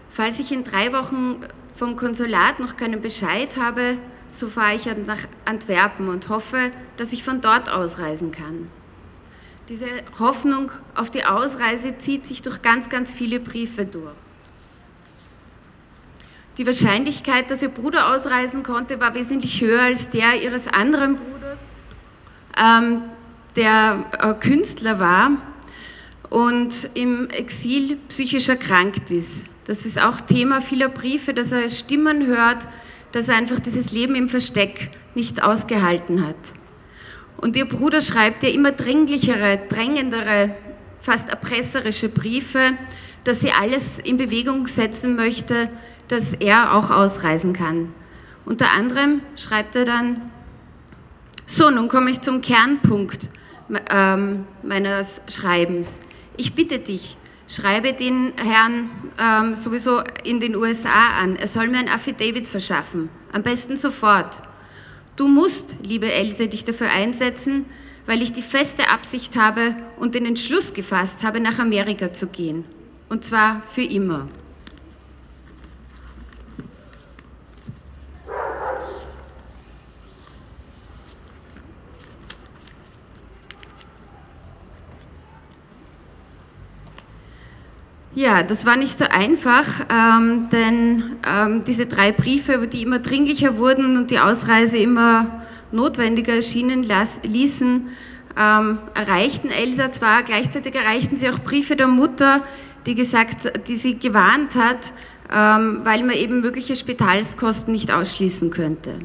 Falls 0.09 0.39
ich 0.39 0.53
in 0.53 0.63
drei 0.63 0.93
Wochen 0.93 1.41
vom 1.77 1.97
Konsulat 1.97 2.61
noch 2.61 2.77
keinen 2.77 3.01
Bescheid 3.01 3.57
habe, 3.57 3.99
so 4.29 4.49
fahre 4.49 4.75
ich 4.75 4.87
nach 5.07 5.19
Antwerpen 5.45 6.09
und 6.09 6.29
hoffe, 6.29 6.71
dass 6.97 7.13
ich 7.13 7.25
von 7.25 7.41
dort 7.41 7.69
ausreisen 7.71 8.33
kann. 8.33 8.69
Diese 9.69 9.87
Hoffnung 10.19 10.71
auf 10.95 11.11
die 11.11 11.25
Ausreise 11.25 11.97
zieht 11.99 12.27
sich 12.27 12.43
durch 12.43 12.63
ganz, 12.63 12.89
ganz 12.89 13.15
viele 13.15 13.41
Briefe 13.41 13.87
durch. 13.87 14.13
Die 16.59 16.67
Wahrscheinlichkeit, 16.67 17.51
dass 17.51 17.63
ihr 17.63 17.69
Bruder 17.69 18.15
ausreisen 18.15 18.63
konnte, 18.63 19.01
war 19.01 19.15
wesentlich 19.15 19.61
höher 19.61 19.83
als 19.83 20.11
der 20.11 20.41
ihres 20.41 20.69
anderen 20.69 21.17
Bruders, 21.17 21.59
ähm, 22.57 23.03
der 23.57 24.05
äh, 24.19 24.35
Künstler 24.35 25.01
war 25.01 25.31
und 26.31 26.91
im 26.95 27.29
Exil 27.31 27.97
psychisch 28.09 28.49
erkrankt 28.49 29.11
ist. 29.11 29.47
Das 29.67 29.87
ist 29.87 30.01
auch 30.01 30.21
Thema 30.21 30.61
vieler 30.61 30.89
Briefe, 30.89 31.33
dass 31.33 31.51
er 31.51 31.71
Stimmen 31.71 32.27
hört, 32.27 32.67
dass 33.13 33.29
er 33.29 33.37
einfach 33.37 33.61
dieses 33.61 33.93
Leben 33.93 34.15
im 34.15 34.29
Versteck 34.29 34.91
nicht 35.15 35.43
ausgehalten 35.43 36.27
hat. 36.27 36.37
Und 37.37 37.57
ihr 37.57 37.69
Bruder 37.69 38.01
schreibt 38.01 38.43
ja 38.43 38.49
immer 38.51 38.73
dringlichere, 38.73 39.61
drängendere, 39.69 40.55
fast 40.99 41.31
erpresserische 41.31 42.09
Briefe, 42.09 42.73
dass 43.25 43.41
sie 43.41 43.53
alles 43.53 43.99
in 43.99 44.17
Bewegung 44.17 44.67
setzen 44.67 45.17
möchte, 45.17 45.69
dass 46.09 46.35
er 46.35 46.75
auch 46.75 46.91
ausreisen 46.91 47.53
kann. 47.53 47.95
Unter 48.45 48.73
anderem 48.73 49.23
schreibt 49.37 49.75
er 49.77 49.85
dann, 49.85 50.31
so, 51.47 51.71
nun 51.71 51.89
komme 51.89 52.11
ich 52.11 52.21
zum 52.21 52.41
Kernpunkt 52.41 53.29
ähm, 53.91 54.47
meines 54.63 55.21
Schreibens. 55.29 56.01
Ich 56.37 56.55
bitte 56.55 56.79
dich, 56.79 57.17
schreibe 57.55 57.93
den 57.93 58.33
Herrn 58.37 58.91
ähm, 59.19 59.55
sowieso 59.55 60.03
in 60.25 60.41
den 60.41 60.57
USA 60.57 61.19
an. 61.21 61.37
Er 61.37 61.47
soll 61.47 61.69
mir 61.69 61.79
ein 61.79 61.89
Affidavit 61.89 62.47
verschaffen, 62.47 63.09
am 63.33 63.43
besten 63.43 63.77
sofort. 63.77 64.41
Du 65.17 65.29
musst, 65.29 65.77
liebe 65.83 66.13
Else, 66.13 66.49
dich 66.49 66.65
dafür 66.65 66.91
einsetzen, 66.91 67.67
weil 68.07 68.23
ich 68.23 68.33
die 68.33 68.43
feste 68.43 68.89
Absicht 68.89 69.37
habe 69.37 69.77
und 69.99 70.15
den 70.15 70.27
Entschluss 70.27 70.75
gefasst 70.75 71.23
habe, 71.23 71.41
nach 71.41 71.59
Amerika 71.59 72.13
zu 72.13 72.27
gehen. 72.27 72.65
Und 73.09 73.25
zwar 73.25 73.63
für 73.71 73.83
immer. 73.83 74.29
Ja, 88.15 88.45
das 88.45 88.65
war 88.65 88.77
nicht 88.77 88.97
so 88.97 89.07
einfach, 89.07 89.87
ähm, 89.91 90.49
denn 90.53 91.17
ähm, 91.27 91.65
diese 91.65 91.87
drei 91.87 92.13
Briefe, 92.13 92.69
die 92.69 92.83
immer 92.83 93.01
dringlicher 93.01 93.59
wurden 93.59 93.97
und 93.97 94.13
die 94.13 94.21
Ausreise 94.21 94.77
immer 94.79 95.43
notwendiger 95.73 96.35
erschienen 96.35 96.87
ließen, 97.25 97.89
ähm, 98.37 98.79
erreichten 98.95 99.51
Elsa 99.51 99.91
zwar, 99.91 100.23
gleichzeitig 100.23 100.77
erreichten 100.77 101.17
sie 101.17 101.29
auch 101.29 101.41
Briefe 101.41 101.75
der 101.75 101.89
Mutter, 101.89 102.43
die 102.87 102.95
gesagt, 102.95 103.67
die 103.67 103.77
sie 103.77 103.99
gewarnt 103.99 104.55
hat, 104.55 104.93
ähm, 105.35 105.81
weil 105.83 106.05
man 106.05 106.15
eben 106.15 106.41
mögliche 106.41 106.77
Spitalskosten 106.77 107.73
nicht 107.73 107.91
ausschließen 107.91 108.51
könnte. 108.51 109.01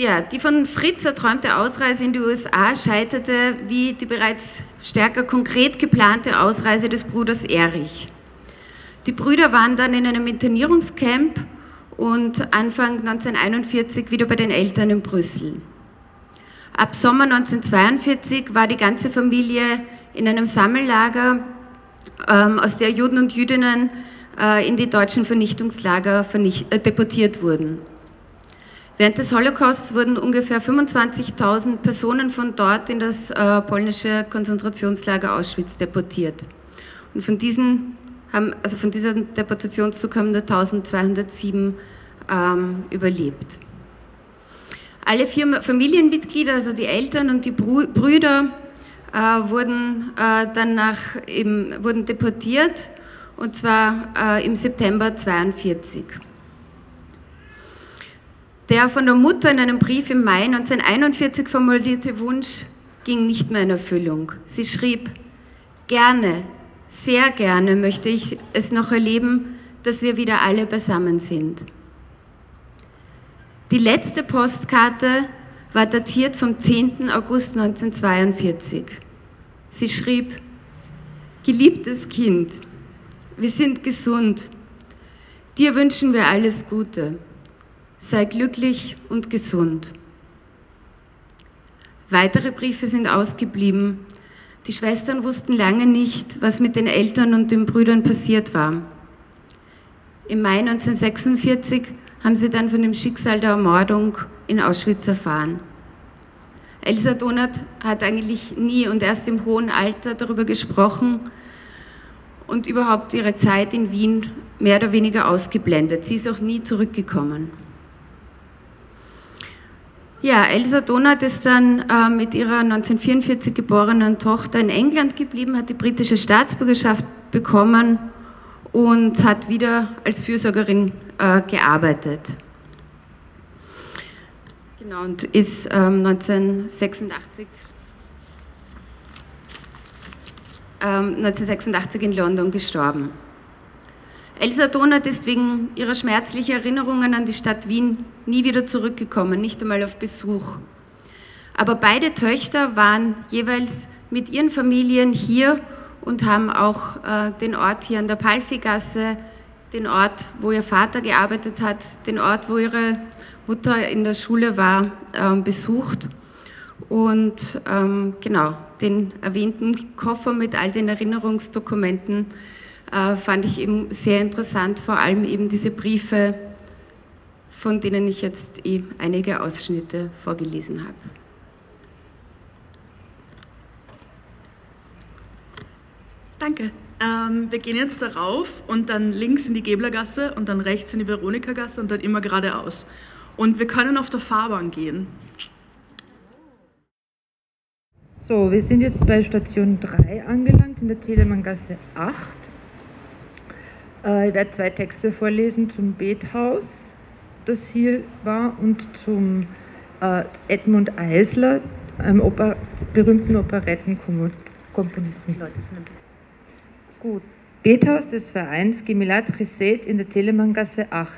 Ja, 0.00 0.22
die 0.22 0.40
von 0.40 0.64
Fritz 0.64 1.04
erträumte 1.04 1.58
Ausreise 1.58 2.04
in 2.04 2.14
die 2.14 2.20
USA 2.20 2.74
scheiterte 2.74 3.56
wie 3.68 3.92
die 3.92 4.06
bereits 4.06 4.62
stärker 4.82 5.24
konkret 5.24 5.78
geplante 5.78 6.40
Ausreise 6.40 6.88
des 6.88 7.04
Bruders 7.04 7.44
Erich. 7.44 8.08
Die 9.04 9.12
Brüder 9.12 9.52
waren 9.52 9.76
dann 9.76 9.92
in 9.92 10.06
einem 10.06 10.26
Internierungscamp 10.26 11.44
und 11.98 12.50
Anfang 12.54 13.00
1941 13.00 14.10
wieder 14.10 14.24
bei 14.24 14.36
den 14.36 14.50
Eltern 14.50 14.88
in 14.88 15.02
Brüssel. 15.02 15.60
Ab 16.74 16.94
Sommer 16.94 17.24
1942 17.24 18.54
war 18.54 18.68
die 18.68 18.78
ganze 18.78 19.10
Familie 19.10 19.80
in 20.14 20.26
einem 20.26 20.46
Sammellager, 20.46 21.40
ähm, 22.26 22.58
aus 22.58 22.78
der 22.78 22.90
Juden 22.90 23.18
und 23.18 23.36
Jüdinnen 23.36 23.90
äh, 24.40 24.66
in 24.66 24.78
die 24.78 24.88
deutschen 24.88 25.26
Vernichtungslager 25.26 26.24
vernicht, 26.24 26.72
äh, 26.72 26.78
deportiert 26.78 27.42
wurden. 27.42 27.82
Während 29.00 29.16
des 29.16 29.32
Holocausts 29.32 29.94
wurden 29.94 30.18
ungefähr 30.18 30.60
25.000 30.60 31.78
Personen 31.78 32.28
von 32.28 32.54
dort 32.54 32.90
in 32.90 33.00
das 33.00 33.30
äh, 33.30 33.62
polnische 33.62 34.26
Konzentrationslager 34.28 35.36
Auschwitz 35.36 35.78
deportiert. 35.78 36.44
Und 37.14 37.22
von 37.22 37.38
diesen 37.38 37.96
haben, 38.30 38.54
also 38.62 38.76
von 38.76 38.90
dieser 38.90 39.14
Deportationszug 39.14 40.16
haben 40.16 40.32
nur 40.32 40.42
1207 40.42 41.76
ähm, 42.30 42.84
überlebt. 42.90 43.56
Alle 45.02 45.24
vier 45.24 45.62
Familienmitglieder, 45.62 46.52
also 46.52 46.74
die 46.74 46.84
Eltern 46.84 47.30
und 47.30 47.46
die 47.46 47.52
Brüder, 47.52 48.50
äh, 49.14 49.18
wurden 49.48 50.12
äh, 50.18 50.46
danach 50.52 51.26
eben, 51.26 51.82
wurden 51.82 52.04
deportiert 52.04 52.90
und 53.38 53.56
zwar 53.56 54.12
äh, 54.14 54.44
im 54.44 54.54
September 54.54 55.06
1942. 55.06 56.04
Der 58.70 58.88
von 58.88 59.04
der 59.04 59.16
Mutter 59.16 59.50
in 59.50 59.58
einem 59.58 59.80
Brief 59.80 60.10
im 60.10 60.22
Mai 60.22 60.44
1941 60.44 61.48
formulierte 61.48 62.20
Wunsch 62.20 62.66
ging 63.02 63.26
nicht 63.26 63.50
mehr 63.50 63.62
in 63.62 63.70
Erfüllung. 63.70 64.30
Sie 64.44 64.64
schrieb, 64.64 65.10
gerne, 65.88 66.44
sehr 66.86 67.30
gerne 67.30 67.74
möchte 67.74 68.08
ich 68.08 68.38
es 68.52 68.70
noch 68.70 68.92
erleben, 68.92 69.56
dass 69.82 70.02
wir 70.02 70.16
wieder 70.16 70.42
alle 70.42 70.66
beisammen 70.66 71.18
sind. 71.18 71.64
Die 73.72 73.78
letzte 73.78 74.22
Postkarte 74.22 75.24
war 75.72 75.86
datiert 75.86 76.36
vom 76.36 76.56
10. 76.56 77.10
August 77.10 77.56
1942. 77.56 78.84
Sie 79.68 79.88
schrieb, 79.88 80.40
Geliebtes 81.42 82.08
Kind, 82.08 82.52
wir 83.36 83.50
sind 83.50 83.82
gesund. 83.82 84.48
Dir 85.58 85.74
wünschen 85.74 86.12
wir 86.12 86.26
alles 86.26 86.66
Gute 86.68 87.18
sei 88.00 88.24
glücklich 88.24 88.96
und 89.08 89.30
gesund. 89.30 89.92
Weitere 92.08 92.50
Briefe 92.50 92.88
sind 92.88 93.06
ausgeblieben. 93.06 94.00
Die 94.66 94.72
Schwestern 94.72 95.22
wussten 95.22 95.52
lange 95.52 95.86
nicht, 95.86 96.42
was 96.42 96.58
mit 96.58 96.74
den 96.74 96.88
Eltern 96.88 97.34
und 97.34 97.52
den 97.52 97.66
Brüdern 97.66 98.02
passiert 98.02 98.52
war. 98.52 98.82
Im 100.26 100.42
Mai 100.42 100.58
1946 100.58 101.82
haben 102.24 102.34
sie 102.34 102.50
dann 102.50 102.68
von 102.68 102.82
dem 102.82 102.94
Schicksal 102.94 103.38
der 103.38 103.50
Ermordung 103.50 104.18
in 104.46 104.60
Auschwitz 104.60 105.06
erfahren. 105.06 105.60
Elsa 106.82 107.14
Donat 107.14 107.50
hat 107.82 108.02
eigentlich 108.02 108.56
nie 108.56 108.88
und 108.88 109.02
erst 109.02 109.28
im 109.28 109.44
hohen 109.44 109.70
Alter 109.70 110.14
darüber 110.14 110.44
gesprochen 110.44 111.30
und 112.46 112.66
überhaupt 112.66 113.12
ihre 113.14 113.36
Zeit 113.36 113.74
in 113.74 113.92
Wien 113.92 114.30
mehr 114.58 114.76
oder 114.76 114.90
weniger 114.90 115.28
ausgeblendet. 115.28 116.04
Sie 116.04 116.16
ist 116.16 116.28
auch 116.28 116.40
nie 116.40 116.62
zurückgekommen. 116.62 117.50
Ja, 120.22 120.44
Elsa 120.44 120.82
Donat 120.82 121.22
ist 121.22 121.46
dann 121.46 121.88
äh, 121.88 122.10
mit 122.10 122.34
ihrer 122.34 122.58
1944 122.58 123.54
geborenen 123.54 124.18
Tochter 124.18 124.60
in 124.60 124.68
England 124.68 125.16
geblieben, 125.16 125.56
hat 125.56 125.70
die 125.70 125.74
britische 125.74 126.18
Staatsbürgerschaft 126.18 127.06
bekommen 127.30 127.98
und 128.72 129.24
hat 129.24 129.48
wieder 129.48 129.88
als 130.04 130.20
Fürsorgerin 130.20 130.92
äh, 131.16 131.40
gearbeitet. 131.40 132.20
Genau, 134.78 135.04
und 135.04 135.24
ist 135.24 135.66
ähm, 135.70 136.04
1986, 136.04 137.46
ähm, 140.82 141.14
1986 141.16 142.02
in 142.02 142.12
London 142.12 142.50
gestorben. 142.50 143.08
Elsa 144.40 144.68
Donat 144.68 145.06
ist 145.06 145.26
wegen 145.26 145.68
ihrer 145.74 145.94
schmerzlichen 145.94 146.52
Erinnerungen 146.52 147.12
an 147.12 147.26
die 147.26 147.34
Stadt 147.34 147.68
Wien 147.68 147.98
nie 148.24 148.42
wieder 148.42 148.64
zurückgekommen, 148.64 149.38
nicht 149.38 149.60
einmal 149.60 149.84
auf 149.84 149.96
Besuch. 149.96 150.56
Aber 151.54 151.74
beide 151.74 152.14
Töchter 152.14 152.74
waren 152.74 153.16
jeweils 153.30 153.86
mit 154.08 154.30
ihren 154.30 154.50
Familien 154.50 155.12
hier 155.12 155.60
und 156.00 156.24
haben 156.24 156.48
auch 156.48 157.04
äh, 157.04 157.32
den 157.38 157.54
Ort 157.54 157.84
hier 157.84 157.98
an 157.98 158.08
der 158.08 158.16
Palfigasse, 158.16 159.18
den 159.74 159.86
Ort, 159.86 160.24
wo 160.40 160.52
ihr 160.52 160.62
Vater 160.62 161.02
gearbeitet 161.02 161.60
hat, 161.60 161.84
den 162.06 162.18
Ort, 162.18 162.48
wo 162.48 162.56
ihre 162.56 162.98
Mutter 163.46 163.90
in 163.90 164.04
der 164.04 164.14
Schule 164.14 164.56
war, 164.56 164.92
äh, 165.12 165.38
besucht. 165.38 166.08
Und 166.88 167.60
ähm, 167.70 168.14
genau, 168.22 168.56
den 168.80 169.12
erwähnten 169.20 169.94
Koffer 169.96 170.32
mit 170.32 170.58
all 170.58 170.70
den 170.70 170.88
Erinnerungsdokumenten 170.88 172.24
äh, 172.92 173.16
fand 173.16 173.44
ich 173.44 173.60
eben 173.60 173.90
sehr 173.90 174.20
interessant, 174.20 174.80
vor 174.80 174.98
allem 174.98 175.24
eben 175.24 175.48
diese 175.48 175.70
Briefe, 175.70 176.34
von 177.48 177.80
denen 177.80 178.08
ich 178.08 178.22
jetzt 178.22 178.64
eh 178.66 178.82
einige 178.98 179.42
Ausschnitte 179.42 180.10
vorgelesen 180.22 180.82
habe. 180.82 180.94
Danke. 186.38 186.70
Ähm, 187.02 187.50
wir 187.50 187.58
gehen 187.58 187.76
jetzt 187.76 188.02
darauf 188.02 188.62
und 188.66 188.88
dann 188.88 189.12
links 189.12 189.46
in 189.46 189.54
die 189.54 189.62
Geblergasse 189.62 190.34
und 190.34 190.48
dann 190.48 190.60
rechts 190.60 190.92
in 190.92 190.98
die 190.98 191.06
Veronikagasse 191.06 191.80
und 191.80 191.90
dann 191.90 192.00
immer 192.00 192.20
geradeaus. 192.20 192.86
Und 193.36 193.58
wir 193.58 193.66
können 193.66 193.96
auf 193.96 194.10
der 194.10 194.20
Fahrbahn 194.20 194.70
gehen. 194.70 195.06
So, 198.26 198.50
wir 198.50 198.62
sind 198.62 198.80
jetzt 198.80 199.06
bei 199.06 199.22
Station 199.22 199.80
3 199.80 200.24
angelangt 200.26 200.78
in 200.80 200.88
der 200.88 201.00
Telemanngasse 201.00 201.76
8. 201.94 202.14
Äh, 204.04 204.28
ich 204.28 204.34
werde 204.34 204.50
zwei 204.50 204.70
Texte 204.70 205.12
vorlesen 205.12 205.70
zum 205.70 205.94
Bethaus, 205.94 206.90
das 207.44 207.66
hier 207.66 208.02
war, 208.24 208.56
und 208.60 208.86
zum 208.96 209.46
äh, 210.00 210.24
Edmund 210.48 210.98
Eisler, 210.98 211.60
einem 211.98 212.20
Oper 212.20 212.56
berühmten 212.94 213.36
Operettenkomponisten. 213.36 215.36
Gut. 217.00 217.22
Bethaus 217.62 218.08
des 218.08 218.30
Vereins 218.30 218.84
Gemilat 218.84 219.36
Chesed 219.36 219.84
in 219.84 219.98
der 219.98 220.08
Telemanngasse 220.08 220.86
8. 220.90 221.12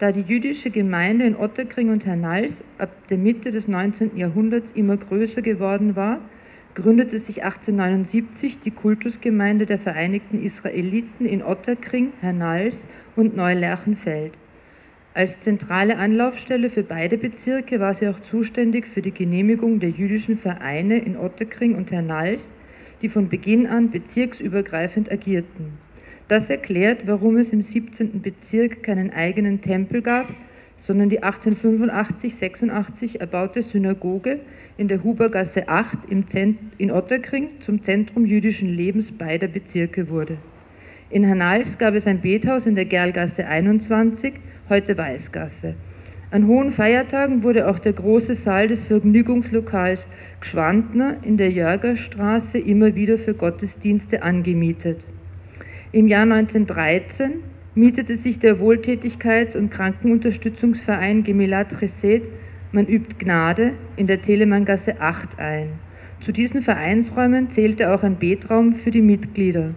Da 0.00 0.10
die 0.10 0.22
jüdische 0.22 0.70
Gemeinde 0.70 1.24
in 1.24 1.36
Otterkring 1.36 1.90
und 1.90 2.04
Hernals 2.04 2.64
ab 2.78 2.90
der 3.08 3.18
Mitte 3.18 3.52
des 3.52 3.68
19. 3.68 4.16
Jahrhunderts 4.16 4.72
immer 4.72 4.96
größer 4.96 5.40
geworden 5.40 5.94
war, 5.94 6.18
gründete 6.74 7.18
sich 7.18 7.44
1879 7.44 8.60
die 8.60 8.70
Kultusgemeinde 8.70 9.66
der 9.66 9.78
Vereinigten 9.78 10.42
Israeliten 10.42 11.26
in 11.26 11.42
Otterkring, 11.42 12.12
Hernals 12.20 12.86
und 13.16 13.36
Neulerchenfeld. 13.36 14.32
Als 15.14 15.38
zentrale 15.38 15.98
Anlaufstelle 15.98 16.70
für 16.70 16.82
beide 16.82 17.18
Bezirke 17.18 17.80
war 17.80 17.92
sie 17.92 18.08
auch 18.08 18.20
zuständig 18.20 18.86
für 18.86 19.02
die 19.02 19.12
Genehmigung 19.12 19.78
der 19.78 19.90
jüdischen 19.90 20.38
Vereine 20.38 20.98
in 20.98 21.18
Otterkring 21.18 21.74
und 21.74 21.90
Hernals, 21.90 22.50
die 23.02 23.10
von 23.10 23.28
Beginn 23.28 23.66
an 23.66 23.90
bezirksübergreifend 23.90 25.12
agierten. 25.12 25.72
Das 26.28 26.48
erklärt, 26.48 27.06
warum 27.06 27.36
es 27.36 27.52
im 27.52 27.60
17. 27.60 28.22
Bezirk 28.22 28.82
keinen 28.82 29.10
eigenen 29.10 29.60
Tempel 29.60 30.00
gab, 30.00 30.28
sondern 30.82 31.08
die 31.08 31.22
1885-86 31.22 33.20
erbaute 33.20 33.62
Synagoge 33.62 34.40
in 34.76 34.88
der 34.88 35.04
Hubergasse 35.04 35.68
8 35.68 35.98
in 36.78 36.90
Otterkring 36.90 37.50
zum 37.60 37.80
Zentrum 37.82 38.26
jüdischen 38.26 38.68
Lebens 38.68 39.12
beider 39.12 39.46
Bezirke 39.46 40.08
wurde. 40.08 40.38
In 41.08 41.28
Hanals 41.28 41.78
gab 41.78 41.94
es 41.94 42.08
ein 42.08 42.20
Bethaus 42.20 42.66
in 42.66 42.74
der 42.74 42.86
Gerlgasse 42.86 43.46
21, 43.46 44.34
heute 44.68 44.98
Weißgasse. 44.98 45.76
An 46.32 46.48
hohen 46.48 46.72
Feiertagen 46.72 47.44
wurde 47.44 47.68
auch 47.68 47.78
der 47.78 47.92
große 47.92 48.34
Saal 48.34 48.66
des 48.66 48.82
Vergnügungslokals 48.82 50.08
Gschwandner 50.40 51.18
in 51.22 51.36
der 51.36 51.50
Jörgerstraße 51.50 52.58
immer 52.58 52.96
wieder 52.96 53.18
für 53.18 53.34
Gottesdienste 53.34 54.24
angemietet. 54.24 55.06
Im 55.92 56.08
Jahr 56.08 56.22
1913 56.22 57.51
mietete 57.74 58.16
sich 58.16 58.38
der 58.38 58.58
Wohltätigkeits- 58.58 59.56
und 59.56 59.70
Krankenunterstützungsverein 59.70 61.24
Gemilat 61.24 61.78
Chesed, 61.78 62.28
man 62.70 62.86
übt 62.86 63.16
Gnade, 63.18 63.72
in 63.96 64.06
der 64.06 64.20
Telemanngasse 64.20 65.00
8 65.00 65.38
ein. 65.38 65.68
Zu 66.20 66.32
diesen 66.32 66.60
Vereinsräumen 66.60 67.50
zählte 67.50 67.94
auch 67.94 68.02
ein 68.02 68.18
Betraum 68.18 68.74
für 68.74 68.90
die 68.90 69.00
Mitglieder. 69.00 69.74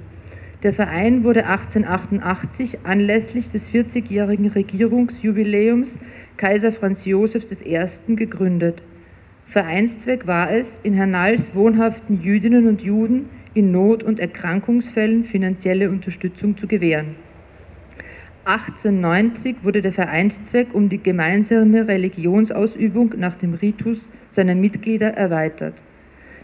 Der 0.63 0.73
Verein 0.73 1.23
wurde 1.23 1.45
1888 1.45 2.79
anlässlich 2.83 3.49
des 3.49 3.69
40-jährigen 3.69 4.47
Regierungsjubiläums 4.47 5.97
Kaiser 6.35 6.73
Franz 6.73 7.05
Josefs 7.05 7.61
I. 7.61 8.15
gegründet. 8.15 8.83
Vereinszweck 9.45 10.27
war 10.27 10.51
es, 10.51 10.79
in 10.83 10.93
Hernals 10.93 11.55
wohnhaften 11.55 12.21
Jüdinnen 12.21 12.67
und 12.67 12.81
Juden 12.81 13.29
in 13.53 13.71
Not- 13.71 14.03
und 14.03 14.19
Erkrankungsfällen 14.19 15.23
finanzielle 15.23 15.89
Unterstützung 15.89 16.57
zu 16.57 16.67
gewähren. 16.67 17.15
1890 18.45 19.55
wurde 19.63 19.81
der 19.81 19.91
Vereinszweck 19.91 20.73
um 20.75 20.87
die 20.87 21.01
gemeinsame 21.01 21.87
Religionsausübung 21.87 23.15
nach 23.17 23.35
dem 23.35 23.55
Ritus 23.55 24.07
seiner 24.27 24.53
Mitglieder 24.53 25.15
erweitert. 25.15 25.73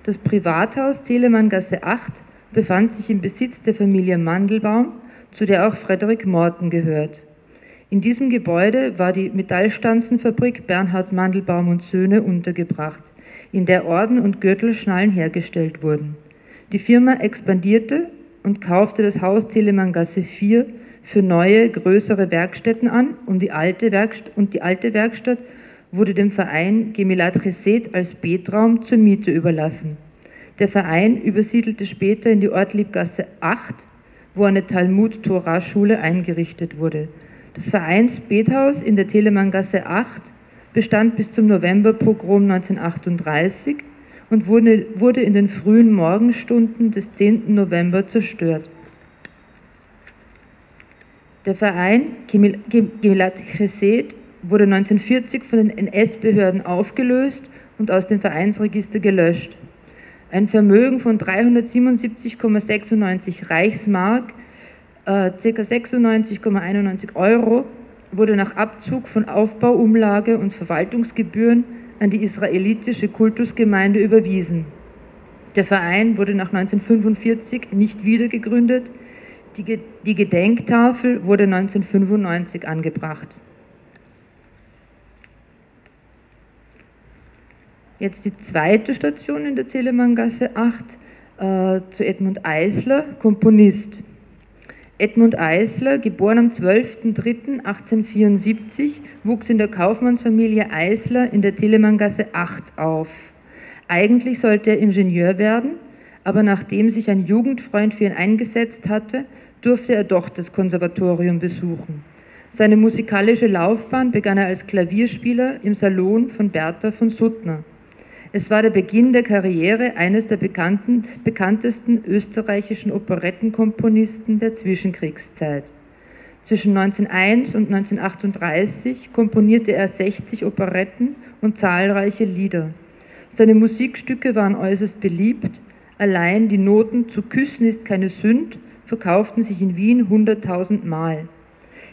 Das 0.03 0.17
Privathaus 0.17 1.03
Telemanngasse 1.03 1.83
8 1.83 2.11
befand 2.53 2.91
sich 2.91 3.11
im 3.11 3.21
Besitz 3.21 3.61
der 3.61 3.75
Familie 3.75 4.17
Mandelbaum, 4.17 4.93
zu 5.29 5.45
der 5.45 5.67
auch 5.67 5.75
Frederik 5.75 6.25
Morten 6.25 6.71
gehört. 6.71 7.21
In 7.91 8.01
diesem 8.01 8.31
Gebäude 8.31 8.97
war 8.97 9.13
die 9.13 9.29
Metallstanzenfabrik 9.29 10.65
Bernhard 10.65 11.13
Mandelbaum 11.13 11.67
und 11.67 11.83
Söhne 11.83 12.23
untergebracht, 12.23 13.03
in 13.51 13.67
der 13.67 13.85
Orden 13.85 14.19
und 14.19 14.41
Gürtelschnallen 14.41 15.11
hergestellt 15.11 15.83
wurden. 15.83 16.15
Die 16.71 16.79
Firma 16.79 17.13
expandierte 17.13 18.09
und 18.41 18.59
kaufte 18.59 19.03
das 19.03 19.21
Haus 19.21 19.47
Telemanngasse 19.49 20.23
4 20.23 20.65
für 21.03 21.21
neue, 21.21 21.69
größere 21.69 22.31
Werkstätten 22.31 22.87
an 22.87 23.15
und 23.25 23.39
die 23.39 23.51
alte 23.51 23.91
Werkstatt, 23.91 24.31
und 24.35 24.53
die 24.53 24.61
alte 24.61 24.93
Werkstatt 24.93 25.39
wurde 25.91 26.13
dem 26.13 26.31
Verein 26.31 26.93
Gemilat 26.93 27.43
Reset 27.43 27.89
als 27.93 28.13
Betraum 28.13 28.81
zur 28.81 28.97
Miete 28.97 29.31
überlassen. 29.31 29.97
Der 30.59 30.67
Verein 30.67 31.17
übersiedelte 31.17 31.85
später 31.85 32.29
in 32.29 32.39
die 32.39 32.49
Ortliebgasse 32.49 33.25
8, 33.41 33.75
wo 34.35 34.45
eine 34.45 34.65
Talmud-Torah-Schule 34.65 35.99
eingerichtet 35.99 36.77
wurde. 36.77 37.09
Das 37.55 37.69
Vereinsbethaus 37.69 38.81
in 38.81 38.95
der 38.95 39.07
Telemanngasse 39.07 39.85
8 39.85 40.21
bestand 40.73 41.17
bis 41.17 41.31
zum 41.31 41.47
Novemberpogrom 41.47 42.43
1938 42.43 43.77
und 44.29 44.47
wurde, 44.47 44.85
wurde 44.95 45.21
in 45.21 45.33
den 45.33 45.49
frühen 45.49 45.91
Morgenstunden 45.91 46.91
des 46.91 47.11
10. 47.11 47.53
November 47.53 48.07
zerstört. 48.07 48.69
Der 51.47 51.55
Verein 51.55 52.17
Gemilat 52.27 53.41
Chesed 53.57 54.13
wurde 54.43 54.65
1940 54.65 55.43
von 55.43 55.57
den 55.57 55.75
NS-Behörden 55.75 56.63
aufgelöst 56.63 57.49
und 57.79 57.89
aus 57.89 58.05
dem 58.05 58.21
Vereinsregister 58.21 58.99
gelöscht. 58.99 59.57
Ein 60.31 60.47
Vermögen 60.47 60.99
von 60.99 61.17
377,96 61.17 63.49
Reichsmark, 63.49 64.35
äh, 65.05 65.31
ca. 65.31 65.63
96,91 65.63 67.15
Euro, 67.15 67.65
wurde 68.11 68.35
nach 68.35 68.55
Abzug 68.55 69.07
von 69.07 69.27
Aufbauumlage 69.27 70.37
und 70.37 70.53
Verwaltungsgebühren 70.53 71.63
an 71.99 72.11
die 72.11 72.21
israelitische 72.21 73.07
Kultusgemeinde 73.07 73.99
überwiesen. 73.99 74.65
Der 75.55 75.65
Verein 75.65 76.19
wurde 76.19 76.35
nach 76.35 76.53
1945 76.53 77.69
nicht 77.71 78.05
wieder 78.05 78.27
gegründet. 78.27 78.91
Die, 79.57 79.79
die 80.05 80.15
Gedenktafel 80.15 81.25
wurde 81.25 81.43
1995 81.43 82.65
angebracht. 82.67 83.35
Jetzt 87.99 88.25
die 88.25 88.35
zweite 88.37 88.95
Station 88.95 89.45
in 89.45 89.55
der 89.55 89.67
Telemanngasse 89.67 90.55
8 90.55 90.97
äh, 91.37 91.81
zu 91.91 92.03
Edmund 92.05 92.45
Eisler, 92.45 93.03
Komponist. 93.19 93.99
Edmund 94.97 95.37
Eisler, 95.37 95.97
geboren 95.97 96.37
am 96.37 96.47
12.03.1874, 96.49 99.01
wuchs 99.23 99.49
in 99.49 99.57
der 99.57 99.67
Kaufmannsfamilie 99.67 100.71
Eisler 100.71 101.33
in 101.33 101.41
der 101.41 101.55
Telemanngasse 101.55 102.27
8 102.33 102.77
auf. 102.77 103.13
Eigentlich 103.87 104.39
sollte 104.39 104.71
er 104.71 104.79
Ingenieur 104.79 105.37
werden, 105.37 105.75
aber 106.23 106.43
nachdem 106.43 106.89
sich 106.89 107.09
ein 107.09 107.25
Jugendfreund 107.25 107.93
für 107.95 108.05
ihn 108.05 108.13
eingesetzt 108.13 108.87
hatte, 108.89 109.25
durfte 109.61 109.95
er 109.95 110.03
doch 110.03 110.29
das 110.29 110.51
Konservatorium 110.51 111.39
besuchen. 111.39 112.03
Seine 112.51 112.75
musikalische 112.75 113.47
Laufbahn 113.47 114.11
begann 114.11 114.37
er 114.37 114.47
als 114.47 114.67
Klavierspieler 114.67 115.63
im 115.63 115.73
Salon 115.73 116.29
von 116.29 116.49
Bertha 116.49 116.91
von 116.91 117.09
Suttner. 117.09 117.63
Es 118.33 118.49
war 118.49 118.61
der 118.61 118.69
Beginn 118.69 119.13
der 119.13 119.23
Karriere 119.23 119.95
eines 119.97 120.27
der 120.27 120.37
bekanntesten 120.37 122.03
österreichischen 122.05 122.91
Operettenkomponisten 122.91 124.39
der 124.39 124.55
Zwischenkriegszeit. 124.55 125.65
Zwischen 126.41 126.75
1901 126.75 127.55
und 127.55 127.73
1938 127.73 129.13
komponierte 129.13 129.73
er 129.73 129.87
60 129.87 130.45
Operetten 130.45 131.15
und 131.41 131.57
zahlreiche 131.57 132.25
Lieder. 132.25 132.71
Seine 133.29 133.53
Musikstücke 133.53 134.33
waren 134.33 134.55
äußerst 134.55 134.99
beliebt. 134.99 135.59
Allein 136.01 136.47
die 136.47 136.57
Noten 136.57 137.09
zu 137.09 137.21
Küssen 137.21 137.67
ist 137.67 137.85
keine 137.85 138.09
Sünd 138.09 138.57
verkauften 138.87 139.43
sich 139.43 139.61
in 139.61 139.77
Wien 139.77 140.07
100.000 140.07 140.83
Mal. 140.83 141.27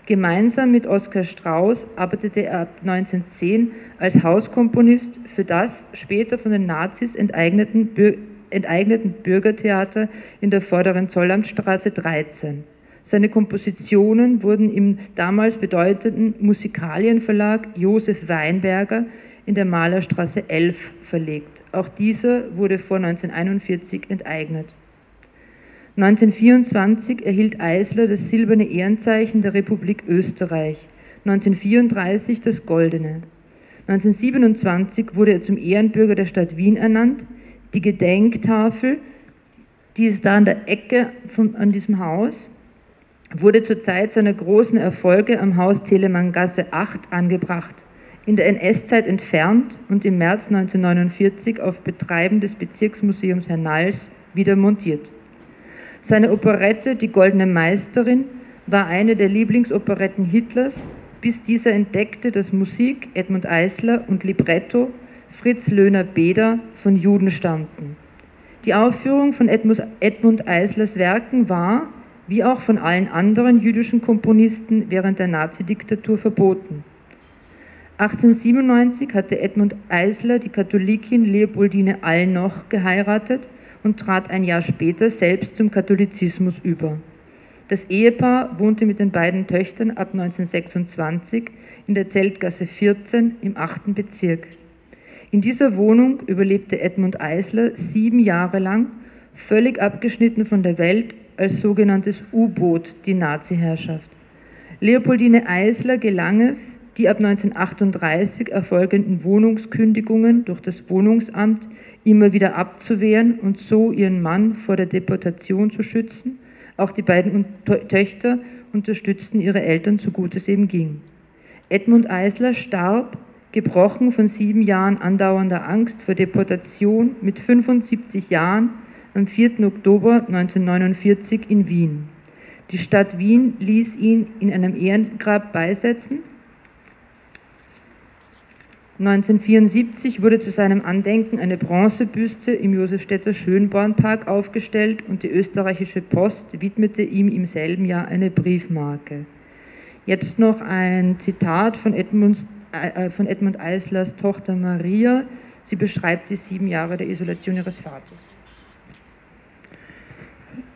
Gemeinsam 0.07 0.73
mit 0.73 0.87
Oskar 0.87 1.25
Strauß 1.25 1.87
arbeitete 1.97 2.47
er 2.47 2.61
ab 2.61 2.71
1910 2.81 3.73
als 3.99 4.23
Hauskomponist 4.23 5.12
für 5.27 5.44
das 5.44 5.85
später 5.92 6.38
von 6.38 6.53
den 6.53 6.64
Nazis 6.64 7.16
enteigneten, 7.16 7.90
enteigneten 8.49 9.12
Bürgertheater 9.23 10.09
in 10.40 10.49
der 10.49 10.62
vorderen 10.62 11.11
Zollamtstraße 11.11 11.90
13. 11.90 12.64
Seine 13.03 13.29
Kompositionen 13.29 14.42
wurden 14.42 14.73
im 14.73 15.01
damals 15.16 15.59
bedeutenden 15.59 16.35
Musikalienverlag 16.40 17.68
Josef 17.77 18.27
Weinberger 18.27 19.05
in 19.44 19.55
der 19.55 19.66
Malerstraße 19.66 20.49
11 20.49 20.92
verlegt. 21.03 21.58
Auch 21.72 21.88
dieser 21.88 22.57
wurde 22.57 22.78
vor 22.78 22.96
1941 22.96 24.09
enteignet. 24.09 24.66
1924 25.96 27.26
erhielt 27.26 27.61
Eisler 27.61 28.07
das 28.07 28.31
silberne 28.31 28.64
Ehrenzeichen 28.64 29.42
der 29.42 29.52
Republik 29.52 30.04
Österreich, 30.07 30.88
1934 31.24 32.40
das 32.40 32.64
goldene. 32.64 33.22
1927 33.88 35.16
wurde 35.16 35.33
er 35.33 35.42
zum 35.42 35.59
Ehrenbürger 35.59 36.14
der 36.14 36.26
Stadt 36.26 36.57
Wien 36.57 36.76
ernannt. 36.76 37.24
Die 37.74 37.81
Gedenktafel, 37.81 38.98
die 39.96 40.07
ist 40.07 40.24
da 40.24 40.37
an 40.37 40.44
der 40.44 40.68
Ecke 40.68 41.11
von, 41.26 41.57
an 41.57 41.72
diesem 41.72 41.98
Haus, 41.98 42.48
wurde 43.35 43.62
zur 43.62 43.81
Zeit 43.81 44.12
seiner 44.12 44.33
großen 44.33 44.78
Erfolge 44.78 45.40
am 45.40 45.57
Haus 45.57 45.83
Telemanngasse 45.83 46.66
8 46.70 47.12
angebracht, 47.12 47.85
in 48.29 48.37
der 48.37 48.47
NS-Zeit 48.49 49.07
entfernt 49.07 49.75
und 49.88 50.05
im 50.05 50.19
März 50.19 50.49
1949 50.49 51.62
auf 51.62 51.81
Betreiben 51.81 52.41
des 52.41 52.55
Bezirksmuseums 52.55 53.49
Hernals 53.49 54.11
wieder 54.35 54.55
montiert. 54.55 55.11
Seine 56.03 56.31
Operette 56.31 56.95
Die 56.95 57.09
Goldene 57.09 57.47
Meisterin 57.47 58.27
war 58.67 58.87
eine 58.87 59.17
der 59.17 59.31
Lieblingsoperetten 59.31 60.27
Hitlers, 60.27 60.87
bis 61.23 61.41
dieser 61.41 61.73
entdeckte, 61.73 62.31
dass 62.31 62.53
Musik 62.53 63.09
Edmund 63.14 63.47
Eisler 63.47 64.05
und 64.09 64.25
Libretto 64.25 64.91
Fritz 65.31 65.71
Löhner-Beder 65.71 66.59
von 66.75 66.97
Juden 66.97 67.31
stammten. 67.31 67.97
Die 68.67 68.75
Aufführung 68.75 69.33
von 69.33 69.49
Edmund 69.49 70.47
Eislers 70.47 70.97
Werken 70.97 71.49
war, 71.49 71.88
wie 72.27 72.45
auch 72.45 72.61
von 72.61 72.77
allen 72.77 73.09
anderen 73.09 73.62
jüdischen 73.62 74.03
Komponisten 74.03 74.91
während 74.91 75.19
der 75.19 75.29
Nazidiktatur 75.29 76.19
verboten. 76.19 76.85
1897 77.99 79.13
hatte 79.13 79.41
Edmund 79.41 79.75
Eisler 79.89 80.39
die 80.39 80.51
Katholikin 80.51 81.25
Leopoldine 81.25 81.99
Allnoch 82.05 82.69
geheiratet 82.69 83.49
und 83.83 83.99
trat 83.99 84.31
ein 84.31 84.45
Jahr 84.45 84.63
später 84.63 85.11
selbst 85.11 85.57
zum 85.57 85.73
Katholizismus 85.73 86.61
über. 86.61 86.96
Das 87.67 87.90
Ehepaar 87.90 88.57
wohnte 88.61 88.87
mit 88.87 89.01
den 89.01 89.11
beiden 89.11 89.49
Töchtern 89.49 89.90
ab 89.90 90.11
1926 90.13 91.51
in 91.88 91.94
der 91.94 92.07
Zeltgasse 92.07 92.69
14 92.69 93.35
im 93.42 93.57
8. 93.57 93.92
Bezirk. 93.96 94.46
In 95.33 95.40
dieser 95.40 95.77
Wohnung 95.77 96.21
überlebte 96.29 96.81
Edmund 96.81 97.21
Eisler 97.21 97.77
sieben 97.77 98.21
Jahre 98.21 98.61
lang, 98.61 98.87
völlig 99.35 99.83
abgeschnitten 99.83 100.46
von 100.46 100.63
der 100.63 100.79
Welt, 100.79 101.17
als 101.37 101.61
sogenanntes 101.61 102.23
U-Boot 102.33 102.94
die 103.07 103.15
Nazi-Herrschaft. 103.15 104.09
Leopoldine 104.79 105.49
Eisler 105.49 105.99
gelang 105.99 106.40
es, 106.40 106.77
die 106.99 107.09
ab 107.09 107.19
1938 107.19 108.51
erfolgenden 108.51 109.23
Wohnungskündigungen 109.23 110.44
durch 110.44 110.61
das 110.61 110.90
Wohnungsamt 110.90 111.69
immer 112.03 112.33
wieder 112.33 112.57
abzuwehren 112.57 113.38
und 113.38 113.61
so 113.61 113.92
ihren 113.92 114.21
Mann 114.21 114.55
vor 114.55 114.75
der 114.75 114.87
Deportation 114.87 115.71
zu 115.71 115.85
schützen. 115.85 116.40
Auch 116.77 116.90
die 116.90 117.03
beiden 117.03 117.44
Töchter 117.88 118.40
unterstützten 118.73 119.40
ihre 119.40 119.63
Eltern 119.63 120.01
so 120.01 120.11
gut 120.11 120.35
es 120.35 120.49
eben 120.49 120.67
ging. 120.67 121.01
Edmund 121.69 122.11
Eisler 122.11 122.53
starb, 122.53 123.17
gebrochen 123.53 124.11
von 124.11 124.27
sieben 124.27 124.63
Jahren 124.63 124.99
andauernder 124.99 125.69
Angst 125.69 126.03
vor 126.03 126.17
Deportation, 126.17 127.15
mit 127.21 127.38
75 127.38 128.29
Jahren 128.29 128.71
am 129.15 129.29
4. 129.29 129.61
Oktober 129.61 130.25
1949 130.27 131.42
in 131.49 131.69
Wien. 131.69 132.09
Die 132.73 132.79
Stadt 132.79 133.19
Wien 133.19 133.55
ließ 133.61 133.96
ihn 133.96 134.27
in 134.40 134.53
einem 134.53 134.77
Ehrengrab 134.77 135.53
beisetzen 135.53 136.21
1974 138.99 140.23
wurde 140.23 140.40
zu 140.40 140.51
seinem 140.51 140.85
Andenken 140.85 141.38
eine 141.38 141.57
Bronzebüste 141.57 142.51
im 142.51 142.75
Josefstädter 142.75 143.33
Schönbornpark 143.33 144.27
aufgestellt 144.27 145.05
und 145.07 145.23
die 145.23 145.31
österreichische 145.31 146.01
Post 146.01 146.61
widmete 146.61 147.03
ihm 147.03 147.29
im 147.29 147.46
selben 147.46 147.85
Jahr 147.85 148.09
eine 148.09 148.29
Briefmarke. 148.29 149.25
Jetzt 150.07 150.40
noch 150.40 150.61
ein 150.61 151.17
Zitat 151.21 151.77
von, 151.77 151.94
Edmunds, 151.94 152.44
äh, 152.73 153.09
von 153.09 153.29
Edmund 153.29 153.61
Eislers 153.61 154.17
Tochter 154.17 154.57
Maria. 154.57 155.23
Sie 155.63 155.77
beschreibt 155.77 156.31
die 156.31 156.37
sieben 156.37 156.67
Jahre 156.67 156.96
der 156.96 157.07
Isolation 157.09 157.55
ihres 157.55 157.79
Vaters. 157.79 158.19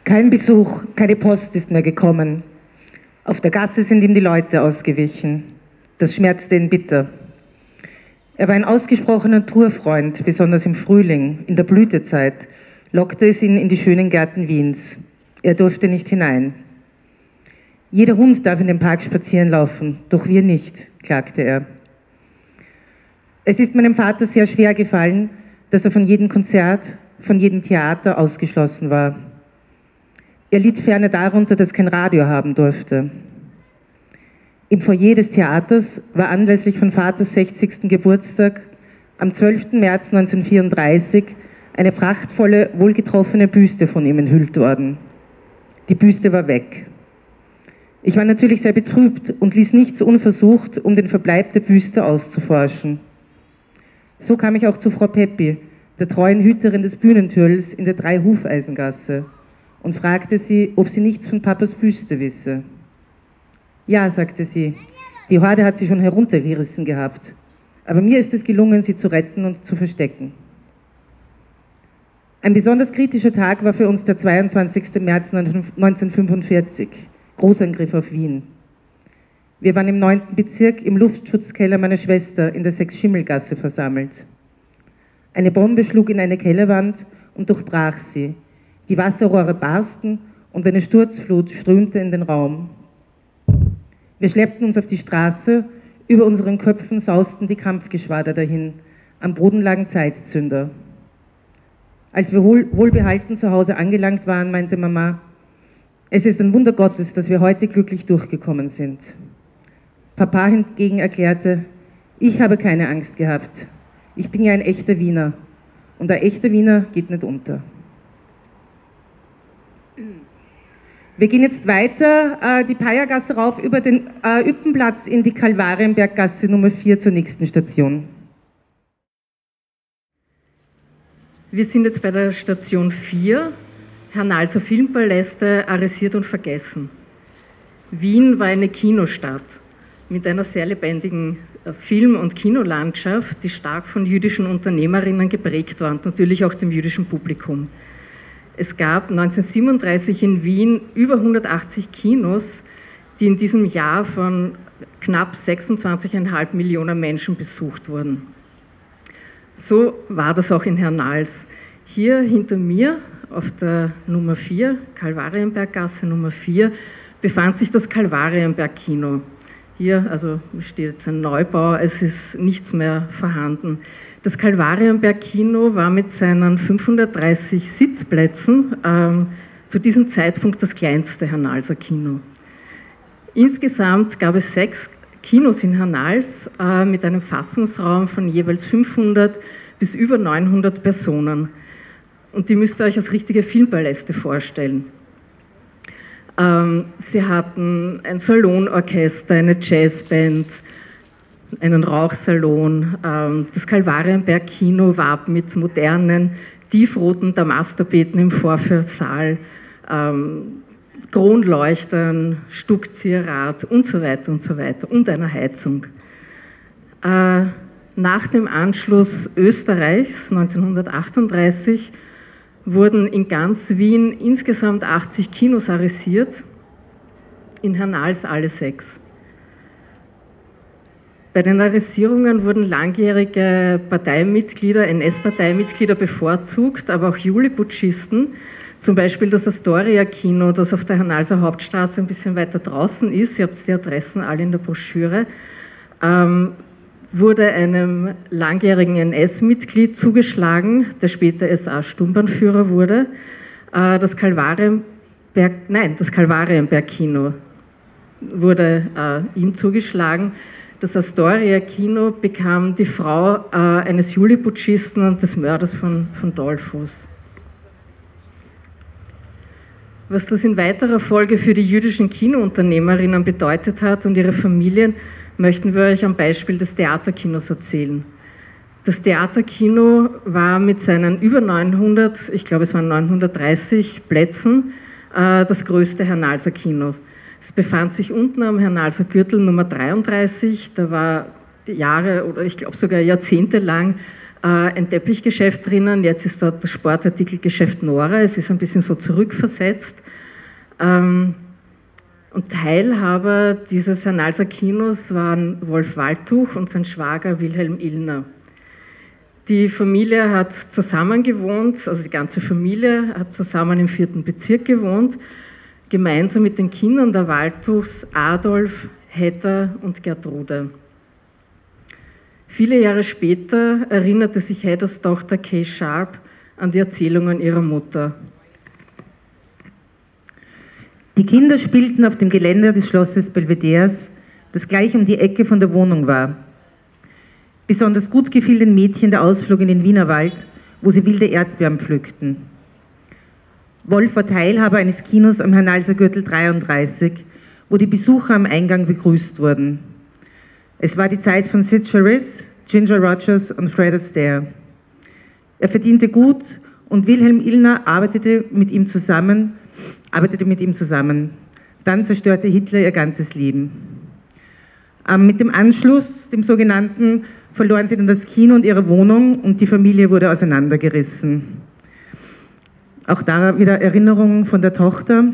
Kein 0.04 0.30
Besuch, 0.30 0.84
keine 0.94 1.16
Post 1.16 1.56
ist 1.56 1.72
mehr 1.72 1.82
gekommen. 1.82 2.44
Auf 3.24 3.40
der 3.40 3.50
Gasse 3.50 3.82
sind 3.82 4.00
ihm 4.02 4.14
die 4.14 4.20
Leute 4.20 4.62
ausgewichen. 4.62 5.42
Das 5.98 6.14
schmerzte 6.14 6.54
ihn 6.54 6.68
bitter. 6.68 7.08
Er 8.36 8.48
war 8.48 8.54
ein 8.54 8.64
ausgesprochener 8.64 9.40
Naturfreund, 9.40 10.24
besonders 10.24 10.64
im 10.64 10.74
Frühling, 10.74 11.44
in 11.46 11.56
der 11.56 11.64
Blütezeit, 11.64 12.48
lockte 12.90 13.26
es 13.26 13.42
ihn 13.42 13.58
in 13.58 13.68
die 13.68 13.76
schönen 13.76 14.08
Gärten 14.08 14.48
Wiens. 14.48 14.96
Er 15.42 15.54
durfte 15.54 15.88
nicht 15.88 16.08
hinein. 16.08 16.54
Jeder 17.90 18.16
Hund 18.16 18.46
darf 18.46 18.58
in 18.58 18.68
den 18.68 18.78
Park 18.78 19.02
spazieren 19.02 19.50
laufen, 19.50 19.98
doch 20.08 20.26
wir 20.26 20.42
nicht, 20.42 20.86
klagte 21.02 21.42
er. 21.42 21.66
Es 23.44 23.60
ist 23.60 23.74
meinem 23.74 23.94
Vater 23.94 24.24
sehr 24.24 24.46
schwer 24.46 24.72
gefallen, 24.72 25.28
dass 25.70 25.84
er 25.84 25.90
von 25.90 26.04
jedem 26.04 26.28
Konzert, 26.28 26.96
von 27.20 27.38
jedem 27.38 27.60
Theater 27.60 28.18
ausgeschlossen 28.18 28.88
war. 28.88 29.18
Er 30.50 30.60
litt 30.60 30.78
ferner 30.78 31.08
darunter, 31.10 31.54
dass 31.54 31.72
kein 31.72 31.88
Radio 31.88 32.24
haben 32.26 32.54
durfte. 32.54 33.10
Im 34.72 34.80
Foyer 34.80 35.14
des 35.14 35.28
Theaters 35.28 36.00
war 36.14 36.30
anlässlich 36.30 36.78
von 36.78 36.92
Vaters 36.92 37.34
60. 37.34 37.90
Geburtstag 37.90 38.62
am 39.18 39.34
12. 39.34 39.72
März 39.72 40.14
1934 40.14 41.24
eine 41.74 41.92
prachtvolle, 41.92 42.70
wohlgetroffene 42.78 43.48
Büste 43.48 43.86
von 43.86 44.06
ihm 44.06 44.18
enthüllt 44.18 44.56
worden. 44.56 44.96
Die 45.90 45.94
Büste 45.94 46.32
war 46.32 46.48
weg. 46.48 46.86
Ich 48.02 48.16
war 48.16 48.24
natürlich 48.24 48.62
sehr 48.62 48.72
betrübt 48.72 49.34
und 49.40 49.54
ließ 49.54 49.74
nichts 49.74 50.00
unversucht, 50.00 50.78
um 50.78 50.96
den 50.96 51.08
Verbleib 51.08 51.52
der 51.52 51.60
Büste 51.60 52.02
auszuforschen. 52.02 52.98
So 54.20 54.38
kam 54.38 54.54
ich 54.54 54.66
auch 54.66 54.78
zu 54.78 54.90
Frau 54.90 55.06
Peppi, 55.06 55.58
der 55.98 56.08
treuen 56.08 56.42
Hüterin 56.42 56.80
des 56.80 56.96
Bühnentürls 56.96 57.74
in 57.74 57.84
der 57.84 57.92
Drei-Hufeisengasse, 57.92 59.26
und 59.82 59.94
fragte 59.94 60.38
sie, 60.38 60.72
ob 60.76 60.88
sie 60.88 61.02
nichts 61.02 61.28
von 61.28 61.42
Papas 61.42 61.74
Büste 61.74 62.18
wisse. 62.18 62.62
Ja, 63.92 64.08
sagte 64.08 64.46
sie, 64.46 64.72
die 65.28 65.38
Horde 65.38 65.66
hat 65.66 65.76
sie 65.76 65.86
schon 65.86 66.00
heruntergerissen 66.00 66.86
gehabt. 66.86 67.34
Aber 67.84 68.00
mir 68.00 68.18
ist 68.18 68.32
es 68.32 68.42
gelungen, 68.42 68.82
sie 68.82 68.96
zu 68.96 69.08
retten 69.08 69.44
und 69.44 69.66
zu 69.66 69.76
verstecken. 69.76 70.32
Ein 72.40 72.54
besonders 72.54 72.90
kritischer 72.90 73.34
Tag 73.34 73.62
war 73.62 73.74
für 73.74 73.86
uns 73.86 74.02
der 74.04 74.16
22. 74.16 74.94
März 75.02 75.34
1945, 75.34 76.88
Großangriff 77.36 77.92
auf 77.92 78.10
Wien. 78.10 78.44
Wir 79.60 79.74
waren 79.74 79.88
im 79.88 79.98
9. 79.98 80.22
Bezirk 80.36 80.80
im 80.80 80.96
Luftschutzkeller 80.96 81.76
meiner 81.76 81.98
Schwester 81.98 82.54
in 82.54 82.62
der 82.62 82.72
Sechs-Schimmelgasse 82.72 83.56
versammelt. 83.56 84.24
Eine 85.34 85.50
Bombe 85.50 85.84
schlug 85.84 86.08
in 86.08 86.18
eine 86.18 86.38
Kellerwand 86.38 86.96
und 87.34 87.50
durchbrach 87.50 87.98
sie. 87.98 88.36
Die 88.88 88.96
Wasserrohre 88.96 89.52
barsten 89.52 90.18
und 90.54 90.66
eine 90.66 90.80
Sturzflut 90.80 91.50
strömte 91.50 91.98
in 91.98 92.10
den 92.10 92.22
Raum. 92.22 92.70
Wir 94.22 94.28
schleppten 94.28 94.68
uns 94.68 94.78
auf 94.78 94.86
die 94.86 94.98
Straße, 94.98 95.64
über 96.06 96.24
unseren 96.26 96.56
Köpfen 96.56 97.00
sausten 97.00 97.48
die 97.48 97.56
Kampfgeschwader 97.56 98.32
dahin, 98.32 98.74
am 99.18 99.34
Boden 99.34 99.60
lagen 99.60 99.88
Zeitzünder. 99.88 100.70
Als 102.12 102.30
wir 102.30 102.44
wohl, 102.44 102.68
wohlbehalten 102.70 103.36
zu 103.36 103.50
Hause 103.50 103.76
angelangt 103.76 104.28
waren, 104.28 104.52
meinte 104.52 104.76
Mama, 104.76 105.20
es 106.08 106.24
ist 106.24 106.40
ein 106.40 106.52
Wunder 106.52 106.70
Gottes, 106.70 107.12
dass 107.14 107.30
wir 107.30 107.40
heute 107.40 107.66
glücklich 107.66 108.06
durchgekommen 108.06 108.70
sind. 108.70 109.00
Papa 110.14 110.46
hingegen 110.46 111.00
erklärte, 111.00 111.64
ich 112.20 112.40
habe 112.40 112.56
keine 112.56 112.90
Angst 112.90 113.16
gehabt. 113.16 113.66
Ich 114.14 114.30
bin 114.30 114.44
ja 114.44 114.52
ein 114.52 114.60
echter 114.60 115.00
Wiener. 115.00 115.32
Und 115.98 116.12
ein 116.12 116.22
echter 116.22 116.52
Wiener 116.52 116.82
geht 116.92 117.10
nicht 117.10 117.24
unter. 117.24 117.60
Wir 121.18 121.28
gehen 121.28 121.42
jetzt 121.42 121.66
weiter 121.66 122.38
äh, 122.40 122.64
die 122.64 122.74
Peiergasse 122.74 123.34
rauf 123.34 123.58
über 123.58 123.82
den 123.82 124.08
äh, 124.24 124.48
Üppenplatz 124.48 125.06
in 125.06 125.22
die 125.22 125.32
Kalvarienberggasse 125.32 126.46
Nummer 126.46 126.70
4 126.70 127.00
zur 127.00 127.12
nächsten 127.12 127.46
Station. 127.46 128.08
Wir 131.50 131.66
sind 131.66 131.84
jetzt 131.84 132.00
bei 132.00 132.10
der 132.10 132.32
Station 132.32 132.90
4, 132.90 133.52
Hernalser 134.10 134.62
Filmpaläste, 134.62 135.68
arresiert 135.68 136.14
und 136.14 136.24
vergessen. 136.24 136.88
Wien 137.90 138.38
war 138.38 138.46
eine 138.46 138.68
Kinostadt 138.68 139.60
mit 140.08 140.26
einer 140.26 140.44
sehr 140.44 140.64
lebendigen 140.64 141.40
äh, 141.66 141.74
Film- 141.74 142.16
und 142.16 142.36
Kinolandschaft, 142.36 143.36
die 143.42 143.50
stark 143.50 143.86
von 143.86 144.06
jüdischen 144.06 144.46
Unternehmerinnen 144.46 145.28
geprägt 145.28 145.78
war 145.82 145.90
und 145.90 146.06
natürlich 146.06 146.42
auch 146.46 146.54
dem 146.54 146.70
jüdischen 146.70 147.04
Publikum. 147.04 147.68
Es 148.56 148.76
gab 148.76 149.10
1937 149.10 150.22
in 150.22 150.44
Wien 150.44 150.82
über 150.94 151.14
180 151.14 151.90
Kinos, 151.90 152.62
die 153.18 153.26
in 153.26 153.38
diesem 153.38 153.64
Jahr 153.64 154.04
von 154.04 154.56
knapp 155.00 155.34
26,5 155.34 156.48
Millionen 156.54 157.00
Menschen 157.00 157.36
besucht 157.36 157.88
wurden. 157.88 158.22
So 159.56 159.94
war 160.08 160.34
das 160.34 160.52
auch 160.52 160.64
in 160.64 160.76
Hernals. 160.76 161.46
Hier 161.86 162.20
hinter 162.20 162.56
mir 162.56 162.98
auf 163.30 163.50
der 163.52 163.92
Nummer 164.06 164.36
4, 164.36 164.76
Kalvarienberggasse 164.96 166.06
Nummer 166.06 166.30
4, 166.30 166.72
befand 167.22 167.56
sich 167.56 167.70
das 167.70 167.88
Kalvarienberg-Kino. 167.88 169.22
Hier 169.78 170.06
also 170.10 170.40
steht 170.60 170.92
jetzt 170.92 171.08
ein 171.08 171.22
Neubau, 171.22 171.74
es 171.76 172.02
ist 172.02 172.38
nichts 172.38 172.72
mehr 172.72 173.08
vorhanden. 173.12 173.78
Das 174.22 174.38
Kalvarienberg-Kino 174.38 175.74
war 175.74 175.90
mit 175.90 176.12
seinen 176.12 176.56
530 176.56 177.72
Sitzplätzen 177.72 178.76
ähm, 178.84 179.26
zu 179.66 179.80
diesem 179.80 180.10
Zeitpunkt 180.10 180.62
das 180.62 180.76
kleinste 180.76 181.26
Hernalser 181.26 181.74
Kino. 181.74 182.20
Insgesamt 183.34 184.20
gab 184.20 184.36
es 184.36 184.52
sechs 184.52 184.88
Kinos 185.24 185.64
in 185.64 185.74
Hernals 185.74 186.48
äh, 186.60 186.84
mit 186.84 187.04
einem 187.04 187.20
Fassungsraum 187.20 188.06
von 188.06 188.28
jeweils 188.28 188.64
500 188.64 189.40
bis 189.80 189.96
über 189.96 190.18
900 190.18 190.84
Personen. 190.84 191.48
Und 192.30 192.48
die 192.48 192.54
müsst 192.54 192.80
ihr 192.80 192.84
euch 192.84 192.96
als 192.96 193.10
richtige 193.10 193.42
Filmpaläste 193.42 194.12
vorstellen. 194.12 194.84
Ähm, 196.38 196.84
sie 196.98 197.24
hatten 197.24 198.00
ein 198.04 198.20
Salonorchester, 198.20 199.34
eine 199.34 199.56
Jazzband, 199.60 200.46
einen 201.60 201.84
Rauchsalon. 201.84 202.96
Ähm, 203.04 203.46
das 203.54 203.66
Kalvarienberg-Kino 203.66 204.96
warb 204.96 205.28
mit 205.28 205.54
modernen, 205.56 206.32
tiefroten 206.70 207.34
Damastapeten 207.34 208.18
im 208.18 208.30
Vorführsaal, 208.30 209.38
ähm, 209.90 210.62
Kronleuchtern, 211.10 212.38
Stuckzieherrad 212.48 213.64
und 213.64 213.86
so 213.86 214.00
weiter 214.00 214.32
und 214.32 214.40
so 214.40 214.56
weiter 214.56 214.90
und 214.90 215.08
einer 215.08 215.30
Heizung. 215.30 215.86
Äh, 217.02 217.44
nach 217.94 218.26
dem 218.28 218.48
Anschluss 218.48 219.28
Österreichs 219.36 220.30
1938 220.30 221.92
wurden 222.64 223.06
in 223.06 223.28
ganz 223.28 223.70
Wien 223.70 224.12
insgesamt 224.12 224.84
80 224.84 225.30
Kinos 225.30 225.68
arresiert, 225.68 226.42
in 227.60 227.74
Hernals 227.74 228.24
alle 228.24 228.48
sechs. 228.48 228.98
Bei 231.34 231.40
den 231.40 231.62
Arrestierungen 231.62 232.44
wurden 232.44 232.64
langjährige 232.64 233.80
Parteimitglieder, 233.88 234.86
NS-Parteimitglieder 234.86 235.94
bevorzugt, 235.94 236.90
aber 236.90 237.08
auch 237.08 237.16
Juli-Putschisten. 237.16 238.34
Zum 238.78 238.94
Beispiel 238.94 239.30
das 239.30 239.48
Astoria-Kino, 239.48 240.52
das 240.52 240.74
auf 240.74 240.84
der 240.84 240.96
Hernalser 240.96 241.40
Hauptstraße 241.40 242.02
ein 242.02 242.06
bisschen 242.06 242.36
weiter 242.36 242.58
draußen 242.58 243.10
ist. 243.12 243.38
Ihr 243.38 243.46
habt 243.46 243.66
die 243.66 243.72
Adressen 243.72 244.20
alle 244.20 244.42
in 244.42 244.50
der 244.50 244.58
Broschüre. 244.58 245.26
Ähm, 246.02 246.52
wurde 247.12 247.50
einem 247.50 248.14
langjährigen 248.28 248.96
NS-Mitglied 248.96 249.96
zugeschlagen, 249.96 250.86
der 251.00 251.08
später 251.08 251.56
SA-Sturmbahnführer 251.56 252.68
wurde. 252.68 253.06
Äh, 253.72 253.98
das 253.98 254.18
Kalvarienberg, 254.18 255.52
nein, 255.68 255.96
das 255.98 256.12
Kalvarienberg-Kino 256.12 257.32
wurde 258.20 258.86
äh, 258.94 259.38
ihm 259.38 259.54
zugeschlagen. 259.54 260.32
Das 260.82 260.96
Astoria 260.96 261.60
Kino 261.60 262.10
bekam 262.10 262.74
die 262.74 262.84
Frau 262.84 263.36
äh, 263.36 263.56
eines 263.56 264.16
Juliputschisten 264.16 265.06
und 265.06 265.22
des 265.22 265.36
Mörders 265.36 265.72
von, 265.72 266.08
von 266.20 266.34
Dollfuss. 266.34 267.06
Was 270.08 270.26
das 270.26 270.42
in 270.42 270.56
weiterer 270.56 270.98
Folge 270.98 271.38
für 271.38 271.54
die 271.54 271.62
jüdischen 271.64 272.10
Kinounternehmerinnen 272.10 273.22
bedeutet 273.22 273.80
hat 273.80 274.06
und 274.06 274.16
ihre 274.16 274.32
Familien, 274.32 274.94
möchten 275.36 275.72
wir 275.72 275.82
euch 275.82 276.04
am 276.04 276.16
Beispiel 276.16 276.58
des 276.58 276.74
Theaterkinos 276.74 277.48
erzählen. 277.48 278.04
Das 278.82 279.00
Theaterkino 279.02 280.10
war 280.24 280.58
mit 280.58 280.80
seinen 280.80 281.22
über 281.22 281.40
900, 281.40 282.28
ich 282.30 282.44
glaube 282.44 282.64
es 282.64 282.74
waren 282.74 282.88
930 282.88 284.08
Plätzen, 284.08 284.72
äh, 285.14 285.46
das 285.46 285.64
größte 285.64 286.02
Hernalser 286.02 286.50
Kino. 286.50 286.92
Es 287.42 287.50
befand 287.50 287.92
sich 287.92 288.12
unten 288.12 288.44
am 288.44 288.60
Hernalser 288.60 289.02
Gürtel 289.02 289.40
Nummer 289.40 289.64
33. 289.64 290.74
Da 290.74 290.92
war 290.92 291.26
Jahre 291.66 292.24
oder 292.24 292.42
ich 292.42 292.56
glaube 292.56 292.76
sogar 292.76 293.00
Jahrzehnte 293.00 293.58
lang 293.58 293.96
äh, 294.44 294.46
ein 294.46 294.88
Teppichgeschäft 294.88 295.66
drinnen. 295.66 296.04
Jetzt 296.04 296.24
ist 296.24 296.40
dort 296.40 296.62
das 296.62 296.70
Sportartikelgeschäft 296.70 297.82
Nora. 297.82 298.20
Es 298.20 298.38
ist 298.38 298.48
ein 298.48 298.58
bisschen 298.58 298.80
so 298.80 298.94
zurückversetzt. 298.94 299.96
Ähm, 300.78 301.34
und 302.30 302.48
Teilhaber 302.48 303.54
dieses 303.54 304.04
Hernalser 304.04 304.44
Kinos 304.44 305.12
waren 305.12 305.66
Wolf 305.66 305.96
Waldtuch 305.96 306.54
und 306.54 306.70
sein 306.70 306.84
Schwager 306.84 307.40
Wilhelm 307.40 307.80
Illner. 307.80 308.24
Die 309.48 309.68
Familie 309.68 310.30
hat 310.30 310.52
zusammen 310.52 311.24
gewohnt, 311.24 311.88
also 311.88 312.04
die 312.04 312.08
ganze 312.08 312.40
Familie 312.40 313.14
hat 313.18 313.34
zusammen 313.34 313.80
im 313.80 313.88
vierten 313.88 314.22
Bezirk 314.22 314.64
gewohnt, 314.64 315.18
gemeinsam 315.92 316.42
mit 316.42 316.56
den 316.56 316.70
Kindern 316.70 317.12
der 317.12 317.28
Waldtuchs 317.28 318.06
Adolf, 318.14 318.88
Hedda 319.08 319.76
und 319.82 320.02
Gertrude. 320.02 320.70
Viele 322.48 322.80
Jahre 322.80 323.04
später 323.04 323.86
erinnerte 323.90 324.40
sich 324.40 324.64
Heddas 324.64 325.02
Tochter 325.02 325.36
Kay 325.36 325.66
Sharp 325.66 326.18
an 326.56 326.72
die 326.72 326.78
Erzählungen 326.78 327.42
ihrer 327.42 327.60
Mutter. 327.60 328.14
Die 331.18 331.26
Kinder 331.26 331.58
spielten 331.58 332.06
auf 332.06 332.16
dem 332.16 332.30
Geländer 332.30 332.72
des 332.72 332.88
Schlosses 332.88 333.28
Belvederes, 333.28 334.10
das 334.52 334.68
gleich 334.68 334.94
um 334.94 335.04
die 335.04 335.18
Ecke 335.18 335.44
von 335.44 335.60
der 335.60 335.74
Wohnung 335.74 336.06
war. 336.06 336.38
Besonders 337.66 338.08
gut 338.08 338.30
gefiel 338.30 338.60
den 338.60 338.74
Mädchen 338.74 339.10
der 339.10 339.22
Ausflug 339.22 339.60
in 339.60 339.68
den 339.68 339.84
Wienerwald, 339.84 340.46
wo 340.80 340.90
sie 340.90 341.04
wilde 341.04 341.26
Erdbeeren 341.26 341.78
pflückten. 341.78 342.51
Wolf 343.84 344.14
war 344.14 344.24
Teilhaber 344.24 344.76
eines 344.76 345.02
Kinos 345.02 345.40
am 345.40 345.52
Hernalser 345.52 345.94
Gürtel 345.94 346.22
33, 346.22 347.24
wo 347.68 347.76
die 347.76 347.86
Besucher 347.86 348.36
am 348.36 348.46
Eingang 348.46 348.86
begrüßt 348.86 349.40
wurden. 349.40 349.80
Es 350.78 350.96
war 350.96 351.08
die 351.08 351.18
Zeit 351.18 351.48
von 351.48 351.64
Sid 351.64 351.88
Charisse, 351.88 352.44
Ginger 352.68 352.98
Rogers 352.98 353.50
und 353.50 353.70
Fred 353.70 353.92
Astaire. 353.92 354.46
Er 355.58 355.68
verdiente 355.68 356.08
gut 356.08 356.44
und 356.88 357.08
Wilhelm 357.08 357.40
Illner 357.40 357.88
arbeitete 357.88 358.44
mit 358.52 358.70
ihm 358.70 358.86
zusammen, 358.86 359.54
arbeitete 360.12 360.44
mit 360.44 360.60
ihm 360.60 360.74
zusammen. 360.74 361.30
Dann 361.82 362.04
zerstörte 362.04 362.46
Hitler 362.46 362.78
ihr 362.78 362.92
ganzes 362.92 363.34
Leben. 363.34 363.72
Ähm, 365.08 365.26
mit 365.26 365.40
dem 365.40 365.52
Anschluss, 365.52 366.06
dem 366.30 366.44
sogenannten 366.44 367.24
verloren 367.52 367.88
sie 367.88 367.96
dann 367.96 368.06
das 368.06 368.26
Kino 368.26 368.54
und 368.54 368.64
ihre 368.64 368.88
Wohnung 368.88 369.40
und 369.40 369.60
die 369.60 369.66
Familie 369.66 370.08
wurde 370.08 370.30
auseinandergerissen. 370.30 371.71
Auch 373.06 373.22
da 373.22 373.58
wieder 373.58 373.80
Erinnerungen 373.80 374.44
von 374.44 374.62
der 374.62 374.74
Tochter. 374.74 375.24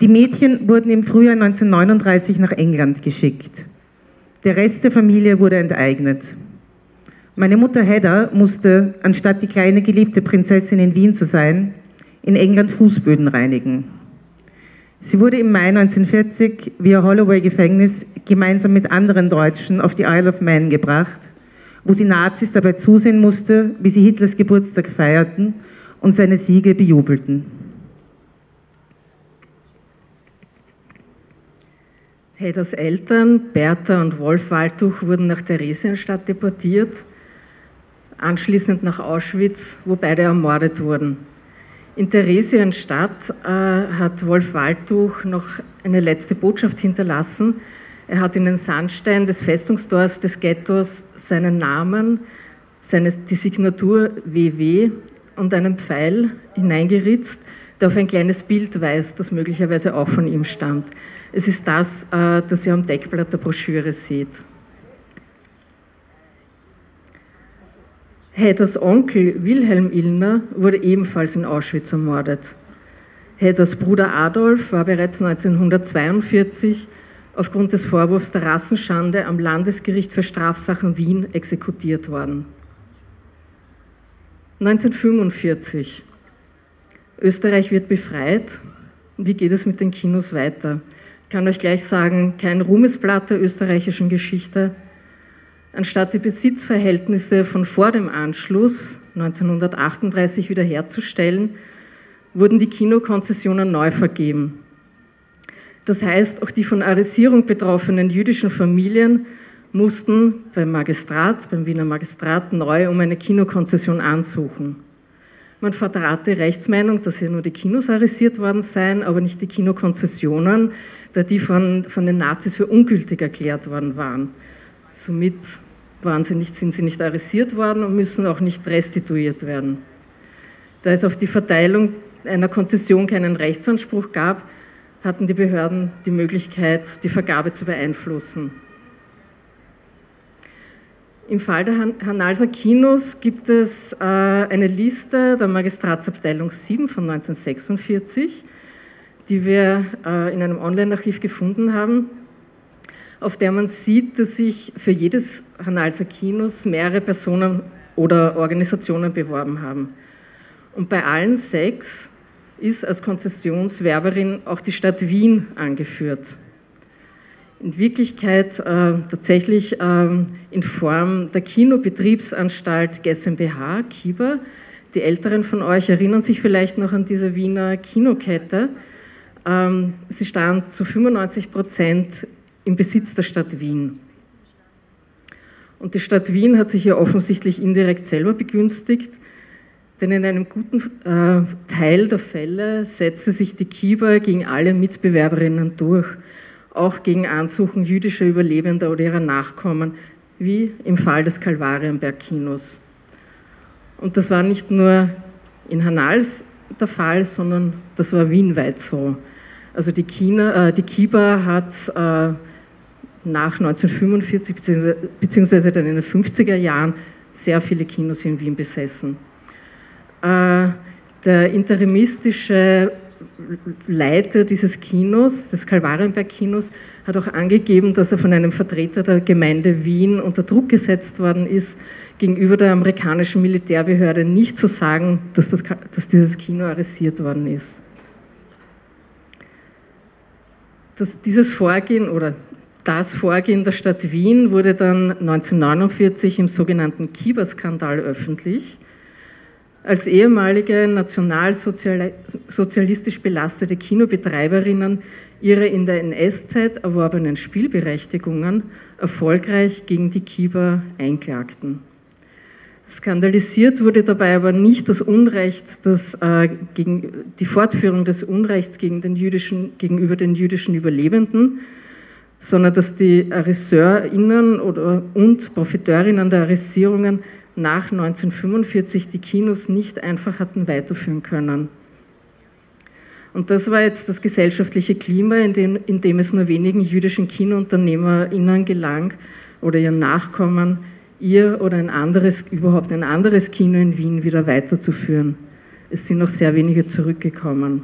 Die 0.00 0.08
Mädchen 0.08 0.68
wurden 0.68 0.90
im 0.90 1.02
Frühjahr 1.02 1.32
1939 1.32 2.38
nach 2.38 2.52
England 2.52 3.02
geschickt. 3.02 3.64
Der 4.44 4.56
Rest 4.56 4.84
der 4.84 4.90
Familie 4.90 5.40
wurde 5.40 5.56
enteignet. 5.56 6.22
Meine 7.36 7.56
Mutter 7.56 7.82
Hedda 7.82 8.28
musste, 8.34 8.94
anstatt 9.02 9.42
die 9.42 9.46
kleine 9.46 9.80
geliebte 9.80 10.20
Prinzessin 10.20 10.78
in 10.78 10.94
Wien 10.94 11.14
zu 11.14 11.24
sein, 11.24 11.74
in 12.22 12.36
England 12.36 12.70
Fußböden 12.70 13.28
reinigen. 13.28 13.84
Sie 15.00 15.20
wurde 15.20 15.38
im 15.38 15.52
Mai 15.52 15.68
1940 15.68 16.72
via 16.78 17.02
Holloway-Gefängnis 17.02 18.06
gemeinsam 18.26 18.74
mit 18.74 18.90
anderen 18.90 19.30
Deutschen 19.30 19.80
auf 19.80 19.94
die 19.94 20.04
Isle 20.04 20.28
of 20.28 20.42
Man 20.42 20.68
gebracht, 20.68 21.20
wo 21.82 21.94
sie 21.94 22.04
Nazis 22.04 22.52
dabei 22.52 22.72
zusehen 22.72 23.20
musste, 23.20 23.70
wie 23.80 23.90
sie 23.90 24.02
Hitlers 24.02 24.36
Geburtstag 24.36 24.88
feierten 24.88 25.54
und 26.04 26.14
seine 26.14 26.36
Siege 26.36 26.74
bejubelten. 26.74 27.46
Hedders 32.34 32.74
Eltern, 32.74 33.40
Bertha 33.54 34.02
und 34.02 34.18
Wolf 34.18 34.50
Waldtuch, 34.50 35.02
wurden 35.02 35.28
nach 35.28 35.40
Theresienstadt 35.40 36.28
deportiert, 36.28 36.94
anschließend 38.18 38.82
nach 38.82 39.00
Auschwitz, 39.00 39.78
wo 39.86 39.96
beide 39.96 40.22
ermordet 40.22 40.78
wurden. 40.78 41.16
In 41.96 42.10
Theresienstadt 42.10 43.30
äh, 43.42 43.48
hat 43.48 44.26
Wolf 44.26 44.52
Waldtuch 44.52 45.24
noch 45.24 45.46
eine 45.84 46.00
letzte 46.00 46.34
Botschaft 46.34 46.80
hinterlassen. 46.80 47.62
Er 48.08 48.20
hat 48.20 48.36
in 48.36 48.44
den 48.44 48.58
Sandstein 48.58 49.26
des 49.26 49.42
Festungstors 49.42 50.20
des 50.20 50.38
Ghettos 50.38 51.02
seinen 51.16 51.56
Namen, 51.56 52.20
seine, 52.82 53.10
die 53.10 53.36
Signatur 53.36 54.10
WW 54.26 54.90
und 55.36 55.54
einen 55.54 55.76
Pfeil 55.78 56.30
hineingeritzt, 56.54 57.40
der 57.80 57.88
auf 57.88 57.96
ein 57.96 58.06
kleines 58.06 58.42
Bild 58.42 58.80
weist, 58.80 59.18
das 59.20 59.32
möglicherweise 59.32 59.94
auch 59.94 60.08
von 60.08 60.26
ihm 60.26 60.44
stammt. 60.44 60.86
Es 61.32 61.48
ist 61.48 61.66
das, 61.66 62.04
äh, 62.12 62.42
das 62.48 62.66
ihr 62.66 62.74
am 62.74 62.86
Deckblatt 62.86 63.32
der 63.32 63.38
Broschüre 63.38 63.92
seht. 63.92 64.28
Hedders 68.32 68.80
Onkel 68.80 69.44
Wilhelm 69.44 69.92
Illner 69.92 70.42
wurde 70.56 70.82
ebenfalls 70.82 71.36
in 71.36 71.44
Auschwitz 71.44 71.92
ermordet. 71.92 72.56
Hedders 73.36 73.76
Bruder 73.76 74.12
Adolf 74.12 74.72
war 74.72 74.84
bereits 74.84 75.22
1942 75.22 76.88
aufgrund 77.36 77.72
des 77.72 77.84
Vorwurfs 77.84 78.30
der 78.30 78.42
Rassenschande 78.42 79.26
am 79.26 79.38
Landesgericht 79.38 80.12
für 80.12 80.22
Strafsachen 80.22 80.96
Wien 80.96 81.32
exekutiert 81.32 82.08
worden. 82.08 82.46
1945. 84.60 86.04
Österreich 87.20 87.70
wird 87.70 87.88
befreit. 87.88 88.60
Wie 89.16 89.34
geht 89.34 89.52
es 89.52 89.66
mit 89.66 89.80
den 89.80 89.90
Kinos 89.90 90.32
weiter? 90.32 90.80
Ich 91.24 91.30
kann 91.30 91.46
euch 91.48 91.58
gleich 91.58 91.84
sagen, 91.84 92.34
kein 92.38 92.60
Ruhmesblatt 92.60 93.30
der 93.30 93.40
österreichischen 93.40 94.08
Geschichte, 94.08 94.74
Anstatt 95.76 96.14
die 96.14 96.20
Besitzverhältnisse 96.20 97.44
von 97.44 97.64
vor 97.64 97.90
dem 97.90 98.08
Anschluss 98.08 98.96
1938 99.16 100.48
wiederherzustellen, 100.48 101.56
wurden 102.32 102.60
die 102.60 102.68
Kinokonzessionen 102.68 103.72
neu 103.72 103.90
vergeben. 103.90 104.60
Das 105.84 106.00
heißt, 106.00 106.42
auch 106.42 106.52
die 106.52 106.62
von 106.62 106.80
Arisierung 106.80 107.46
betroffenen 107.46 108.08
jüdischen 108.08 108.50
Familien 108.50 109.26
mussten 109.74 110.44
beim 110.54 110.70
Magistrat, 110.70 111.50
beim 111.50 111.66
Wiener 111.66 111.84
Magistrat, 111.84 112.52
neu 112.52 112.88
um 112.88 113.00
eine 113.00 113.16
Kinokonzession 113.16 114.00
ansuchen. 114.00 114.76
Man 115.60 115.72
vertrat 115.72 116.28
die 116.28 116.32
Rechtsmeinung, 116.32 117.02
dass 117.02 117.18
hier 117.18 117.28
nur 117.28 117.42
die 117.42 117.50
Kinos 117.50 117.90
arisiert 117.90 118.38
worden 118.38 118.62
seien, 118.62 119.02
aber 119.02 119.20
nicht 119.20 119.42
die 119.42 119.48
Kinokonzessionen, 119.48 120.70
da 121.12 121.24
die 121.24 121.40
von, 121.40 121.86
von 121.88 122.06
den 122.06 122.18
Nazis 122.18 122.54
für 122.54 122.66
ungültig 122.66 123.20
erklärt 123.20 123.68
worden 123.68 123.96
waren. 123.96 124.28
Somit 124.92 125.34
waren 126.02 126.22
sie 126.22 126.36
nicht, 126.36 126.54
sind 126.54 126.72
sie 126.72 126.82
nicht 126.82 127.02
arrestiert 127.02 127.56
worden 127.56 127.82
und 127.82 127.96
müssen 127.96 128.26
auch 128.26 128.38
nicht 128.38 128.64
restituiert 128.68 129.44
werden. 129.44 129.78
Da 130.82 130.92
es 130.92 131.02
auf 131.02 131.16
die 131.16 131.26
Verteilung 131.26 131.94
einer 132.24 132.48
Konzession 132.48 133.08
keinen 133.08 133.34
Rechtsanspruch 133.34 134.12
gab, 134.12 134.42
hatten 135.02 135.26
die 135.26 135.34
Behörden 135.34 135.90
die 136.06 136.12
Möglichkeit, 136.12 137.02
die 137.02 137.08
Vergabe 137.08 137.52
zu 137.52 137.64
beeinflussen. 137.64 138.52
Im 141.28 141.40
Fall 141.40 141.64
der 141.64 141.74
Hanalser 142.06 142.46
Kinos 142.46 143.18
gibt 143.20 143.48
es 143.48 143.92
äh, 143.94 143.96
eine 144.04 144.66
Liste 144.66 145.36
der 145.38 145.48
Magistratsabteilung 145.48 146.50
7 146.50 146.88
von 146.88 147.08
1946, 147.08 148.44
die 149.28 149.44
wir 149.44 149.86
äh, 150.04 150.34
in 150.34 150.42
einem 150.42 150.58
Online-Archiv 150.58 151.20
gefunden 151.20 151.72
haben 151.72 152.10
auf 153.24 153.38
der 153.38 153.52
man 153.52 153.66
sieht, 153.66 154.18
dass 154.18 154.36
sich 154.36 154.72
für 154.76 154.90
jedes 154.90 155.42
Hanalser 155.64 156.04
Kinos 156.04 156.66
mehrere 156.66 157.00
Personen 157.00 157.62
oder 157.96 158.36
Organisationen 158.36 159.14
beworben 159.14 159.62
haben. 159.62 159.94
Und 160.74 160.90
bei 160.90 161.02
allen 161.04 161.38
sechs 161.38 162.10
ist 162.58 162.84
als 162.84 163.02
Konzessionswerberin 163.02 164.42
auch 164.44 164.60
die 164.60 164.72
Stadt 164.72 165.00
Wien 165.00 165.46
angeführt. 165.54 166.26
In 167.64 167.78
Wirklichkeit 167.78 168.60
äh, 168.60 168.92
tatsächlich 169.08 169.80
äh, 169.80 170.24
in 170.50 170.62
Form 170.62 171.32
der 171.32 171.40
Kinobetriebsanstalt 171.40 173.02
GmbH, 173.02 173.84
KIBA. 173.84 174.38
Die 174.94 175.00
Älteren 175.00 175.44
von 175.44 175.62
euch 175.62 175.88
erinnern 175.88 176.20
sich 176.20 176.42
vielleicht 176.42 176.76
noch 176.76 176.92
an 176.92 177.06
diese 177.06 177.34
Wiener 177.34 177.78
Kinokette. 177.78 178.68
Ähm, 179.46 179.94
sie 180.10 180.26
stand 180.26 180.68
zu 180.68 180.84
95 180.84 181.50
Prozent 181.50 182.26
im 182.66 182.76
Besitz 182.76 183.14
der 183.14 183.22
Stadt 183.22 183.58
Wien. 183.58 183.98
Und 185.78 185.94
die 185.94 186.00
Stadt 186.00 186.34
Wien 186.34 186.58
hat 186.58 186.68
sich 186.68 186.82
hier 186.82 186.98
offensichtlich 186.98 187.62
indirekt 187.62 188.06
selber 188.06 188.34
begünstigt, 188.34 189.14
denn 190.02 190.12
in 190.12 190.26
einem 190.26 190.50
guten 190.50 190.82
äh, 191.06 191.72
Teil 191.72 192.08
der 192.08 192.18
Fälle 192.18 192.84
setzte 192.84 193.32
sich 193.32 193.56
die 193.56 193.64
Kiba 193.64 194.18
gegen 194.18 194.44
alle 194.44 194.74
Mitbewerberinnen 194.74 195.78
durch, 195.78 196.08
auch 196.74 197.02
gegen 197.02 197.26
Ansuchen 197.26 197.84
jüdischer 197.84 198.26
Überlebender 198.26 198.90
oder 198.90 199.04
ihrer 199.04 199.20
Nachkommen, 199.20 199.94
wie 200.38 200.72
im 200.84 200.98
Fall 200.98 201.24
des 201.24 201.40
Kalvarienberg-Kinos. 201.40 202.78
Und 203.98 204.16
das 204.16 204.30
war 204.30 204.42
nicht 204.42 204.70
nur 204.70 205.08
in 205.68 205.84
Hanals 205.84 206.44
der 206.78 206.88
Fall, 206.88 207.24
sondern 207.24 207.74
das 207.96 208.12
war 208.12 208.28
wienweit 208.28 208.80
so. 208.80 209.16
Also 209.72 209.92
die, 209.92 210.02
China, 210.02 210.68
äh, 210.68 210.72
die 210.72 210.82
Kiba 210.82 211.44
hat 211.44 211.72
äh, 211.88 212.34
nach 213.24 213.58
1945 213.58 214.56
beziehungsweise 215.20 215.72
dann 215.72 215.86
in 215.86 215.94
den 215.94 216.04
50er 216.04 216.56
Jahren 216.56 216.94
sehr 217.32 217.60
viele 217.60 217.84
Kinos 217.84 218.24
in 218.24 218.38
Wien 218.40 218.56
besessen. 218.56 219.16
Äh, 220.22 220.68
der 221.24 221.52
interimistische 221.52 222.92
Leiter 223.86 224.44
dieses 224.44 224.80
Kinos, 224.80 225.48
des 225.48 225.66
Kalvarienberg-Kinos, 225.66 226.70
hat 227.06 227.16
auch 227.16 227.28
angegeben, 227.28 227.94
dass 227.94 228.12
er 228.12 228.18
von 228.18 228.32
einem 228.32 228.52
Vertreter 228.52 229.02
der 229.02 229.20
Gemeinde 229.20 229.84
Wien 229.84 230.20
unter 230.20 230.42
Druck 230.42 230.68
gesetzt 230.68 231.20
worden 231.20 231.46
ist, 231.46 231.76
gegenüber 232.18 232.56
der 232.56 232.72
amerikanischen 232.72 233.42
Militärbehörde 233.42 234.24
nicht 234.24 234.58
zu 234.58 234.68
sagen, 234.68 235.20
dass, 235.34 235.50
das, 235.50 235.62
dass 235.94 236.08
dieses 236.08 236.38
Kino 236.38 236.64
arrestiert 236.64 237.22
worden 237.22 237.46
ist. 237.46 237.78
Das, 240.96 241.20
dieses 241.20 241.52
Vorgehen 241.52 242.08
oder 242.08 242.34
das 242.84 243.12
Vorgehen 243.12 243.64
der 243.64 243.72
Stadt 243.72 244.12
Wien 244.12 244.50
wurde 244.50 244.74
dann 244.74 245.10
1949 245.12 246.38
im 246.38 246.48
sogenannten 246.48 247.12
Kieber-Skandal 247.12 247.98
öffentlich. 247.98 248.78
Als 249.84 250.06
ehemalige 250.06 250.88
nationalsozialistisch 250.88 253.20
belastete 253.20 253.76
Kinobetreiberinnen 253.76 255.02
ihre 255.42 255.66
in 255.66 255.84
der 255.84 256.00
NS-Zeit 256.00 256.78
erworbenen 256.78 257.36
Spielberechtigungen 257.36 258.62
erfolgreich 258.98 259.84
gegen 259.84 260.10
die 260.10 260.22
Kieber 260.22 260.82
einklagten. 260.96 261.80
Skandalisiert 262.88 263.84
wurde 263.84 264.04
dabei 264.04 264.36
aber 264.36 264.52
nicht 264.52 264.88
das 264.88 265.02
Unrecht, 265.02 265.84
das, 265.84 266.14
äh, 266.14 266.48
gegen, 266.72 267.34
die 267.38 267.44
Fortführung 267.44 268.06
des 268.06 268.22
Unrechts 268.22 268.78
gegen 268.78 269.02
den 269.02 269.16
jüdischen, 269.16 269.72
gegenüber 269.76 270.16
den 270.16 270.34
jüdischen 270.34 270.74
Überlebenden, 270.74 271.60
sondern 272.40 272.72
dass 272.72 272.94
die 272.94 273.26
AresseurInnen 273.30 274.60
oder, 274.60 275.02
und 275.12 275.54
Profiteurinnen 275.54 276.30
der 276.30 276.40
Arrestierungen 276.42 277.18
nach 277.56 277.92
1945 277.92 279.08
die 279.08 279.18
Kinos 279.18 279.68
nicht 279.68 280.02
einfach 280.02 280.38
hatten 280.38 280.66
weiterführen 280.66 281.22
können. 281.22 281.68
Und 283.32 283.50
das 283.50 283.70
war 283.70 283.82
jetzt 283.82 284.08
das 284.08 284.22
gesellschaftliche 284.22 284.94
Klima, 284.94 285.36
in 285.36 285.52
dem, 285.52 285.78
in 285.86 286.00
dem 286.00 286.20
es 286.20 286.32
nur 286.32 286.46
wenigen 286.46 286.80
jüdischen 286.80 287.26
KinounternehmerInnen 287.26 288.64
gelang 288.64 289.12
oder 289.60 289.78
ihren 289.78 289.98
Nachkommen, 289.98 290.78
ihr 291.18 291.60
oder 291.60 291.76
ein 291.76 291.90
anderes, 291.90 292.44
überhaupt 292.50 292.92
ein 292.92 293.02
anderes 293.02 293.50
Kino 293.50 293.78
in 293.78 293.98
Wien 293.98 294.22
wieder 294.22 294.46
weiterzuführen. 294.46 295.36
Es 295.90 296.06
sind 296.06 296.18
noch 296.18 296.28
sehr 296.28 296.54
wenige 296.54 296.86
zurückgekommen. 296.86 297.82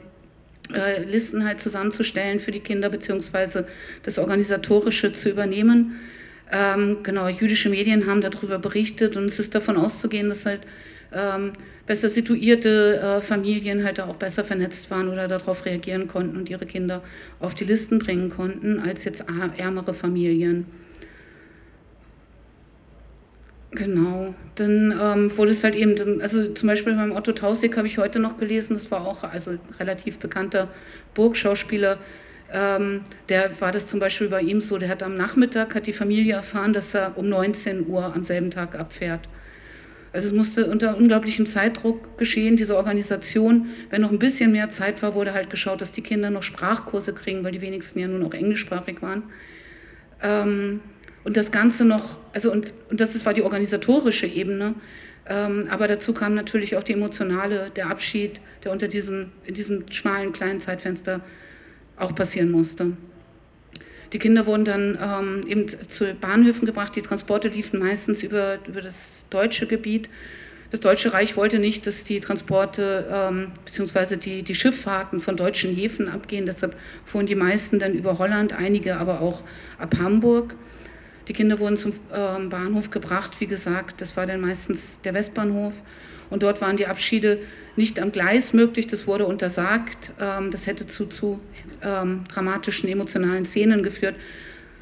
äh, 0.73 1.03
Listen 1.03 1.45
halt 1.45 1.59
zusammenzustellen 1.59 2.39
für 2.39 2.51
die 2.51 2.59
Kinder, 2.59 2.89
beziehungsweise 2.89 3.67
das 4.03 4.19
Organisatorische 4.19 5.11
zu 5.13 5.29
übernehmen. 5.29 5.99
Ähm, 6.51 6.97
genau, 7.03 7.27
jüdische 7.27 7.69
Medien 7.69 8.07
haben 8.07 8.21
darüber 8.21 8.59
berichtet 8.59 9.17
und 9.17 9.25
es 9.25 9.39
ist 9.39 9.55
davon 9.55 9.77
auszugehen, 9.77 10.29
dass 10.29 10.45
halt 10.45 10.61
ähm, 11.11 11.53
besser 11.85 12.09
situierte 12.09 12.99
äh, 12.99 13.21
Familien 13.21 13.83
halt 13.83 13.99
auch 13.99 14.15
besser 14.15 14.43
vernetzt 14.43 14.91
waren 14.91 15.09
oder 15.09 15.27
darauf 15.27 15.65
reagieren 15.65 16.07
konnten 16.07 16.37
und 16.37 16.49
ihre 16.49 16.65
Kinder 16.65 17.01
auf 17.39 17.55
die 17.55 17.63
Listen 17.63 17.99
bringen 17.99 18.29
konnten, 18.29 18.79
als 18.79 19.05
jetzt 19.05 19.23
ärmere 19.57 19.93
Familien. 19.93 20.65
Genau, 23.71 24.33
dann 24.55 24.97
ähm, 25.01 25.37
wurde 25.37 25.51
es 25.51 25.63
halt 25.63 25.75
eben, 25.75 26.21
also 26.21 26.47
zum 26.53 26.67
Beispiel 26.67 26.93
beim 26.93 27.11
Otto 27.11 27.33
Tausig 27.33 27.75
habe 27.75 27.87
ich 27.87 27.97
heute 27.97 28.19
noch 28.19 28.37
gelesen, 28.37 28.73
das 28.73 28.89
war 28.89 29.05
auch 29.05 29.23
also 29.25 29.57
relativ 29.79 30.17
bekannter 30.17 30.69
Burgschauspieler, 31.13 31.97
ähm, 32.51 33.01
der 33.29 33.59
war 33.59 33.71
das 33.71 33.87
zum 33.87 33.99
Beispiel 33.99 34.29
bei 34.29 34.41
ihm 34.41 34.61
so, 34.61 34.77
der 34.77 34.89
hat 34.89 35.03
am 35.03 35.15
Nachmittag, 35.15 35.75
hat 35.75 35.87
die 35.87 35.93
Familie 35.93 36.35
erfahren, 36.35 36.73
dass 36.73 36.93
er 36.93 37.17
um 37.17 37.27
19 37.27 37.87
Uhr 37.87 38.13
am 38.13 38.23
selben 38.23 38.51
Tag 38.51 38.77
abfährt. 38.77 39.27
Also 40.13 40.29
es 40.29 40.33
musste 40.33 40.67
unter 40.67 40.95
unglaublichem 40.95 41.45
Zeitdruck 41.45 42.17
geschehen, 42.17 42.55
diese 42.55 42.77
Organisation. 42.77 43.67
Wenn 43.89 44.01
noch 44.01 44.11
ein 44.11 44.19
bisschen 44.19 44.53
mehr 44.53 44.69
Zeit 44.69 45.01
war, 45.01 45.13
wurde 45.13 45.33
halt 45.33 45.49
geschaut, 45.49 45.81
dass 45.81 45.91
die 45.91 46.03
Kinder 46.03 46.29
noch 46.29 46.43
Sprachkurse 46.43 47.11
kriegen, 47.13 47.43
weil 47.43 47.51
die 47.51 47.59
wenigsten 47.59 47.99
ja 47.99 48.07
nun 48.07 48.23
auch 48.23 48.33
englischsprachig 48.33 49.01
waren. 49.01 49.23
Ähm, 50.23 50.79
und 51.25 51.35
das 51.35 51.51
Ganze 51.51 51.83
noch, 51.83 52.19
also 52.33 52.51
und, 52.51 52.71
und 52.89 53.01
das 53.01 53.25
war 53.25 53.33
die 53.33 53.41
organisatorische 53.41 54.27
Ebene, 54.27 54.75
ähm, 55.27 55.67
aber 55.69 55.87
dazu 55.87 56.13
kam 56.13 56.35
natürlich 56.35 56.77
auch 56.77 56.83
die 56.83 56.93
emotionale, 56.93 57.71
der 57.75 57.89
Abschied, 57.89 58.39
der 58.63 58.71
unter 58.71 58.87
diesem, 58.87 59.31
in 59.43 59.55
diesem 59.55 59.91
schmalen 59.91 60.31
kleinen 60.31 60.59
Zeitfenster 60.59 61.21
auch 61.97 62.13
passieren 62.15 62.51
musste. 62.51 62.93
Die 64.13 64.19
Kinder 64.19 64.45
wurden 64.45 64.65
dann 64.65 64.97
ähm, 65.01 65.47
eben 65.47 65.67
zu 65.67 66.13
Bahnhöfen 66.13 66.65
gebracht. 66.65 66.95
Die 66.95 67.01
Transporte 67.01 67.49
liefen 67.49 67.79
meistens 67.79 68.23
über, 68.23 68.59
über 68.67 68.81
das 68.81 69.25
deutsche 69.29 69.67
Gebiet. 69.67 70.09
Das 70.71 70.79
Deutsche 70.79 71.13
Reich 71.13 71.37
wollte 71.37 71.59
nicht, 71.59 71.85
dass 71.87 72.03
die 72.03 72.19
Transporte 72.19 73.07
ähm, 73.11 73.51
bzw. 73.65 74.17
Die, 74.17 74.43
die 74.43 74.55
Schifffahrten 74.55 75.19
von 75.19 75.37
deutschen 75.37 75.73
Häfen 75.73 76.09
abgehen. 76.09 76.45
Deshalb 76.45 76.75
fuhren 77.03 77.27
die 77.27 77.35
meisten 77.35 77.79
dann 77.79 77.93
über 77.93 78.17
Holland, 78.17 78.53
einige 78.53 78.97
aber 78.97 79.21
auch 79.21 79.43
ab 79.77 79.95
Hamburg. 79.99 80.55
Die 81.27 81.33
Kinder 81.33 81.59
wurden 81.59 81.77
zum 81.77 81.93
ähm, 82.13 82.49
Bahnhof 82.49 82.91
gebracht. 82.91 83.39
Wie 83.39 83.47
gesagt, 83.47 84.01
das 84.01 84.17
war 84.17 84.25
dann 84.25 84.41
meistens 84.41 84.99
der 85.01 85.13
Westbahnhof. 85.13 85.73
Und 86.29 86.43
dort 86.43 86.61
waren 86.61 86.77
die 86.77 86.87
Abschiede 86.87 87.39
nicht 87.75 87.99
am 87.99 88.11
Gleis 88.11 88.53
möglich, 88.53 88.87
das 88.87 89.07
wurde 89.07 89.25
untersagt. 89.25 90.13
Ähm, 90.19 90.51
das 90.51 90.67
hätte 90.67 90.87
zu, 90.87 91.05
zu 91.05 91.39
ähm, 91.83 92.23
dramatischen 92.33 92.89
emotionalen 92.89 93.45
Szenen 93.45 93.83
geführt. 93.83 94.15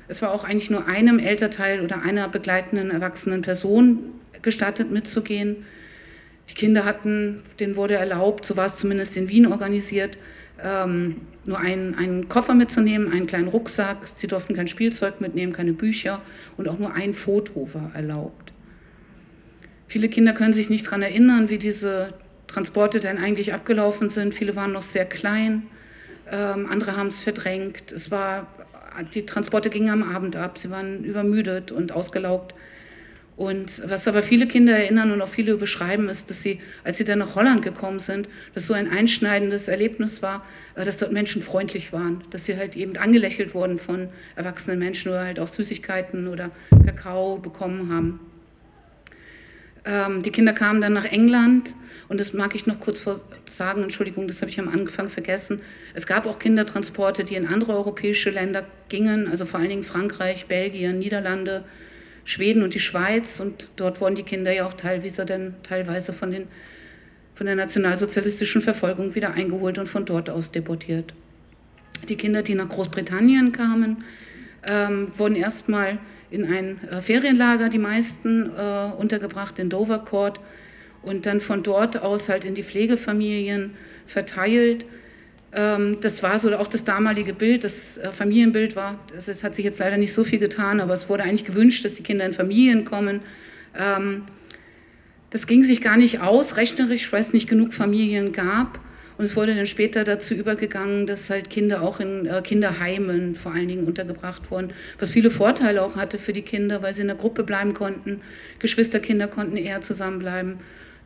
Es 0.07 0.21
war 0.21 0.31
auch 0.31 0.43
eigentlich 0.43 0.69
nur 0.69 0.87
einem 0.87 1.19
Elternteil 1.19 1.81
oder 1.81 2.01
einer 2.01 2.27
begleitenden 2.27 2.91
erwachsenen 2.91 3.41
Person 3.41 3.99
gestattet 4.41 4.91
mitzugehen. 4.91 5.65
Die 6.49 6.53
Kinder 6.55 6.85
hatten, 6.85 7.41
denen 7.59 7.75
wurde 7.75 7.95
erlaubt, 7.95 8.45
so 8.45 8.57
war 8.57 8.65
es 8.65 8.75
zumindest 8.75 9.15
in 9.15 9.29
Wien 9.29 9.47
organisiert, 9.47 10.17
ähm, 10.61 11.21
nur 11.45 11.59
einen, 11.59 11.95
einen 11.95 12.27
Koffer 12.27 12.53
mitzunehmen, 12.53 13.11
einen 13.11 13.27
kleinen 13.27 13.47
Rucksack. 13.47 14.05
Sie 14.13 14.27
durften 14.27 14.53
kein 14.53 14.67
Spielzeug 14.67 15.21
mitnehmen, 15.21 15.53
keine 15.53 15.73
Bücher 15.73 16.21
und 16.57 16.67
auch 16.67 16.77
nur 16.77 16.93
ein 16.93 17.13
Foto 17.13 17.69
war 17.73 17.91
erlaubt. 17.95 18.42
Viele 19.93 20.09
Kinder 20.09 20.33
können 20.33 20.53
sich 20.53 20.71
nicht 20.71 20.87
daran 20.87 21.03
erinnern, 21.03 21.51
wie 21.51 21.59
diese 21.59 22.07
Transporte 22.47 22.99
denn 22.99 23.19
eigentlich 23.19 23.53
abgelaufen 23.53 24.09
sind. 24.09 24.33
Viele 24.33 24.55
waren 24.55 24.71
noch 24.71 24.81
sehr 24.81 25.05
klein, 25.05 25.67
ähm, 26.31 26.65
andere 26.67 26.97
haben 26.97 27.09
es 27.09 27.21
verdrängt. 27.21 27.91
Es 27.91 28.09
war, 28.09 28.47
die 29.13 29.27
Transporte 29.27 29.69
gingen 29.69 29.89
am 29.89 30.01
Abend 30.01 30.35
ab, 30.35 30.57
sie 30.57 30.71
waren 30.71 31.03
übermüdet 31.03 31.71
und 31.71 31.91
ausgelaugt. 31.91 32.55
Und 33.37 33.83
was 33.87 34.07
aber 34.07 34.23
viele 34.23 34.47
Kinder 34.47 34.75
erinnern 34.75 35.11
und 35.11 35.21
auch 35.21 35.27
viele 35.27 35.57
beschreiben, 35.57 36.09
ist, 36.09 36.31
dass 36.31 36.41
sie, 36.41 36.59
als 36.83 36.97
sie 36.97 37.03
dann 37.03 37.19
nach 37.19 37.35
Holland 37.35 37.61
gekommen 37.61 37.99
sind, 37.99 38.27
das 38.55 38.65
so 38.65 38.73
ein 38.73 38.89
einschneidendes 38.89 39.67
Erlebnis 39.67 40.23
war, 40.23 40.43
äh, 40.73 40.85
dass 40.85 40.97
dort 40.97 41.11
Menschen 41.11 41.43
freundlich 41.43 41.93
waren, 41.93 42.23
dass 42.31 42.45
sie 42.45 42.57
halt 42.57 42.75
eben 42.75 42.97
angelächelt 42.97 43.53
wurden 43.53 43.77
von 43.77 44.09
erwachsenen 44.35 44.79
Menschen 44.79 45.09
oder 45.09 45.25
halt 45.25 45.39
auch 45.39 45.49
Süßigkeiten 45.49 46.27
oder 46.27 46.49
Kakao 46.83 47.37
bekommen 47.37 47.93
haben. 47.93 48.32
Ähm, 49.85 50.21
die 50.21 50.31
Kinder 50.31 50.53
kamen 50.53 50.81
dann 50.81 50.93
nach 50.93 51.05
England 51.05 51.75
und 52.07 52.19
das 52.19 52.33
mag 52.33 52.55
ich 52.55 52.65
noch 52.67 52.79
kurz 52.79 53.03
sagen, 53.49 53.83
Entschuldigung, 53.83 54.27
das 54.27 54.41
habe 54.41 54.49
ich 54.49 54.59
am 54.59 54.69
Anfang 54.69 55.09
vergessen. 55.09 55.61
Es 55.93 56.07
gab 56.07 56.25
auch 56.25 56.39
Kindertransporte, 56.39 57.23
die 57.23 57.35
in 57.35 57.47
andere 57.47 57.73
europäische 57.73 58.29
Länder 58.29 58.65
gingen, 58.87 59.27
also 59.27 59.45
vor 59.45 59.59
allen 59.59 59.69
Dingen 59.69 59.83
Frankreich, 59.83 60.45
Belgien, 60.45 60.99
Niederlande, 60.99 61.65
Schweden 62.25 62.63
und 62.63 62.73
die 62.73 62.79
Schweiz 62.79 63.41
und 63.41 63.69
dort 63.75 63.99
wurden 63.99 64.15
die 64.15 64.23
Kinder 64.23 64.53
ja 64.53 64.65
auch 64.65 64.73
teilweise, 64.73 65.25
dann, 65.25 65.55
teilweise 65.63 66.13
von, 66.13 66.31
den, 66.31 66.47
von 67.35 67.45
der 67.45 67.55
nationalsozialistischen 67.55 68.61
Verfolgung 68.61 69.15
wieder 69.15 69.33
eingeholt 69.33 69.77
und 69.77 69.87
von 69.87 70.05
dort 70.05 70.29
aus 70.29 70.51
deportiert. 70.51 71.13
Die 72.07 72.15
Kinder, 72.15 72.41
die 72.41 72.55
nach 72.55 72.69
Großbritannien 72.69 73.51
kamen, 73.51 74.03
ähm, 74.65 75.11
wurden 75.17 75.35
erstmal 75.35 75.97
in 76.29 76.45
ein 76.45 76.79
äh, 76.89 77.01
Ferienlager, 77.01 77.69
die 77.69 77.77
meisten 77.77 78.49
äh, 78.49 78.91
untergebracht 78.97 79.59
in 79.59 79.69
Dovercourt 79.69 80.39
und 81.03 81.25
dann 81.25 81.41
von 81.41 81.63
dort 81.63 82.01
aus 82.01 82.29
halt 82.29 82.45
in 82.45 82.55
die 82.55 82.63
Pflegefamilien 82.63 83.71
verteilt. 84.05 84.85
Ähm, 85.53 85.97
das 86.01 86.23
war 86.23 86.39
so 86.39 86.55
auch 86.57 86.67
das 86.67 86.83
damalige 86.83 87.33
Bild, 87.33 87.63
das 87.63 87.97
äh, 87.97 88.11
Familienbild 88.11 88.75
war, 88.75 88.99
das, 89.13 89.25
das, 89.25 89.43
hat 89.43 89.53
sich 89.53 89.65
jetzt 89.65 89.79
leider 89.79 89.97
nicht 89.97 90.13
so 90.13 90.23
viel 90.23 90.39
getan, 90.39 90.79
aber 90.79 90.93
es 90.93 91.09
wurde 91.09 91.23
eigentlich 91.23 91.45
gewünscht, 91.45 91.85
dass 91.85 91.93
die 91.93 92.03
Kinder 92.03 92.25
in 92.25 92.33
Familien 92.33 92.85
kommen. 92.85 93.21
Ähm, 93.77 94.23
das 95.29 95.45
ging 95.45 95.63
sich 95.63 95.81
gar 95.81 95.97
nicht 95.97 96.21
aus, 96.21 96.57
rechnerisch, 96.57 97.11
weil 97.11 97.21
es 97.21 97.33
nicht 97.33 97.47
genug 97.47 97.73
Familien 97.73 98.31
gab. 98.33 98.79
Und 99.23 99.27
es 99.27 99.37
wurde 99.37 99.55
dann 99.55 99.67
später 99.67 100.03
dazu 100.03 100.33
übergegangen, 100.33 101.07
dass 101.07 101.29
halt 101.29 101.49
Kinder 101.49 101.81
auch 101.81 102.01
in 102.01 102.25
äh, 102.25 102.41
Kinderheimen 102.41 103.35
vor 103.35 103.53
allen 103.53 103.69
Dingen 103.69 103.87
untergebracht 103.87 104.51
wurden, 104.51 104.73
was 104.99 105.11
viele 105.11 105.31
Vorteile 105.31 105.81
auch 105.81 105.95
hatte 105.95 106.19
für 106.19 106.33
die 106.33 106.41
Kinder, 106.41 106.81
weil 106.81 106.93
sie 106.93 107.03
in 107.03 107.07
der 107.07 107.15
Gruppe 107.15 107.45
bleiben 107.45 107.73
konnten. 107.73 108.19
Geschwisterkinder 108.59 109.29
konnten 109.29 109.55
eher 109.55 109.79
zusammenbleiben. 109.79 110.57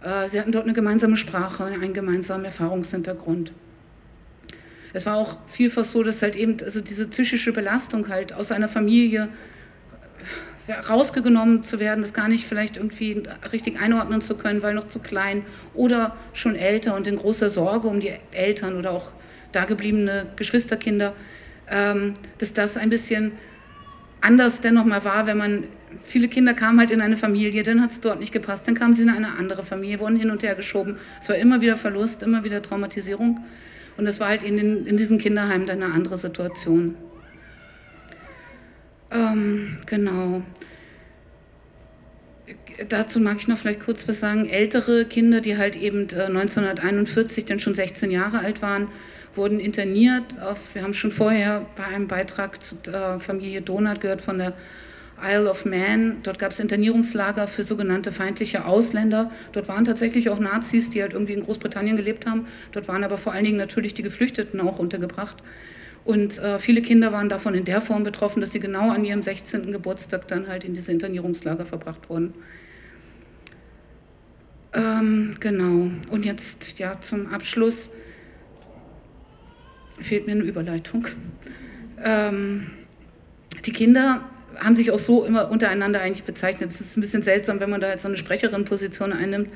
Äh, 0.02 0.28
sie 0.30 0.40
hatten 0.40 0.52
dort 0.52 0.64
eine 0.64 0.74
gemeinsame 0.74 1.16
Sprache, 1.16 1.66
einen 1.66 1.94
gemeinsamen 1.94 2.44
Erfahrungshintergrund. 2.46 3.52
Es 4.94 5.06
war 5.06 5.18
auch 5.18 5.38
vielfach 5.46 5.84
so, 5.84 6.02
dass 6.02 6.24
halt 6.24 6.36
eben 6.36 6.58
also 6.64 6.82
diese 6.82 7.08
psychische 7.10 7.54
Belastung 7.54 8.10
halt 8.10 8.34
aus 8.34 8.52
einer 8.52 8.68
Familie 8.68 9.30
rausgenommen 10.90 11.64
zu 11.64 11.80
werden, 11.80 12.02
das 12.02 12.14
gar 12.14 12.28
nicht 12.28 12.46
vielleicht 12.46 12.78
irgendwie 12.78 13.24
richtig 13.52 13.80
einordnen 13.80 14.22
zu 14.22 14.36
können, 14.36 14.62
weil 14.62 14.74
noch 14.74 14.88
zu 14.88 15.00
klein 15.00 15.44
oder 15.74 16.16
schon 16.34 16.56
älter 16.56 16.96
und 16.96 17.08
in 17.08 17.16
großer 17.16 17.50
Sorge 17.50 17.88
um 17.88 18.00
die 18.00 18.12
Eltern 18.32 18.78
oder 18.78 18.92
auch 18.92 19.12
dagebliebene 19.52 20.28
Geschwisterkinder, 20.36 21.14
ähm, 21.72 22.16
dass 22.38 22.54
das 22.54 22.78
ein 22.78 22.90
bisschen 22.90 23.32
anders 24.22 24.62
dennoch 24.62 24.86
mal 24.86 25.06
war, 25.06 25.26
wenn 25.26 25.38
man, 25.38 25.64
viele 26.02 26.28
Kinder 26.28 26.54
kamen 26.54 26.80
halt 26.80 26.92
in 26.92 27.02
eine 27.02 27.16
Familie, 27.16 27.64
dann 27.64 27.82
hat 27.82 27.92
es 27.92 28.02
dort 28.02 28.20
nicht 28.20 28.34
gepasst, 28.34 28.68
dann 28.68 28.76
kamen 28.76 28.94
sie 28.94 29.04
in 29.04 29.10
eine 29.10 29.38
andere 29.38 29.64
Familie, 29.64 30.00
wurden 30.00 30.18
hin 30.18 30.32
und 30.32 30.44
her 30.44 30.56
geschoben. 30.56 30.98
Es 31.22 31.30
war 31.30 31.38
immer 31.38 31.62
wieder 31.62 31.78
Verlust, 31.78 32.24
immer 32.24 32.44
wieder 32.44 32.62
Traumatisierung 32.62 33.40
und 33.96 34.06
das 34.06 34.20
war 34.20 34.28
halt 34.28 34.44
in, 34.44 34.58
den, 34.58 34.86
in 34.86 34.98
diesen 34.98 35.18
Kinderheimen 35.18 35.66
dann 35.66 35.82
eine 35.82 35.94
andere 35.94 36.18
Situation. 36.18 36.96
Ähm, 39.12 39.78
genau. 39.86 40.42
Dazu 42.90 43.20
mag 43.20 43.38
ich 43.38 43.48
noch 43.48 43.58
vielleicht 43.58 43.80
kurz 43.80 44.08
was 44.08 44.20
sagen. 44.20 44.48
Ältere 44.48 45.06
Kinder, 45.06 45.42
die 45.42 45.58
halt 45.58 45.76
eben 45.76 46.02
1941 46.02 47.44
äh, 47.44 47.48
dann 47.48 47.60
schon 47.60 47.74
16 47.74 48.12
Jahre 48.12 48.40
alt 48.40 48.62
waren, 48.62 48.88
wurden 49.36 49.60
interniert. 49.60 50.40
Auf, 50.42 50.76
wir 50.76 50.84
haben 50.84 50.94
schon 50.94 51.12
vorher 51.12 51.66
bei 51.76 51.86
einem 51.86 52.08
Beitrag 52.08 52.62
zur 52.62 52.80
äh, 52.88 53.20
Familie 53.20 53.62
Donat 53.62 54.02
gehört 54.02 54.22
von 54.22 54.38
der 54.38 54.54
Isle 55.22 55.50
of 55.50 55.66
Man. 55.66 56.18
Dort 56.24 56.38
gab 56.38 56.52
es 56.52 56.60
Internierungslager 56.60 57.48
für 57.48 57.64
sogenannte 57.64 58.12
feindliche 58.12 58.66
Ausländer. 58.66 59.32
Dort 59.52 59.68
waren 59.68 59.86
tatsächlich 59.86 60.30
auch 60.30 60.40
Nazis, 60.40 60.90
die 60.90 61.02
halt 61.02 61.14
irgendwie 61.14 61.34
in 61.34 61.42
Großbritannien 61.42 61.98
gelebt 61.98 62.28
haben. 62.28 62.48
Dort 62.72 62.88
waren 62.88 63.04
aber 63.04 63.18
vor 63.18 63.34
allen 63.34 63.46
Dingen 63.46 63.58
natürlich 63.58 63.94
die 63.94 64.04
Geflüchteten 64.04 64.62
auch 64.62 64.80
untergebracht. 64.80 65.38
Und 66.08 66.38
äh, 66.38 66.58
viele 66.58 66.82
Kinder 66.82 67.12
waren 67.12 67.28
davon 67.28 67.54
in 67.54 67.66
der 67.66 67.82
Form 67.82 68.04
betroffen, 68.04 68.40
dass 68.40 68.54
sie 68.54 68.62
genau 68.62 68.92
an 68.92 69.04
ihrem 69.04 69.22
16. 69.22 69.74
Geburtstag 69.74 70.26
dann 70.30 70.48
halt 70.48 70.64
in 70.64 70.74
diese 70.74 70.94
Internierungslager 70.94 71.66
verbracht 71.66 72.10
wurden. 72.10 72.34
Ähm, 74.74 75.36
genau. 75.42 75.92
Und 76.10 76.24
jetzt 76.24 76.80
ja 76.80 77.02
zum 77.02 77.28
Abschluss 77.28 77.90
fehlt 80.00 80.28
mir 80.28 80.32
eine 80.32 80.44
Überleitung. 80.44 81.08
Ähm, 82.02 82.68
die 83.66 83.74
Kinder 83.74 84.24
haben 84.64 84.78
sich 84.78 84.92
auch 84.92 85.00
so 85.00 85.26
immer 85.26 85.52
untereinander 85.52 86.00
eigentlich 86.00 86.24
bezeichnet. 86.24 86.72
Es 86.72 86.80
ist 86.80 86.96
ein 86.96 87.02
bisschen 87.02 87.22
seltsam, 87.22 87.60
wenn 87.60 87.70
man 87.70 87.82
da 87.82 87.90
jetzt 87.90 88.04
so 88.04 88.08
eine 88.08 88.16
Sprecherin-Position 88.16 89.12
einnimmt. 89.12 89.50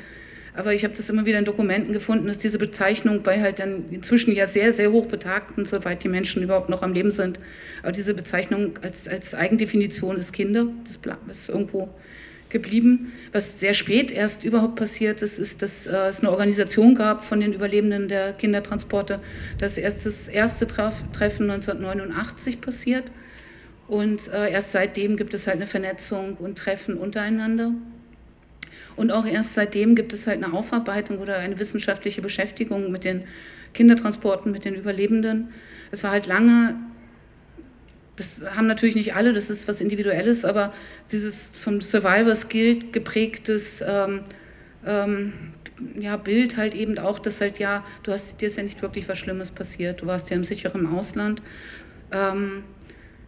Aber 0.53 0.73
ich 0.73 0.83
habe 0.83 0.93
das 0.93 1.09
immer 1.09 1.25
wieder 1.25 1.39
in 1.39 1.45
Dokumenten 1.45 1.93
gefunden, 1.93 2.27
dass 2.27 2.37
diese 2.37 2.59
Bezeichnung 2.59 3.23
bei 3.23 3.39
halt 3.39 3.59
dann 3.59 3.85
inzwischen 3.91 4.35
ja 4.35 4.47
sehr, 4.47 4.71
sehr 4.71 4.91
hoch 4.91 5.05
betagten, 5.05 5.65
soweit 5.65 6.03
die 6.03 6.09
Menschen 6.09 6.43
überhaupt 6.43 6.69
noch 6.69 6.81
am 6.81 6.93
Leben 6.93 7.11
sind, 7.11 7.39
aber 7.83 7.91
diese 7.91 8.13
Bezeichnung 8.13 8.77
als, 8.81 9.07
als 9.07 9.33
Eigendefinition 9.33 10.17
ist 10.17 10.33
Kinder, 10.33 10.67
das 10.83 11.37
ist 11.37 11.49
irgendwo 11.49 11.89
geblieben. 12.49 13.13
Was 13.31 13.59
sehr 13.59 13.73
spät 13.73 14.11
erst 14.11 14.43
überhaupt 14.43 14.75
passiert 14.75 15.21
ist, 15.21 15.39
ist, 15.39 15.61
dass 15.61 15.87
äh, 15.87 15.95
es 16.07 16.19
eine 16.19 16.31
Organisation 16.31 16.95
gab 16.95 17.23
von 17.23 17.39
den 17.39 17.53
Überlebenden 17.53 18.09
der 18.09 18.33
Kindertransporte. 18.33 19.19
Das 19.57 19.77
erst 19.77 20.05
das 20.05 20.27
erste 20.27 20.67
Treffen 20.67 21.49
1989 21.49 22.59
passiert 22.59 23.05
und 23.87 24.27
äh, 24.33 24.51
erst 24.51 24.73
seitdem 24.73 25.17
gibt 25.17 25.33
es 25.33 25.47
halt 25.47 25.57
eine 25.57 25.67
Vernetzung 25.67 26.35
und 26.35 26.57
Treffen 26.57 26.97
untereinander. 26.97 27.73
Und 29.01 29.11
auch 29.11 29.25
erst 29.25 29.55
seitdem 29.55 29.95
gibt 29.95 30.13
es 30.13 30.27
halt 30.27 30.43
eine 30.43 30.53
Aufarbeitung 30.53 31.17
oder 31.17 31.37
eine 31.37 31.57
wissenschaftliche 31.57 32.21
Beschäftigung 32.21 32.91
mit 32.91 33.03
den 33.03 33.23
Kindertransporten, 33.73 34.51
mit 34.51 34.63
den 34.63 34.75
Überlebenden. 34.75 35.49
Es 35.89 36.03
war 36.03 36.11
halt 36.11 36.27
lange, 36.27 36.75
das 38.15 38.43
haben 38.55 38.67
natürlich 38.67 38.93
nicht 38.93 39.15
alle, 39.15 39.33
das 39.33 39.49
ist 39.49 39.67
was 39.67 39.81
Individuelles, 39.81 40.45
aber 40.45 40.71
dieses 41.11 41.49
vom 41.49 41.81
Survivors 41.81 42.47
Guild 42.47 42.93
geprägtes 42.93 43.83
ähm, 43.83 44.21
ähm, 44.85 45.33
ja, 45.99 46.15
Bild 46.15 46.57
halt 46.57 46.75
eben 46.75 46.99
auch, 46.99 47.17
dass 47.17 47.41
halt 47.41 47.57
ja, 47.57 47.83
du 48.03 48.11
hast 48.11 48.39
dir 48.39 48.45
ist 48.45 48.57
ja 48.57 48.61
nicht 48.61 48.83
wirklich 48.83 49.09
was 49.09 49.17
Schlimmes 49.17 49.49
passiert, 49.49 50.03
du 50.03 50.05
warst 50.05 50.29
ja 50.29 50.35
im 50.35 50.43
sicheren 50.43 50.85
Ausland. 50.85 51.41
Ähm, 52.11 52.63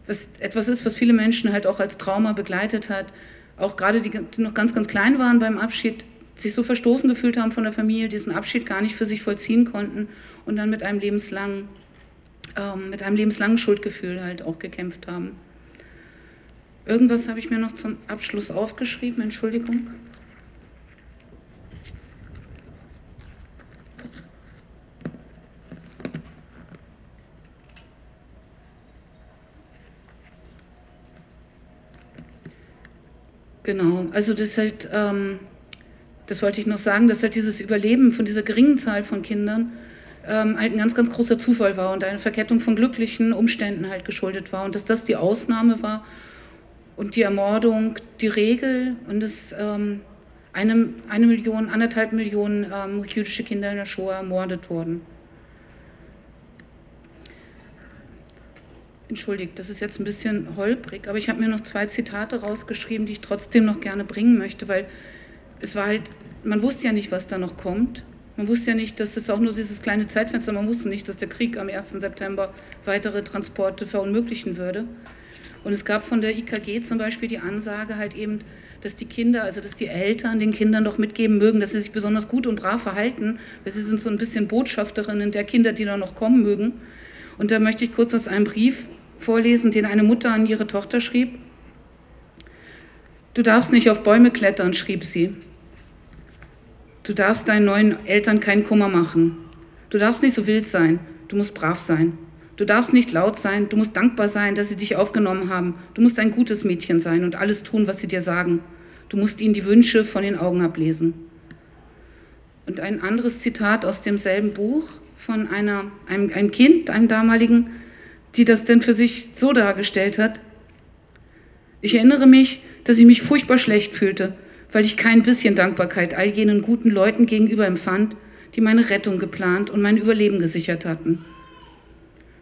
was 0.06 0.38
etwas 0.38 0.68
ist, 0.68 0.86
was 0.86 0.94
viele 0.94 1.14
Menschen 1.14 1.52
halt 1.52 1.66
auch 1.66 1.80
als 1.80 1.98
Trauma 1.98 2.32
begleitet 2.32 2.90
hat 2.90 3.06
auch 3.56 3.76
gerade 3.76 4.00
die, 4.00 4.10
die 4.10 4.42
noch 4.42 4.54
ganz, 4.54 4.74
ganz 4.74 4.88
klein 4.88 5.18
waren 5.18 5.38
beim 5.38 5.58
Abschied, 5.58 6.06
sich 6.34 6.54
so 6.54 6.62
verstoßen 6.62 7.08
gefühlt 7.08 7.36
haben 7.36 7.52
von 7.52 7.62
der 7.62 7.72
Familie, 7.72 8.08
diesen 8.08 8.32
Abschied 8.32 8.66
gar 8.66 8.82
nicht 8.82 8.96
für 8.96 9.06
sich 9.06 9.22
vollziehen 9.22 9.64
konnten 9.64 10.08
und 10.46 10.56
dann 10.56 10.70
mit 10.70 10.82
einem 10.82 10.98
lebenslangen, 10.98 11.68
ähm, 12.56 12.90
mit 12.90 13.02
einem 13.02 13.16
lebenslangen 13.16 13.58
Schuldgefühl 13.58 14.22
halt 14.22 14.42
auch 14.42 14.58
gekämpft 14.58 15.06
haben. 15.06 15.32
Irgendwas 16.86 17.28
habe 17.28 17.38
ich 17.38 17.50
mir 17.50 17.58
noch 17.58 17.72
zum 17.72 17.96
Abschluss 18.08 18.50
aufgeschrieben, 18.50 19.22
Entschuldigung. 19.22 19.86
Genau, 33.64 34.06
also 34.12 34.34
das 34.34 34.58
halt, 34.58 34.88
ähm, 34.92 35.40
das 36.26 36.42
wollte 36.42 36.60
ich 36.60 36.66
noch 36.66 36.78
sagen, 36.78 37.08
dass 37.08 37.22
halt 37.22 37.34
dieses 37.34 37.60
Überleben 37.60 38.12
von 38.12 38.26
dieser 38.26 38.42
geringen 38.42 38.78
Zahl 38.78 39.02
von 39.02 39.22
Kindern 39.22 39.72
ähm, 40.26 40.58
halt 40.58 40.72
ein 40.72 40.78
ganz, 40.78 40.94
ganz 40.94 41.10
großer 41.10 41.38
Zufall 41.38 41.76
war 41.78 41.92
und 41.92 42.04
eine 42.04 42.18
Verkettung 42.18 42.60
von 42.60 42.76
glücklichen 42.76 43.32
Umständen 43.32 43.88
halt 43.88 44.04
geschuldet 44.04 44.52
war 44.52 44.66
und 44.66 44.74
dass 44.74 44.84
das 44.84 45.04
die 45.04 45.16
Ausnahme 45.16 45.82
war 45.82 46.04
und 46.96 47.16
die 47.16 47.22
Ermordung 47.22 47.96
die 48.20 48.28
Regel 48.28 48.96
und 49.08 49.22
dass 49.22 49.54
ähm, 49.58 50.02
eine, 50.52 50.90
eine 51.08 51.26
Million, 51.26 51.68
anderthalb 51.68 52.12
Millionen 52.12 52.66
ähm, 52.72 53.02
jüdische 53.04 53.44
Kinder 53.44 53.70
in 53.70 53.76
der 53.76 53.86
Shoah 53.86 54.14
ermordet 54.14 54.68
wurden. 54.68 55.00
Entschuldigt, 59.08 59.58
das 59.58 59.68
ist 59.68 59.80
jetzt 59.80 60.00
ein 60.00 60.04
bisschen 60.04 60.56
holprig, 60.56 61.08
aber 61.08 61.18
ich 61.18 61.28
habe 61.28 61.38
mir 61.38 61.48
noch 61.48 61.60
zwei 61.60 61.84
Zitate 61.86 62.40
rausgeschrieben, 62.40 63.06
die 63.06 63.12
ich 63.12 63.20
trotzdem 63.20 63.66
noch 63.66 63.80
gerne 63.80 64.02
bringen 64.04 64.38
möchte, 64.38 64.66
weil 64.66 64.86
es 65.60 65.76
war 65.76 65.86
halt, 65.86 66.10
man 66.42 66.62
wusste 66.62 66.86
ja 66.86 66.92
nicht, 66.92 67.12
was 67.12 67.26
da 67.26 67.36
noch 67.36 67.56
kommt. 67.56 68.02
Man 68.36 68.48
wusste 68.48 68.70
ja 68.70 68.76
nicht, 68.76 68.98
dass 68.98 69.16
es 69.16 69.30
auch 69.30 69.38
nur 69.38 69.52
dieses 69.52 69.82
kleine 69.82 70.06
Zeitfenster, 70.06 70.52
man 70.52 70.66
wusste 70.66 70.88
nicht, 70.88 71.08
dass 71.08 71.18
der 71.18 71.28
Krieg 71.28 71.58
am 71.58 71.68
1. 71.68 71.90
September 71.90 72.52
weitere 72.84 73.22
Transporte 73.22 73.86
verunmöglichen 73.86 74.56
würde. 74.56 74.86
Und 75.64 75.72
es 75.72 75.84
gab 75.84 76.02
von 76.02 76.20
der 76.20 76.36
IKG 76.36 76.82
zum 76.82 76.98
Beispiel 76.98 77.28
die 77.28 77.38
Ansage 77.38 77.96
halt 77.96 78.16
eben, 78.16 78.40
dass 78.80 78.96
die 78.96 79.06
Kinder, 79.06 79.44
also 79.44 79.60
dass 79.60 79.74
die 79.74 79.86
Eltern 79.86 80.40
den 80.40 80.52
Kindern 80.52 80.84
doch 80.84 80.98
mitgeben 80.98 81.38
mögen, 81.38 81.60
dass 81.60 81.72
sie 81.72 81.80
sich 81.80 81.92
besonders 81.92 82.28
gut 82.28 82.46
und 82.46 82.56
brav 82.56 82.82
verhalten, 82.82 83.38
weil 83.62 83.72
sie 83.72 83.82
sind 83.82 84.00
so 84.00 84.10
ein 84.10 84.18
bisschen 84.18 84.48
Botschafterinnen 84.48 85.30
der 85.30 85.44
Kinder, 85.44 85.72
die 85.72 85.84
da 85.84 85.96
noch 85.96 86.14
kommen 86.14 86.42
mögen. 86.42 86.72
Und 87.38 87.50
da 87.50 87.58
möchte 87.58 87.84
ich 87.84 87.92
kurz 87.92 88.14
aus 88.14 88.28
einem 88.28 88.44
Brief 88.44 88.88
vorlesen, 89.24 89.70
den 89.70 89.86
eine 89.86 90.02
Mutter 90.02 90.32
an 90.32 90.46
ihre 90.46 90.66
Tochter 90.66 91.00
schrieb. 91.00 91.38
Du 93.34 93.42
darfst 93.42 93.72
nicht 93.72 93.90
auf 93.90 94.02
Bäume 94.02 94.30
klettern, 94.30 94.74
schrieb 94.74 95.02
sie. 95.02 95.34
Du 97.02 97.12
darfst 97.12 97.48
deinen 97.48 97.64
neuen 97.64 98.06
Eltern 98.06 98.40
keinen 98.40 98.64
Kummer 98.64 98.88
machen. 98.88 99.36
Du 99.90 99.98
darfst 99.98 100.22
nicht 100.22 100.34
so 100.34 100.46
wild 100.46 100.66
sein, 100.66 101.00
du 101.28 101.36
musst 101.36 101.54
brav 101.54 101.78
sein. 101.78 102.16
Du 102.56 102.64
darfst 102.64 102.92
nicht 102.92 103.12
laut 103.12 103.38
sein, 103.38 103.68
du 103.68 103.76
musst 103.76 103.96
dankbar 103.96 104.28
sein, 104.28 104.54
dass 104.54 104.68
sie 104.68 104.76
dich 104.76 104.96
aufgenommen 104.96 105.50
haben. 105.50 105.74
Du 105.94 106.02
musst 106.02 106.18
ein 106.20 106.30
gutes 106.30 106.62
Mädchen 106.62 107.00
sein 107.00 107.24
und 107.24 107.34
alles 107.34 107.64
tun, 107.64 107.88
was 107.88 108.00
sie 108.00 108.06
dir 108.06 108.20
sagen. 108.20 108.60
Du 109.08 109.16
musst 109.16 109.40
ihnen 109.40 109.54
die 109.54 109.66
Wünsche 109.66 110.04
von 110.04 110.22
den 110.22 110.38
Augen 110.38 110.62
ablesen. 110.62 111.14
Und 112.66 112.80
ein 112.80 113.02
anderes 113.02 113.40
Zitat 113.40 113.84
aus 113.84 114.00
demselben 114.00 114.54
Buch 114.54 114.88
von 115.16 115.48
einer, 115.48 115.84
einem, 116.06 116.32
einem 116.32 116.50
Kind, 116.50 116.90
einem 116.90 117.08
damaligen, 117.08 117.70
die 118.36 118.44
das 118.44 118.64
denn 118.64 118.82
für 118.82 118.92
sich 118.92 119.30
so 119.32 119.52
dargestellt 119.52 120.18
hat. 120.18 120.40
Ich 121.80 121.94
erinnere 121.94 122.26
mich, 122.26 122.60
dass 122.84 122.98
ich 122.98 123.06
mich 123.06 123.22
furchtbar 123.22 123.58
schlecht 123.58 123.94
fühlte, 123.94 124.34
weil 124.72 124.84
ich 124.84 124.96
kein 124.96 125.22
bisschen 125.22 125.54
Dankbarkeit 125.54 126.14
all 126.14 126.28
jenen 126.28 126.62
guten 126.62 126.90
Leuten 126.90 127.26
gegenüber 127.26 127.66
empfand, 127.66 128.16
die 128.54 128.60
meine 128.60 128.90
Rettung 128.90 129.18
geplant 129.18 129.70
und 129.70 129.82
mein 129.82 129.96
Überleben 129.96 130.38
gesichert 130.38 130.84
hatten. 130.84 131.24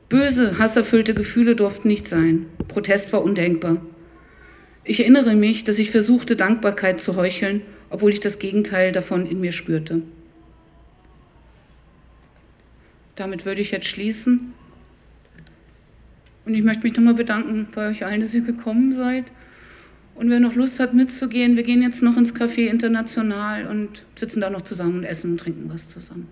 Böse, 0.08 0.58
hasserfüllte 0.58 1.14
Gefühle 1.14 1.56
durften 1.56 1.88
nicht 1.88 2.06
sein. 2.06 2.46
Protest 2.68 3.12
war 3.12 3.22
undenkbar. 3.22 3.80
Ich 4.84 5.00
erinnere 5.00 5.34
mich, 5.34 5.64
dass 5.64 5.78
ich 5.78 5.90
versuchte, 5.90 6.36
Dankbarkeit 6.36 7.00
zu 7.00 7.16
heucheln, 7.16 7.62
obwohl 7.88 8.10
ich 8.10 8.20
das 8.20 8.38
Gegenteil 8.38 8.92
davon 8.92 9.26
in 9.26 9.40
mir 9.40 9.52
spürte. 9.52 10.02
damit 13.22 13.44
würde 13.44 13.60
ich 13.60 13.70
jetzt 13.70 13.86
schließen. 13.86 14.52
Und 16.44 16.54
ich 16.54 16.62
möchte 16.62 16.82
mich 16.82 16.96
nochmal 16.96 17.14
bedanken 17.14 17.68
bei 17.74 17.90
euch 17.90 18.04
allen, 18.04 18.20
dass 18.20 18.34
ihr 18.34 18.42
gekommen 18.42 18.92
seid. 18.92 19.32
Und 20.14 20.28
wer 20.28 20.40
noch 20.40 20.54
Lust 20.54 20.80
hat 20.80 20.94
mitzugehen, 20.94 21.56
wir 21.56 21.62
gehen 21.62 21.82
jetzt 21.82 22.02
noch 22.02 22.16
ins 22.16 22.34
Café 22.34 22.68
International 22.68 23.66
und 23.66 24.04
sitzen 24.16 24.40
da 24.40 24.50
noch 24.50 24.62
zusammen 24.62 24.98
und 24.98 25.04
essen 25.04 25.32
und 25.32 25.38
trinken 25.38 25.70
was 25.72 25.88
zusammen. 25.88 26.28